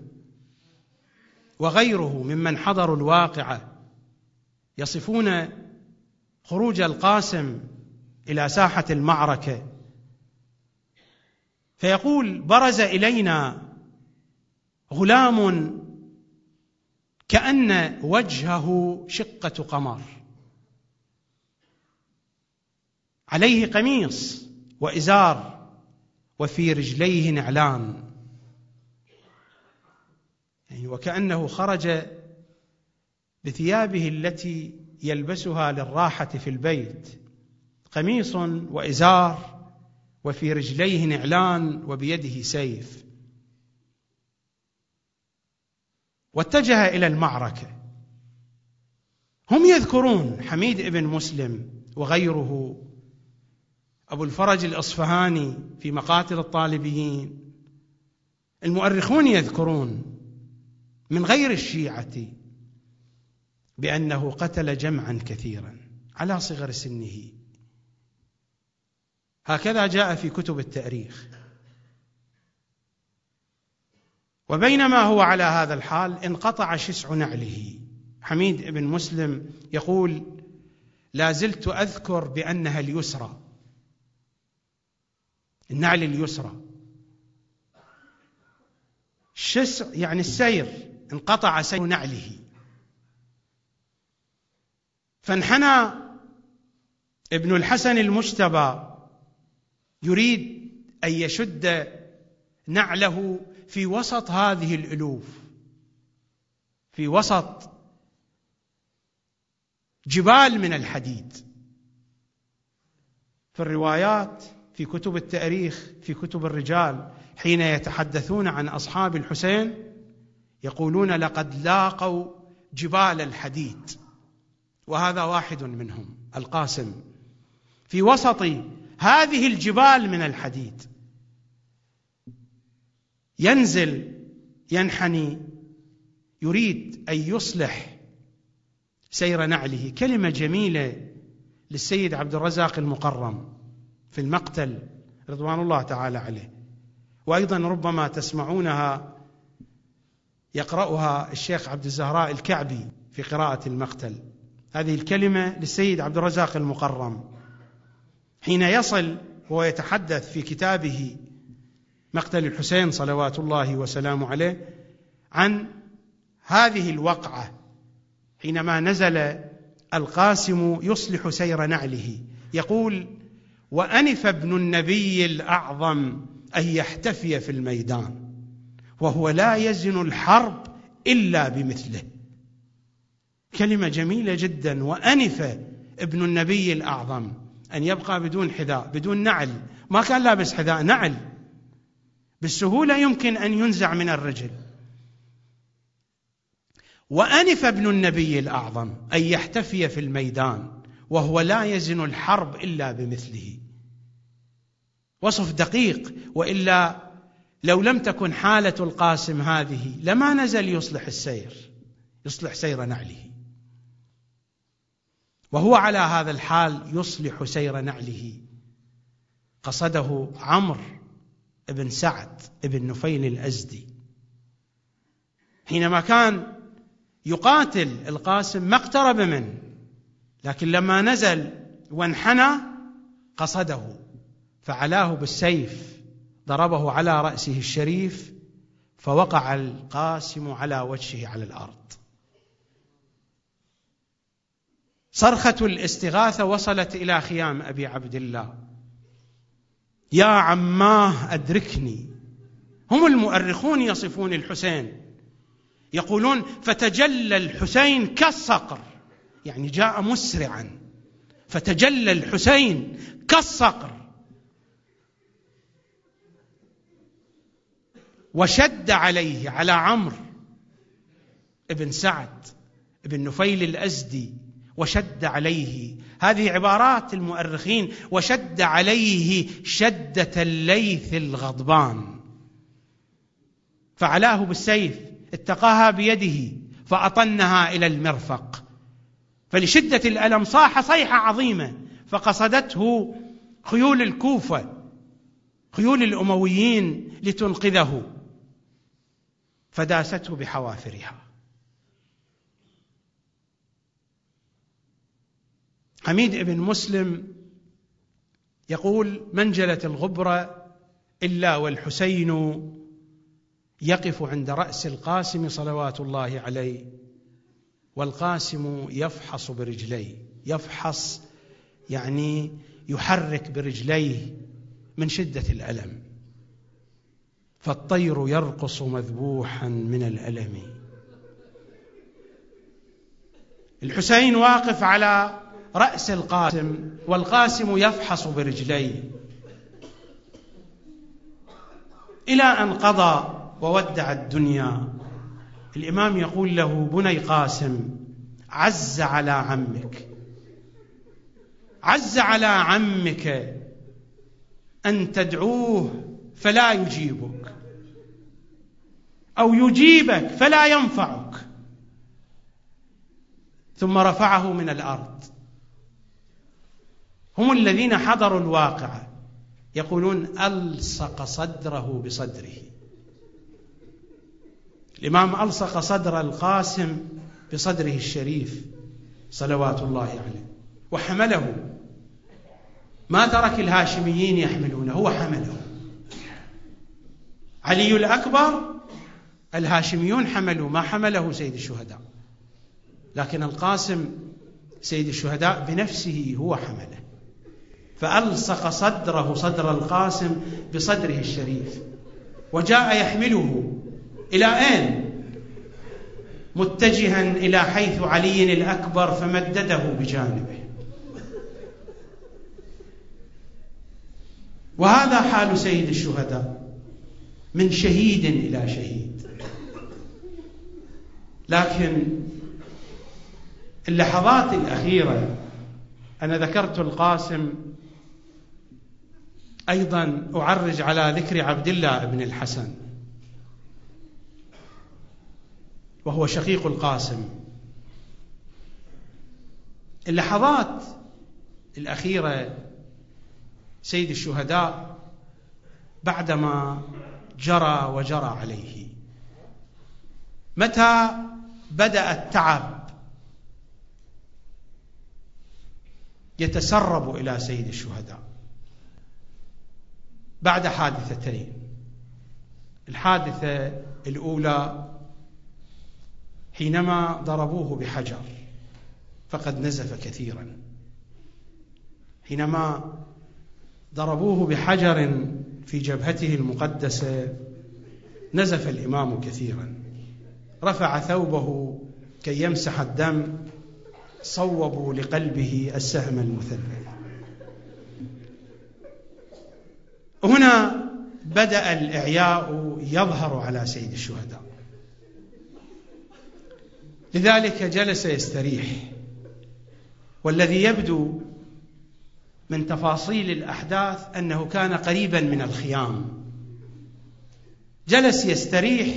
[1.58, 3.72] وغيره ممن حضروا الواقعة
[4.78, 5.48] يصفون
[6.44, 7.60] خروج القاسم
[8.28, 9.66] إلى ساحة المعركة.
[11.78, 13.62] فيقول برز إلينا
[14.92, 15.70] غلام
[17.28, 20.00] كأن وجهه شقة قمر.
[23.28, 24.46] عليه قميص
[24.80, 25.68] وإزار
[26.38, 28.10] وفي رجليه نعلان.
[30.70, 32.02] يعني وكأنه خرج
[33.44, 37.20] بثيابه التي يلبسها للراحة في البيت.
[37.90, 38.36] قميص
[38.70, 39.66] وإزار
[40.24, 43.04] وفي رجليه نعلان وبيده سيف.
[46.32, 47.76] واتجه إلى المعركة.
[49.50, 52.82] هم يذكرون حميد بن مسلم وغيره.
[54.08, 57.52] أبو الفرج الإصفهاني في مقاتل الطالبيين.
[58.64, 60.02] المؤرخون يذكرون
[61.10, 62.14] من غير الشيعة
[63.78, 65.78] بأنه قتل جمعا كثيرا
[66.16, 67.32] على صغر سنه.
[69.46, 71.28] هكذا جاء في كتب التاريخ.
[74.48, 77.78] وبينما هو على هذا الحال انقطع شسع نعله.
[78.20, 80.22] حميد بن مسلم يقول
[81.14, 83.45] لا زلت أذكر بأنها اليسرى
[85.70, 86.62] النعل اليسرى.
[89.36, 92.38] الشسع يعني السير انقطع سير نعله.
[95.22, 96.06] فانحنى
[97.32, 98.82] ابن الحسن المجتبى
[100.02, 100.72] يريد
[101.04, 101.92] أن يشد
[102.66, 105.24] نعله في وسط هذه الألوف.
[106.92, 107.70] في وسط
[110.06, 111.32] جبال من الحديد.
[113.52, 114.44] في الروايات
[114.76, 119.74] في كتب التاريخ في كتب الرجال حين يتحدثون عن أصحاب الحسين
[120.62, 122.26] يقولون لقد لاقوا
[122.74, 123.90] جبال الحديد.
[124.86, 126.94] وهذا واحد منهم القاسم.
[127.84, 128.42] في وسط
[128.98, 130.82] هذه الجبال من الحديد
[133.38, 134.12] ينزل
[134.70, 135.38] ينحني
[136.42, 137.98] يريد أن يصلح
[139.10, 139.92] سير نعله.
[139.98, 141.10] كلمة جميلة
[141.70, 143.55] للسيد عبد الرزاق المقرم.
[144.10, 144.78] في المقتل
[145.28, 146.50] رضوان الله تعالى عليه.
[147.26, 149.16] وأيضا ربما تسمعونها
[150.54, 154.22] يقرأها الشيخ عبد الزهراء الكعبي في قراءة المقتل.
[154.72, 157.24] هذه الكلمة للسيد عبد الرزاق المقرم.
[158.40, 159.16] حين يصل
[159.50, 161.16] وهو يتحدث في كتابه
[162.14, 164.68] مقتل الحسين صلوات الله وسلامه عليه
[165.32, 165.66] عن
[166.46, 167.52] هذه الوقعة
[168.42, 169.38] حينما نزل
[169.94, 172.18] القاسم يصلح سير نعله.
[172.54, 173.06] يقول
[173.70, 176.20] وأنف ابن النبي الأعظم
[176.56, 178.26] أن يحتفي في الميدان
[179.00, 180.66] وهو لا يزن الحرب
[181.06, 182.02] إلا بمثله.
[183.58, 184.84] كلمة جميلة جدا.
[184.84, 185.58] وأنف
[185.98, 187.32] ابن النبي الأعظم
[187.74, 189.48] أن يبقى بدون حذاء بدون نعل.
[189.90, 191.14] ما كان لابس حذاء نعل.
[192.42, 194.50] بالسهولة يمكن أن ينزع من الرجل.
[197.10, 200.75] وأنف ابن النبي الأعظم أن يحتفي في الميدان.
[201.10, 203.58] وهو لا يزن الحرب إلا بمثله.
[205.22, 207.06] وصف دقيق وإلا
[207.62, 211.70] لو لم تكن حالة القاسم هذه لما نزل يصلح السير
[212.26, 213.30] يصلح سير نعله.
[215.52, 218.40] وهو على هذا الحال يصلح سير نعله.
[219.62, 220.80] قصده عمرو
[221.68, 223.86] بن سعد بن نفيل الأزدي.
[225.64, 226.56] حينما كان
[227.26, 229.65] يقاتل القاسم ما اقترب منه
[230.44, 231.50] لكن لما نزل
[231.90, 232.48] وانحنى
[233.36, 233.82] قصده
[234.62, 235.96] فعلاه بالسيف
[236.48, 238.32] ضربه على رأسه الشريف
[238.98, 241.92] فوقع القاسم على وجهه على الأرض.
[245.12, 248.54] صرخة الاستغاثة وصلت إلى خيام أبي عبد الله.
[250.12, 252.06] يا عماه أدركني.
[252.90, 255.02] هم المؤرخون يصفون الحسين.
[255.92, 258.80] يقولون فتجلى الحسين كالصقر.
[259.46, 260.78] يعني جاء مسرعا.
[261.48, 262.98] فتجلى الحسين
[263.28, 263.90] كالصقر.
[268.34, 270.16] وشد عليه على عمرو
[271.70, 272.46] ابن سعد
[273.04, 274.34] ابن نفيل الأزدي.
[274.76, 275.96] وشد عليه.
[276.20, 277.92] هذه عبارات المؤرخين.
[278.10, 282.20] وشد عليه شدة الليث الغضبان.
[283.96, 285.00] فعلاه بالسيف.
[285.34, 286.56] اتقاها بيده.
[286.86, 288.65] فأطنها إلى المرفق.
[289.48, 291.74] فلشدة الألم صاح صيحة عظيمة
[292.06, 293.14] فقصدته
[293.62, 294.72] خيول الكوفة
[295.72, 298.12] خيول الأمويين لتنقذه.
[299.70, 301.22] فداسته بحوافرها.
[306.02, 307.34] حميد بن مسلم
[308.68, 310.66] يقول منجلة الغبرة
[311.22, 312.62] إلا والحسين
[313.82, 316.95] يقف عند رأس القاسم صلوات الله عليه
[317.96, 320.14] والقاسم يفحص برجليه.
[320.46, 321.20] يفحص
[321.90, 322.50] يعني
[322.88, 324.36] يحرك برجليه
[324.96, 326.02] من شدة الألم.
[327.60, 330.62] فالطير يرقص مذبوحا من الألم.
[333.82, 335.40] الحسين واقف على
[335.76, 339.10] رأس القاسم والقاسم يفحص برجليه.
[342.28, 344.95] إلى أن قضى وودع الدنيا.
[345.76, 347.90] الإمام يقول له بني قاسم
[348.50, 350.08] عز على عمك.
[351.82, 353.54] عز على عمك
[354.86, 356.04] أن تدعوه
[356.36, 357.54] فلا يجيبك
[359.38, 361.34] أو يجيبك فلا ينفعك.
[363.76, 365.24] ثم رفعه من الأرض.
[367.38, 369.08] هم الذين حضروا الواقعة
[369.74, 372.75] يقولون ألصق صدره بصدره.
[374.98, 376.98] الإمام ألصق صدر القاسم
[377.52, 378.64] بصدره الشريف
[379.30, 380.46] صلوات الله عليه
[380.90, 381.54] وحمله.
[383.08, 385.56] ما ترك الهاشميين يحملونه هو حمله.
[387.64, 388.74] علي الأكبر
[389.54, 392.00] الهاشميون حملوا ما حمله سيد الشهداء.
[393.16, 394.06] لكن القاسم
[394.82, 396.98] سيد الشهداء بنفسه هو حمله.
[397.96, 400.40] فألصق صدره صدر القاسم
[400.74, 401.80] بصدره الشريف.
[402.52, 403.75] وجاء يحمله.
[404.32, 405.06] إلى أين؟
[406.56, 410.58] متجها إلى حيث علي الأكبر فمدده بجانبه.
[414.78, 416.70] وهذا حال سيد الشهداء
[417.54, 419.26] من شهيد إلى شهيد.
[421.48, 422.02] لكن
[423.88, 425.36] اللحظات الأخيرة
[426.22, 427.52] أنا ذكرت القاسم
[429.68, 432.85] أيضا أعرج على ذكر عبد الله بن الحسن.
[436.06, 437.28] وهو شقيق القاسم.
[440.08, 440.82] اللحظات
[441.78, 442.58] الأخيرة
[443.82, 444.98] سيد الشهداء
[446.04, 446.82] بعدما
[447.38, 448.86] جرى وجرى عليه.
[450.56, 451.10] متى
[451.70, 452.90] بدأ التعب؟
[456.38, 458.22] يتسرب إلى سيد الشهداء.
[460.42, 461.52] بعد حادثتين.
[462.88, 464.85] الحادثة الأولى
[466.58, 468.22] حينما ضربوه بحجر
[469.28, 470.56] فقد نزف كثيرا.
[472.28, 472.92] حينما
[473.94, 475.26] ضربوه بحجر
[475.66, 477.34] في جبهته المقدسة
[478.34, 479.74] نزف الإمام كثيرا.
[480.64, 481.78] رفع ثوبه
[482.22, 483.38] كي يمسح الدم
[484.22, 486.86] صوبوا لقلبه السهم المثلث.
[490.24, 490.84] هنا
[491.24, 494.45] بدأ الإعياء يظهر على سيد الشهداء.
[497.16, 498.64] لذلك جلس يستريح.
[500.24, 501.20] والذي يبدو
[502.50, 506.04] من تفاصيل الأحداث أنه كان قريبا من الخيام.
[507.88, 508.88] جلس يستريح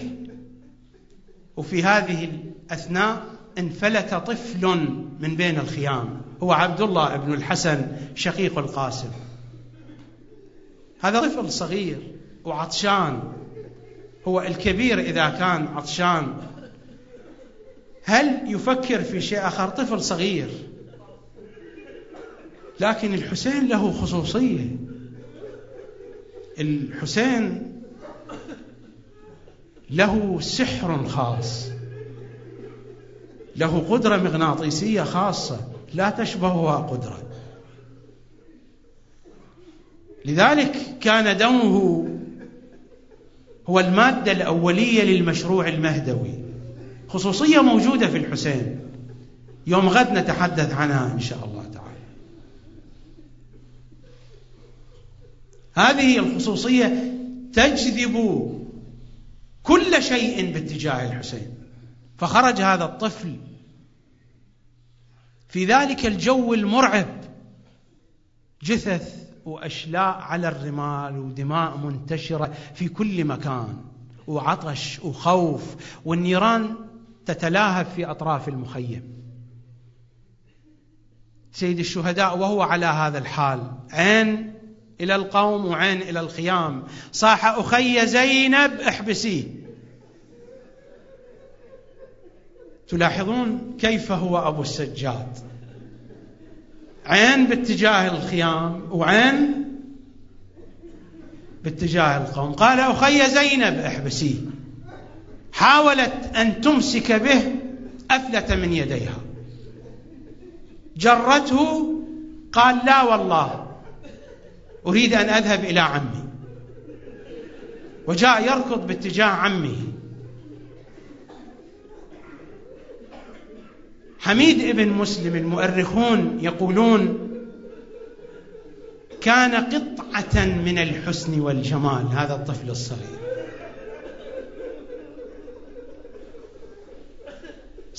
[1.58, 3.24] وفي هذه الأثناء
[3.58, 4.68] انفلت طفل
[5.20, 9.10] من بين الخيام هو عبد الله بن الحسن شقيق القاسم.
[11.02, 12.00] هذا طفل صغير
[12.46, 13.34] وعطشان
[14.28, 16.34] هو الكبير إذا كان عطشان.
[18.10, 20.50] هل يفكر في شيء آخر؟ طفل صغير.
[22.80, 24.76] لكن الحسين له خصوصية.
[26.60, 27.74] الحسين
[29.90, 31.70] له سحر خاص.
[33.56, 35.60] له قدرة مغناطيسية خاصة.
[35.94, 37.20] لا تشبهها قدرة.
[40.26, 42.08] لذلك كان دمه
[43.68, 46.39] هو المادة الأولية للمشروع المهدوي.
[47.10, 48.80] خصوصية موجودة في الحسين.
[49.68, 51.90] يوم غد نتحدث عنها إن شاء الله تعالى.
[55.74, 57.14] هذه الخصوصية
[57.54, 58.16] تجذب
[59.64, 61.54] كل شيء باتجاه الحسين.
[62.18, 63.36] فخرج هذا الطفل
[65.48, 67.08] في ذلك الجو المرعب
[68.64, 69.16] جثث
[69.46, 73.78] وأشلاء على الرمال ودماء منتشرة في كل مكان
[74.28, 75.76] وعطش وخوف
[76.06, 76.76] والنيران
[77.30, 79.04] تتلاهب في أطراف المخيم.
[81.52, 83.72] سيد الشهداء وهو على هذا الحال.
[83.92, 84.54] عين
[85.02, 86.84] إلى القوم وعين إلى الخيام.
[87.12, 89.44] صاح أخي زينب احبسيه
[92.88, 95.38] تلاحظون كيف هو أبو السجاد؟
[97.06, 99.66] عين باتجاه الخيام وعين
[101.64, 102.54] باتجاه القوم.
[102.54, 104.49] قال أخي زينب احبسيه
[105.54, 107.56] حاولت أن تمسك به
[108.12, 109.20] افلت من يديها.
[110.98, 111.94] جرته
[112.54, 113.68] قال لا والله
[114.88, 116.24] أريد أن أذهب إلى عمي.
[118.08, 119.76] وجاء يركض باتجاه عمه.
[124.20, 127.30] حميد ابن مسلم المؤرخون يقولون
[129.22, 133.29] كان قطعة من الحسن والجمال هذا الطفل الصغير.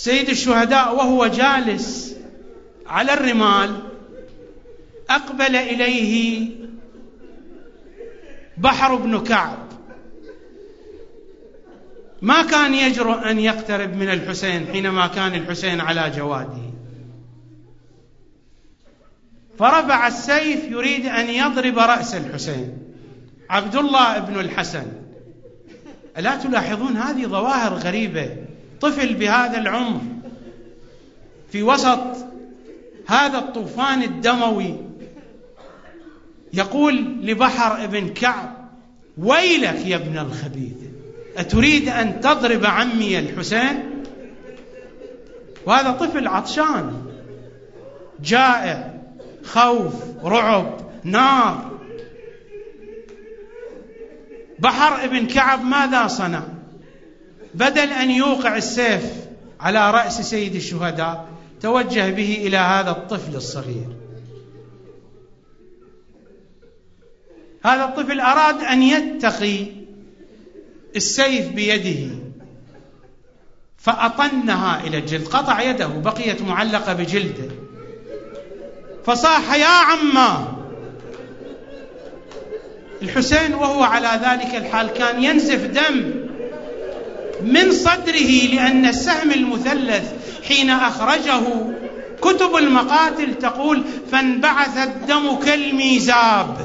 [0.00, 2.16] سيد الشهداء وهو جالس
[2.86, 3.82] على الرمال
[5.10, 6.48] أقبل إليه
[8.58, 9.58] بحر بن كعب.
[12.22, 16.70] ما كان يجرؤ أن يقترب من الحسين حينما كان الحسين على جواده.
[19.58, 22.78] فرفع السيف يريد أن يضرب رأس الحسين.
[23.50, 24.86] عبد الله بن الحسن.
[26.18, 28.49] ألا تلاحظون هذه ظواهر غريبة؟
[28.80, 30.00] طفل بهذا العمر
[31.52, 32.00] في وسط
[33.06, 34.76] هذا الطوفان الدموي
[36.52, 38.68] يقول لبحر ابن كعب
[39.18, 40.76] ويلك يا ابن الخبيث
[41.36, 43.90] أتريد أن تضرب عمي الحسين؟
[45.66, 47.06] وهذا طفل عطشان
[48.22, 48.94] جائع
[49.44, 49.94] خوف
[50.24, 51.70] رعب نار.
[54.58, 56.42] بحر ابن كعب ماذا صنع؟
[57.54, 59.04] بدل أن يوقع السيف
[59.60, 61.28] على رأس سيد الشهداء
[61.62, 63.86] توجه به إلى هذا الطفل الصغير.
[67.64, 69.66] هذا الطفل أراد أن يتقي
[70.96, 72.14] السيف بيده
[73.78, 77.50] فأطنها إلى الجلد قطع يده بقيت معلقة بجلده.
[79.04, 80.60] فصاح يا عما!
[83.02, 86.19] الحسين وهو على ذلك الحال كان ينزف دم
[87.44, 90.12] من صدره لأن السهم المثلث
[90.48, 91.40] حين أخرجه
[92.22, 96.56] كتب المقاتل تقول فانبعث الدم كالميزاب.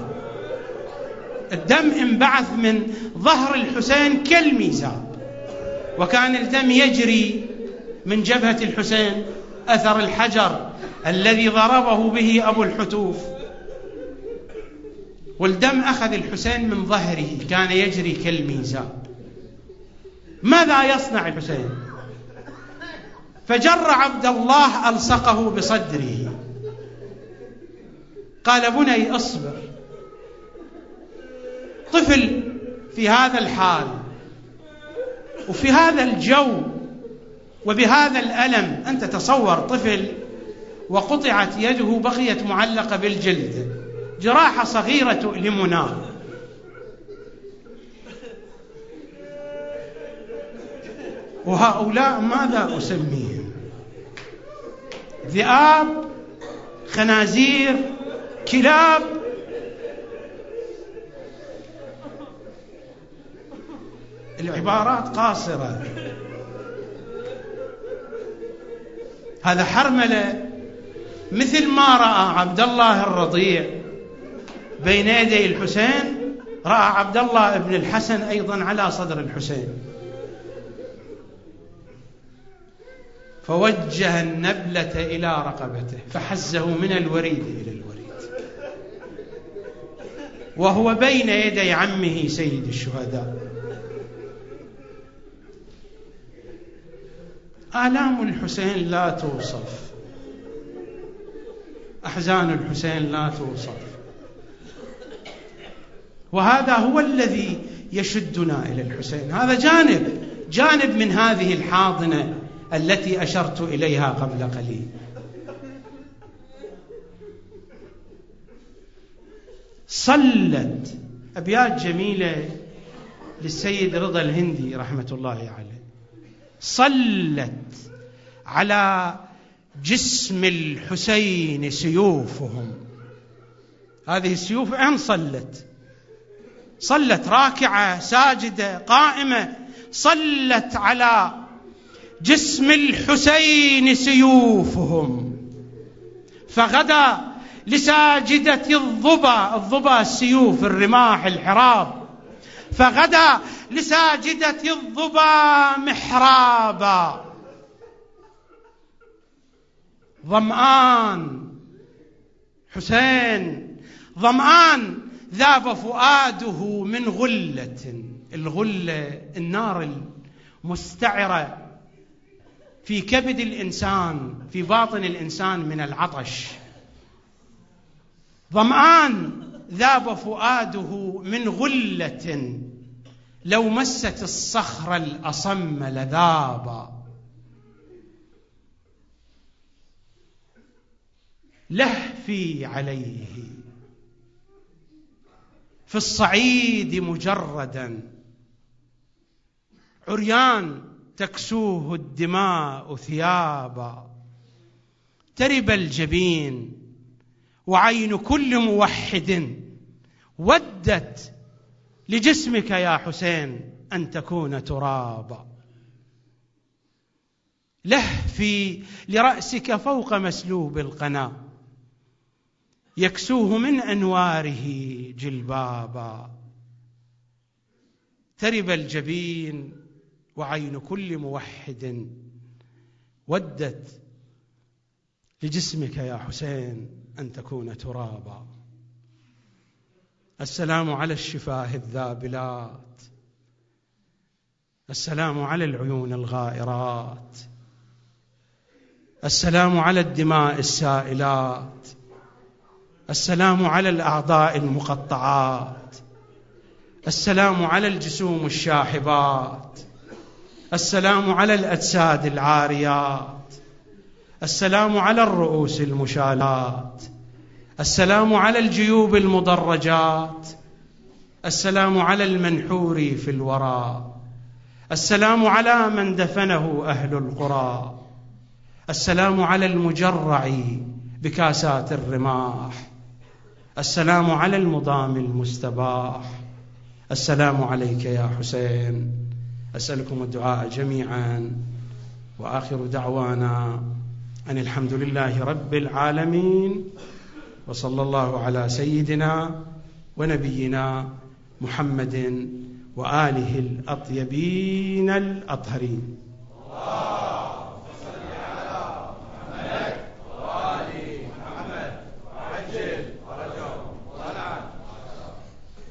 [1.53, 5.15] الدم انبعث من ظهر الحسين كالميزاب.
[5.99, 7.45] وكان الدم يجري
[8.05, 9.23] من جبهة الحسين
[9.67, 10.69] أثر الحجر
[11.07, 13.17] الذي ضربه به أبو الحتوف.
[15.39, 19.04] والدم أخذ الحسين من ظهره كان يجري كالميزاب.
[20.43, 21.69] ماذا يصنع الحسين
[23.47, 26.39] فجر عبد الله ألصقه بصدره.
[28.43, 29.53] قال بني اصبر.
[31.93, 32.43] طفل
[32.95, 33.87] في هذا الحال
[35.49, 36.61] وفي هذا الجو
[37.65, 40.11] وبهذا الألم أنت تصور طفل
[40.89, 43.75] وقطعت يده بقيت معلقة بالجلد
[44.21, 46.14] جراحة صغيرة تؤلمنا
[51.45, 53.51] وهؤلاء ماذا أسميهم؟
[55.27, 55.87] ذئاب
[56.89, 57.75] خنازير
[58.51, 59.01] كلاب.
[64.39, 65.81] العبارات قاصرة.
[69.43, 70.45] هذا حرملة.
[71.31, 73.65] مثل ما رأى عبد الله الرضيع
[74.85, 76.35] بين يدي الحسين
[76.65, 79.84] رأى عبد الله بن الحسن أيضا على صدر الحسين.
[83.47, 88.05] فوجه النبلة إلى رقبته فحزه من الوريد إلى الوريد.
[90.57, 93.37] وهو بين يدي عمه سيد الشهداء.
[97.75, 99.91] آلام الحسين لا توصف.
[102.05, 103.77] أحزان الحسين لا توصف.
[106.31, 107.59] وهذا هو الذي
[107.91, 109.31] يشدنا إلى الحسين.
[109.31, 112.33] هذا جانب جانب من هذه الحاضنة.
[112.73, 114.87] التي أشرت إليها قبل قليل.
[119.87, 120.97] صلت.
[121.37, 122.49] أبيات جميلة
[123.41, 125.83] للسيد رضا الهندي رحمة الله عليه.
[126.59, 127.91] صلت
[128.45, 129.15] على
[129.83, 132.73] جسم الحسين سيوفهم.
[134.07, 135.65] هذه السيوف أين صلت.
[136.79, 139.53] صلت راكعة ساجدة قائمة.
[139.91, 141.44] صلت على
[142.21, 145.37] جسم الحسين سيوفهم.
[146.49, 147.17] فغدا
[147.67, 152.07] لساجدة الظبا الظبا السيوف الرماح الحراب.
[152.71, 153.39] فغدا
[153.71, 157.25] لساجدة الظبا محرابا.
[160.27, 161.41] ظمآن
[162.73, 163.77] حسين
[164.19, 164.97] ظمآن
[165.33, 168.03] ذاب فؤاده من غلة.
[168.33, 169.89] الغلة النار
[170.63, 171.64] المستعرة.
[172.85, 176.47] في كبد الإنسان في باطن الإنسان من العطش.
[178.53, 179.41] ظمآن
[179.71, 182.59] ذاب فؤاده من غلة
[183.45, 187.03] لو مست الصخر الأصم لذابا
[191.69, 193.25] لهفي عليه.
[195.85, 198.11] في الصعيد مجردا.
[200.07, 204.11] عريان تكسوه الدماء ثيابا.
[205.35, 206.73] ترب الجبين
[207.67, 209.59] وعين كل موحد
[210.37, 211.33] ودت
[212.09, 215.47] لجسمك يا حسين أن تكون ترابا.
[217.85, 221.45] لهفي لرأسك فوق مسلوب القنا.
[222.97, 224.67] يكسوه من أنواره
[225.11, 226.31] جلبابا.
[228.37, 229.84] ترب الجبين
[230.35, 232.07] وعين كل موحد
[233.27, 234.01] ودت
[235.43, 236.89] لجسمك يا حسين
[237.19, 238.45] أن تكون ترابا.
[240.41, 243.01] السلام على الشفاه الذابلات.
[244.89, 247.37] السلام على العيون الغائرات.
[249.23, 251.87] السلام على الدماء السائلات.
[253.09, 255.95] السلام على الأعضاء المقطعات.
[257.07, 259.64] السلام على الجسوم الشاحبات.
[260.75, 263.53] السلام على الأجساد العاريات
[264.43, 267.03] السلام على الرؤوس المشالات
[267.79, 270.47] السلام على الجيوب المدرجات
[271.45, 274.17] السلام على المنحور في الوراء
[274.91, 277.99] السلام على من دفنه أهل القرى
[278.89, 280.51] السلام على المجرع
[281.21, 282.87] بكاسات الرماح
[283.77, 286.21] السلام على المضام المستباح
[287.11, 289.24] السلام عليك يا حسين.
[289.75, 291.51] أسألكم الدعاء جميعا.
[292.39, 293.83] وآخر دعوانا
[294.49, 296.83] أن الحمد لله رب العالمين
[297.67, 299.61] وصلى الله على سيدنا
[300.17, 301.09] ونبينا
[301.61, 302.49] محمد
[302.95, 306.17] وآله الأطيبين الأطهرين.